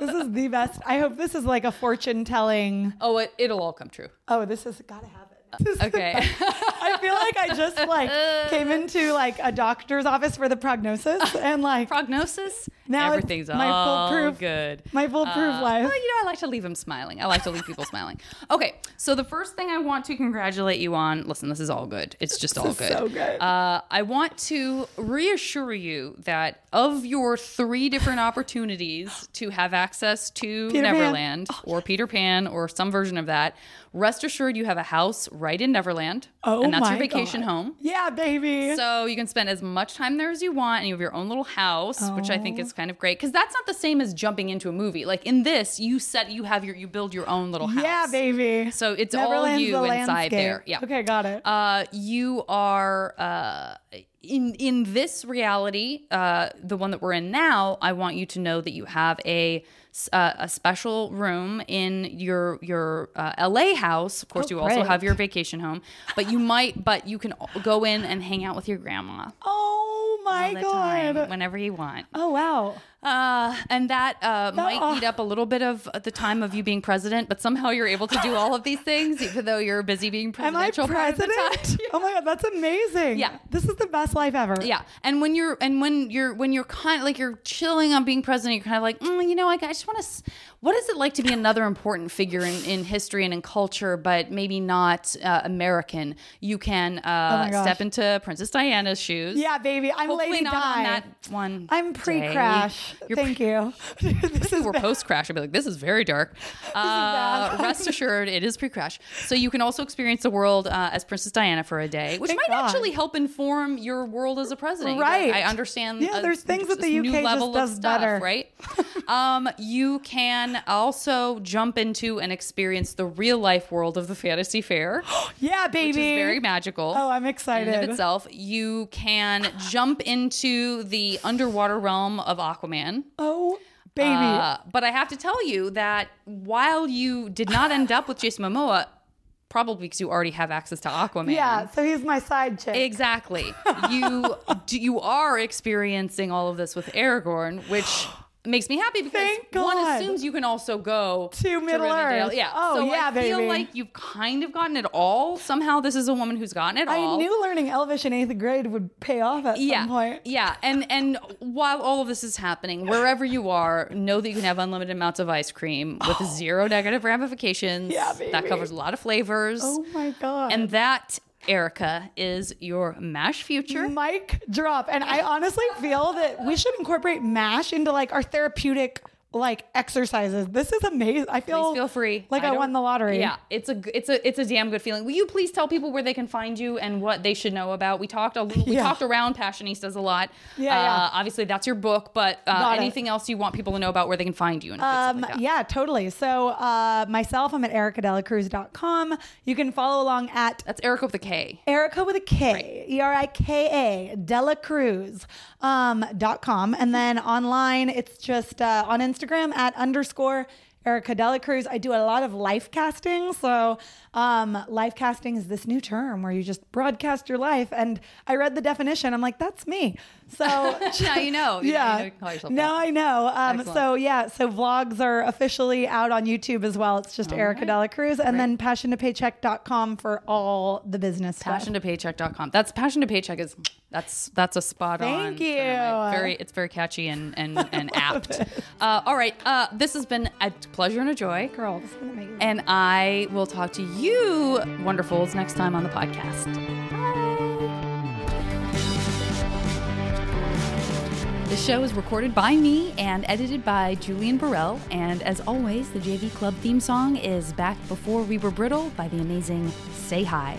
this 0.00 0.10
is 0.26 0.32
the 0.32 0.48
best. 0.48 0.80
I 0.86 0.98
hope 0.98 1.16
this 1.16 1.34
is 1.34 1.44
like 1.44 1.64
a 1.64 1.72
fortune 1.72 2.24
telling. 2.24 2.92
Oh, 3.00 3.18
it, 3.18 3.32
it'll 3.38 3.60
all 3.60 3.72
come 3.72 3.88
true. 3.90 4.08
Oh, 4.28 4.44
this 4.44 4.64
has 4.64 4.80
gotta 4.86 5.06
have 5.06 5.22
it. 5.22 5.23
This 5.60 5.74
is 5.74 5.78
the 5.78 5.86
Okay. 5.86 6.12
I 6.16 6.98
feel 7.00 7.14
like 7.14 7.36
I 7.36 7.54
just 7.54 7.76
like 7.88 8.10
came 8.50 8.70
into 8.70 9.12
like 9.12 9.36
a 9.42 9.52
doctor's 9.52 10.06
office 10.06 10.36
for 10.36 10.48
the 10.48 10.56
prognosis 10.56 11.34
and 11.36 11.62
like 11.62 11.88
Prognosis? 11.88 12.68
Now 12.86 13.12
Everything's 13.12 13.48
my 13.48 13.68
all 13.70 14.10
foolproof- 14.10 14.38
good. 14.38 14.82
my 14.92 15.08
foolproof 15.08 15.36
Uh, 15.36 15.62
life. 15.62 15.84
Well, 15.84 15.94
you 15.94 16.08
know, 16.08 16.22
I 16.22 16.26
like 16.26 16.38
to 16.40 16.46
leave 16.46 16.62
them 16.62 16.74
smiling. 16.74 17.20
I 17.22 17.26
like 17.26 17.42
to 17.44 17.50
leave 17.50 17.64
people 17.64 17.84
smiling. 17.86 18.20
Okay, 18.50 18.74
so 18.98 19.14
the 19.14 19.24
first 19.24 19.54
thing 19.56 19.70
I 19.70 19.78
want 19.78 20.04
to 20.06 20.16
congratulate 20.16 20.80
you 20.80 20.94
on. 20.94 21.26
Listen, 21.26 21.48
this 21.48 21.60
is 21.60 21.70
all 21.70 21.86
good. 21.86 22.14
It's 22.20 22.38
just 22.38 22.58
all 22.58 22.74
good. 22.74 22.92
so 22.92 23.08
good. 23.08 23.40
Uh, 23.40 23.80
I 23.90 24.02
want 24.02 24.36
to 24.48 24.86
reassure 24.98 25.72
you 25.72 26.14
that 26.24 26.60
of 26.74 27.06
your 27.06 27.38
three 27.38 27.88
different 27.88 28.20
opportunities 28.20 29.28
to 29.34 29.48
have 29.50 29.72
access 29.72 30.28
to 30.30 30.68
Peter 30.70 30.82
Pan. 30.84 30.92
Neverland 30.94 31.48
or 31.64 31.80
Peter 31.80 32.06
Pan 32.06 32.46
or 32.46 32.68
some 32.68 32.90
version 32.90 33.16
of 33.16 33.26
that, 33.26 33.56
rest 33.94 34.24
assured 34.24 34.56
you 34.56 34.64
have 34.66 34.76
a 34.76 34.82
house 34.82 35.28
right 35.32 35.58
in 35.60 35.72
Neverland, 35.72 36.26
Oh 36.42 36.62
and 36.62 36.74
that's 36.74 36.90
your 36.90 36.98
vacation 36.98 37.40
God. 37.40 37.46
home. 37.48 37.76
Yeah, 37.80 38.10
baby. 38.10 38.74
So 38.76 39.06
you 39.06 39.16
can 39.16 39.26
spend 39.28 39.48
as 39.48 39.62
much 39.62 39.94
time 39.94 40.18
there 40.18 40.30
as 40.30 40.42
you 40.42 40.52
want, 40.52 40.80
and 40.80 40.88
you 40.88 40.94
have 40.94 41.00
your 41.00 41.14
own 41.14 41.28
little 41.28 41.44
house, 41.44 42.02
which 42.10 42.28
I 42.28 42.36
think 42.36 42.58
is 42.58 42.72
Oh. 42.72 42.76
kind 42.76 42.90
of 42.90 42.98
great 42.98 43.18
because 43.18 43.32
that's 43.32 43.54
not 43.54 43.64
the 43.66 43.72
same 43.74 44.00
as 44.00 44.12
jumping 44.12 44.50
into 44.50 44.68
a 44.68 44.72
movie. 44.72 45.04
Like 45.04 45.24
in 45.24 45.44
this, 45.44 45.78
you 45.80 45.98
set, 45.98 46.30
you 46.30 46.42
have 46.42 46.64
your, 46.64 46.74
you 46.74 46.88
build 46.88 47.14
your 47.14 47.28
own 47.28 47.52
little 47.52 47.68
house. 47.68 47.82
yeah, 47.84 48.06
baby. 48.10 48.70
So 48.72 48.92
it's 48.92 49.14
all 49.14 49.46
you 49.56 49.72
the 49.72 49.84
inside 49.84 50.06
landscape. 50.08 50.30
there. 50.32 50.62
Yeah. 50.66 50.80
Okay, 50.82 51.02
got 51.04 51.24
it. 51.24 51.40
Uh, 51.46 51.84
you 51.92 52.44
are 52.48 53.14
uh, 53.16 53.74
in 54.22 54.54
in 54.54 54.92
this 54.92 55.24
reality, 55.24 56.06
uh, 56.10 56.48
the 56.62 56.76
one 56.76 56.90
that 56.90 57.00
we're 57.00 57.12
in 57.12 57.30
now. 57.30 57.78
I 57.80 57.92
want 57.92 58.16
you 58.16 58.26
to 58.26 58.40
know 58.40 58.60
that 58.60 58.72
you 58.72 58.86
have 58.86 59.20
a 59.24 59.64
uh, 60.12 60.32
a 60.38 60.48
special 60.48 61.10
room 61.10 61.62
in 61.68 62.04
your 62.18 62.58
your 62.62 63.10
uh, 63.16 63.48
LA 63.48 63.74
house. 63.74 64.22
Of 64.22 64.28
course, 64.28 64.46
Oh, 64.46 64.50
you 64.56 64.60
also 64.60 64.82
have 64.82 65.02
your 65.02 65.14
vacation 65.14 65.60
home, 65.60 65.82
but 66.16 66.30
you 66.30 66.38
might, 66.38 66.84
but 66.84 67.06
you 67.06 67.18
can 67.18 67.32
go 67.62 67.84
in 67.84 68.04
and 68.04 68.22
hang 68.22 68.44
out 68.44 68.56
with 68.56 68.68
your 68.68 68.78
grandma 68.78 69.30
oh 69.42 70.20
my 70.24 70.54
god. 70.54 71.14
time, 71.16 71.28
whenever 71.30 71.56
you 71.58 71.72
want. 71.74 72.06
oh 72.14 72.30
wow. 72.30 72.74
Uh, 73.04 73.54
and 73.68 73.90
that 73.90 74.16
uh, 74.22 74.50
might 74.54 74.78
oh. 74.80 74.96
eat 74.96 75.04
up 75.04 75.18
a 75.18 75.22
little 75.22 75.46
bit 75.46 75.62
of 75.62 75.88
the 76.02 76.10
time 76.10 76.42
of 76.42 76.54
you 76.54 76.62
being 76.62 76.80
president, 76.80 77.28
but 77.28 77.40
somehow 77.40 77.68
you're 77.68 77.86
able 77.86 78.06
to 78.06 78.18
do 78.22 78.34
all 78.34 78.54
of 78.54 78.64
these 78.64 78.80
things, 78.80 79.20
even 79.22 79.44
though 79.44 79.58
you're 79.58 79.82
busy 79.82 80.08
being 80.08 80.34
Am 80.38 80.56
I 80.56 80.70
presidential 80.70 80.84
of 80.84 80.88
the 80.88 80.94
president? 80.94 81.64
time. 81.64 81.78
Oh 81.94 82.00
my 82.00 82.12
god, 82.12 82.24
that's 82.24 82.44
amazing. 82.44 83.18
Yeah. 83.18 83.38
This 83.50 83.68
is 83.68 83.76
the 83.76 83.86
best 83.86 84.14
life 84.14 84.34
ever. 84.34 84.56
Yeah, 84.62 84.82
and 85.04 85.20
when 85.20 85.34
you're 85.34 85.56
and 85.60 85.80
when 85.80 86.10
you're 86.10 86.34
when 86.34 86.52
you're 86.52 86.64
kind 86.64 87.00
of 87.00 87.04
like 87.04 87.18
you're 87.18 87.38
chilling 87.44 87.92
on 87.92 88.04
being 88.04 88.22
president, 88.22 88.56
you're 88.56 88.64
kind 88.64 88.76
of 88.76 88.82
like, 88.82 88.98
mm, 88.98 89.28
you 89.28 89.34
know, 89.34 89.46
like 89.46 89.62
I 89.62 89.68
just 89.68 89.86
want 89.86 90.02
to. 90.02 90.30
What 90.60 90.74
is 90.74 90.88
it 90.88 90.96
like 90.96 91.12
to 91.14 91.22
be 91.22 91.32
another 91.32 91.64
important 91.64 92.10
figure 92.10 92.40
in, 92.40 92.64
in 92.64 92.84
history 92.84 93.26
and 93.26 93.34
in 93.34 93.42
culture, 93.42 93.98
but 93.98 94.30
maybe 94.30 94.60
not 94.60 95.14
uh, 95.22 95.42
American? 95.44 96.16
You 96.40 96.56
can 96.56 97.02
Oh 97.04 97.08
uh, 97.08 97.48
my 97.52 97.62
step 97.62 97.82
into 97.82 98.20
Princess 98.24 98.50
Diana's 98.50 98.98
shoes. 98.98 99.38
Yeah, 99.38 99.58
baby. 99.58 99.92
I'm 99.92 100.08
hopefully 100.08 100.32
Lady 100.32 100.44
not 100.44 100.54
Di. 100.54 100.78
on 100.78 100.82
that 100.84 101.04
one. 101.28 101.66
I'm 101.68 101.92
pre-crash. 101.92 102.92
day. 102.92 102.93
You're 103.08 103.16
Thank 103.16 103.40
you. 103.40 103.72
If 104.00 104.52
we 104.52 104.60
were 104.60 104.72
post 104.72 105.06
crash, 105.06 105.30
I'd 105.30 105.34
be 105.34 105.40
like, 105.40 105.52
this 105.52 105.66
is 105.66 105.76
very 105.76 106.04
dark. 106.04 106.34
Uh, 106.74 107.56
bad. 107.56 107.60
rest 107.62 107.86
assured, 107.86 108.28
it 108.28 108.42
is 108.44 108.56
pre 108.56 108.68
crash. 108.68 108.98
So 109.26 109.34
you 109.34 109.50
can 109.50 109.60
also 109.60 109.82
experience 109.82 110.22
the 110.22 110.30
world 110.30 110.66
uh, 110.66 110.90
as 110.92 111.04
Princess 111.04 111.32
Diana 111.32 111.64
for 111.64 111.80
a 111.80 111.88
day, 111.88 112.18
which 112.18 112.28
Thank 112.28 112.40
might 112.40 112.54
God. 112.54 112.64
actually 112.66 112.90
help 112.90 113.16
inform 113.16 113.78
your 113.78 114.04
world 114.04 114.38
as 114.38 114.50
a 114.50 114.56
president. 114.56 115.00
Right. 115.00 115.32
I 115.32 115.42
understand. 115.42 116.00
Yeah, 116.00 116.14
uh, 116.14 116.20
there's 116.20 116.42
things 116.42 116.68
that 116.68 116.80
the 116.80 116.98
this 116.98 117.08
UK 117.08 117.12
just 117.12 117.24
level 117.24 117.48
of 117.48 117.54
does 117.54 117.76
stuff, 117.76 118.00
better. 118.00 118.18
right? 118.22 118.50
um, 119.08 119.48
you 119.58 119.98
can 120.00 120.62
also 120.66 121.38
jump 121.40 121.78
into 121.78 122.20
and 122.20 122.32
experience 122.32 122.94
the 122.94 123.06
real 123.06 123.38
life 123.38 123.70
world 123.72 123.96
of 123.98 124.06
the 124.08 124.14
Fantasy 124.14 124.60
Fair. 124.60 125.02
Yeah, 125.40 125.66
baby. 125.68 125.88
which 125.88 125.96
is 125.96 126.16
very 126.16 126.40
magical. 126.40 126.94
Oh, 126.96 127.10
I'm 127.10 127.24
In 127.24 127.28
excited. 127.30 127.74
of 127.74 127.90
itself, 127.90 128.26
you 128.30 128.86
can 128.90 129.46
jump 129.68 130.00
into 130.02 130.84
the 130.84 131.18
underwater 131.24 131.78
realm 131.78 132.20
of 132.20 132.38
Aquaman. 132.38 132.73
Oh, 133.18 133.58
baby. 133.94 134.10
Uh, 134.10 134.58
but 134.70 134.84
I 134.84 134.90
have 134.90 135.08
to 135.08 135.16
tell 135.16 135.46
you 135.46 135.70
that 135.70 136.08
while 136.24 136.86
you 136.86 137.30
did 137.30 137.50
not 137.50 137.70
end 137.70 137.92
up 137.92 138.08
with 138.08 138.18
Jason 138.18 138.44
Momoa, 138.44 138.86
probably 139.48 139.86
because 139.86 140.00
you 140.00 140.10
already 140.10 140.32
have 140.32 140.50
access 140.50 140.80
to 140.80 140.88
Aquaman. 140.88 141.32
yeah, 141.32 141.68
so 141.70 141.84
he's 141.84 142.02
my 142.02 142.18
side 142.18 142.58
chick. 142.58 142.74
Exactly. 142.74 143.54
You 143.88 144.36
do, 144.66 144.78
you 144.78 144.98
are 145.00 145.38
experiencing 145.38 146.32
all 146.32 146.48
of 146.48 146.56
this 146.56 146.74
with 146.74 146.86
Aragorn, 146.92 147.68
which 147.68 148.06
makes 148.46 148.68
me 148.68 148.76
happy 148.76 149.02
because 149.02 149.20
Thank 149.20 149.54
one 149.54 149.76
God. 149.76 150.00
assumes 150.00 150.22
you 150.22 150.32
can 150.32 150.44
also 150.44 150.78
go 150.78 151.30
To 151.32 151.60
Middle 151.60 151.86
Rivendell. 151.86 152.26
Earth. 152.28 152.34
Yeah. 152.34 152.52
Oh, 152.54 152.76
so 152.76 152.84
yeah, 152.86 153.10
I 153.12 153.22
feel 153.22 153.38
baby. 153.38 153.48
like 153.48 153.74
you've 153.74 153.92
kind 153.92 154.42
of 154.44 154.52
gotten 154.52 154.76
it 154.76 154.84
all. 154.92 155.36
Somehow 155.36 155.80
this 155.80 155.94
is 155.94 156.08
a 156.08 156.14
woman 156.14 156.36
who's 156.36 156.52
gotten 156.52 156.78
it 156.78 156.88
all. 156.88 157.14
I 157.14 157.16
knew 157.16 157.42
learning 157.42 157.68
Elvish 157.68 158.04
in 158.04 158.12
eighth 158.12 158.36
grade 158.38 158.66
would 158.66 158.98
pay 159.00 159.20
off 159.20 159.44
at 159.44 159.58
yeah, 159.58 159.82
some 159.82 159.88
point. 159.88 160.20
Yeah, 160.24 160.56
and 160.62 160.90
and 160.90 161.18
while 161.40 161.80
all 161.80 162.02
of 162.02 162.08
this 162.08 162.22
is 162.24 162.36
happening, 162.36 162.86
wherever 162.86 163.24
you 163.24 163.50
are, 163.50 163.88
know 163.92 164.20
that 164.20 164.28
you 164.28 164.34
can 164.34 164.44
have 164.44 164.58
unlimited 164.58 164.94
amounts 164.94 165.20
of 165.20 165.28
ice 165.28 165.50
cream 165.52 165.98
with 166.06 166.22
zero 166.28 166.66
negative 166.66 167.04
ramifications. 167.04 167.92
Yeah, 167.92 168.12
baby. 168.18 168.32
That 168.32 168.46
covers 168.46 168.70
a 168.70 168.74
lot 168.74 168.94
of 168.94 169.00
flavors. 169.00 169.60
Oh 169.62 169.84
my 169.92 170.10
god. 170.20 170.52
And 170.52 170.70
that, 170.70 171.18
Erika, 171.48 172.10
is 172.16 172.54
your 172.60 172.96
mash 172.98 173.42
future. 173.42 173.88
mic 173.88 174.42
drop. 174.50 174.88
And 174.90 175.04
I 175.04 175.22
honestly 175.22 175.64
feel 175.80 176.12
that 176.14 176.44
we 176.44 176.56
should 176.56 176.74
incorporate 176.78 177.22
MASH 177.22 177.72
into 177.72 177.92
like 177.92 178.12
our 178.12 178.22
therapeutic 178.22 179.02
like 179.34 179.64
exercises. 179.74 180.46
This 180.48 180.72
is 180.72 180.82
amazing. 180.84 181.26
I 181.28 181.40
feel 181.40 181.72
Please 181.72 181.76
feel 181.76 181.88
free. 181.88 182.26
like 182.30 182.42
I, 182.44 182.48
don't- 182.48 182.56
won 182.58 182.72
the 182.72 182.80
lottery. 182.80 183.18
Yeah, 183.18 183.36
it's 183.50 183.68
a 183.68 183.80
it's 183.96 184.08
a 184.08 184.26
it's 184.26 184.38
a 184.38 184.44
damn 184.46 184.70
good 184.70 184.80
feeling. 184.80 185.04
Will 185.04 185.10
you 185.12 185.26
please 185.26 185.50
tell 185.50 185.66
people 185.68 185.92
where 185.92 186.02
they 186.02 186.14
can 186.14 186.26
find 186.26 186.58
you 186.58 186.78
and 186.78 187.02
what 187.02 187.22
they 187.22 187.34
should 187.34 187.52
know 187.52 187.72
about? 187.72 187.98
We 188.00 188.06
talked 188.06 188.36
a 188.36 188.42
little, 188.44 188.64
we 188.64 188.74
Yeah. 188.74 188.82
talked 188.84 189.02
around 189.02 189.36
Passionistas 189.36 189.96
a 189.96 190.00
lot. 190.00 190.30
Yeah, 190.56 190.70
uh, 190.78 190.82
yeah. 190.82 191.10
Obviously, 191.12 191.44
that's 191.44 191.66
your 191.66 191.76
book, 191.76 192.12
but 192.14 192.38
uh, 192.46 192.60
Got 192.60 192.76
it. 192.76 192.80
anything 192.80 193.08
else 193.08 193.28
you 193.28 193.36
want 193.36 193.54
people 193.54 193.72
to 193.74 193.78
know 193.78 193.88
about 193.90 194.08
where 194.08 194.16
they 194.16 194.24
can 194.24 194.32
find 194.32 194.62
you 194.62 194.72
and 194.74 194.80
Um, 194.82 195.20
like 195.20 195.34
yeah, 195.38 195.62
totally. 195.62 196.10
So 196.10 196.48
uh, 196.48 197.06
myself, 197.08 197.52
I'm 197.52 197.64
at 197.64 197.72
erikadelacruz.com. 197.72 199.18
You 199.44 199.54
can 199.54 199.72
follow 199.72 200.02
along 200.02 200.30
at 200.30 200.62
That's 200.66 200.80
Erika 200.82 201.06
with 201.06 201.14
a 201.14 201.18
K. 201.18 201.60
Erika 201.66 202.04
with 202.04 202.16
a 202.16 202.20
K, 202.20 202.86
E 202.88 203.00
R 203.00 203.12
I 203.12 203.26
K 203.26 204.10
A, 204.12 204.16
de 204.16 204.40
la 204.42 204.54
Cruz, 204.54 205.26
um, 205.64 206.04
dot 206.18 206.38
com. 206.48 206.74
And 206.80 206.94
then 206.94 207.18
online, 207.18 207.88
it's 207.88 208.16
just 208.18 208.60
uh, 208.60 208.84
on 208.86 209.00
Instagram 209.00 209.48
at 209.54 209.74
underscore 209.76 210.46
Erika 210.86 211.14
de 211.14 211.26
la 211.26 211.38
Cruz. 211.38 211.66
I 211.66 211.78
do 211.78 211.92
a 211.92 212.02
lot 212.12 212.22
of 212.22 212.34
life 212.34 212.66
casting. 212.70 213.32
So, 213.32 213.78
um, 214.14 214.64
life 214.68 214.94
casting 214.94 215.36
is 215.36 215.48
this 215.48 215.66
new 215.66 215.80
term 215.80 216.22
where 216.22 216.32
you 216.32 216.42
just 216.42 216.70
broadcast 216.72 217.28
your 217.28 217.36
life. 217.36 217.68
And 217.72 218.00
I 218.26 218.36
read 218.36 218.54
the 218.54 218.60
definition. 218.60 219.12
I'm 219.12 219.20
like, 219.20 219.38
that's 219.38 219.66
me. 219.66 219.98
So, 220.28 220.46
now 221.02 221.16
you 221.16 221.30
know. 221.30 221.60
You 221.60 221.72
yeah. 221.72 221.84
Know, 221.84 221.92
you 221.92 221.98
know 221.98 222.04
you 222.04 222.10
call 222.12 222.32
yourself 222.32 222.52
now. 222.52 222.76
I 222.76 222.90
know. 222.90 223.30
Um, 223.34 223.64
so 223.64 223.94
yeah, 223.94 224.28
so 224.28 224.48
vlogs 224.48 225.00
are 225.00 225.22
officially 225.22 225.86
out 225.86 226.12
on 226.12 226.26
YouTube 226.26 226.64
as 226.64 226.78
well. 226.78 226.98
It's 226.98 227.16
just 227.16 227.32
Erika 227.32 227.60
right. 227.60 227.66
de 227.66 227.76
la 227.76 227.86
Cruz, 227.88 228.20
and 228.20 228.38
then 228.38 228.56
passion2paycheck.com 228.56 229.96
for 229.96 230.22
all 230.26 230.82
the 230.86 230.98
business 230.98 231.36
stuff. 231.36 231.64
passion2paycheck.com. 231.64 232.50
That's 232.50 232.72
passion 232.72 233.00
to 233.00 233.06
paycheck 233.06 233.40
is 233.40 233.56
that's 233.94 234.28
that's 234.30 234.56
a 234.56 234.62
spot 234.62 235.00
on. 235.00 235.36
Thank 235.36 235.40
you. 235.40 235.54
Very 235.54 236.34
it's 236.34 236.50
very 236.50 236.68
catchy 236.68 237.06
and 237.08 237.38
and 237.38 237.56
and 237.72 237.94
apt. 237.94 238.40
Uh, 238.80 239.02
all 239.06 239.16
right. 239.16 239.34
Uh, 239.46 239.68
this 239.72 239.94
has 239.94 240.04
been 240.04 240.28
a 240.40 240.50
pleasure 240.72 241.00
and 241.00 241.08
a 241.10 241.14
joy. 241.14 241.48
Girl, 241.54 241.78
this 241.78 241.90
has 241.90 242.00
been 242.00 242.10
amazing. 242.10 242.36
And 242.40 242.64
I 242.66 243.28
will 243.30 243.46
talk 243.46 243.72
to 243.74 243.82
you, 243.82 244.03
wonderfuls, 244.10 245.34
next 245.34 245.54
time 245.54 245.74
on 245.74 245.82
the 245.82 245.88
podcast. 245.88 246.52
The 251.48 251.56
show 251.56 251.84
is 251.84 251.94
recorded 251.94 252.34
by 252.34 252.56
me 252.56 252.92
and 252.98 253.24
edited 253.28 253.64
by 253.64 253.94
Julian 253.94 254.38
Burrell. 254.38 254.80
And 254.90 255.22
as 255.22 255.40
always, 255.42 255.88
the 255.90 256.00
JV 256.00 256.32
Club 256.34 256.54
theme 256.56 256.80
song 256.80 257.16
is 257.16 257.52
Back 257.52 257.76
Before 257.86 258.24
We 258.24 258.38
Were 258.38 258.50
Brittle 258.50 258.90
by 258.96 259.06
the 259.06 259.20
amazing 259.20 259.70
Say 259.92 260.24
Hi. 260.24 260.58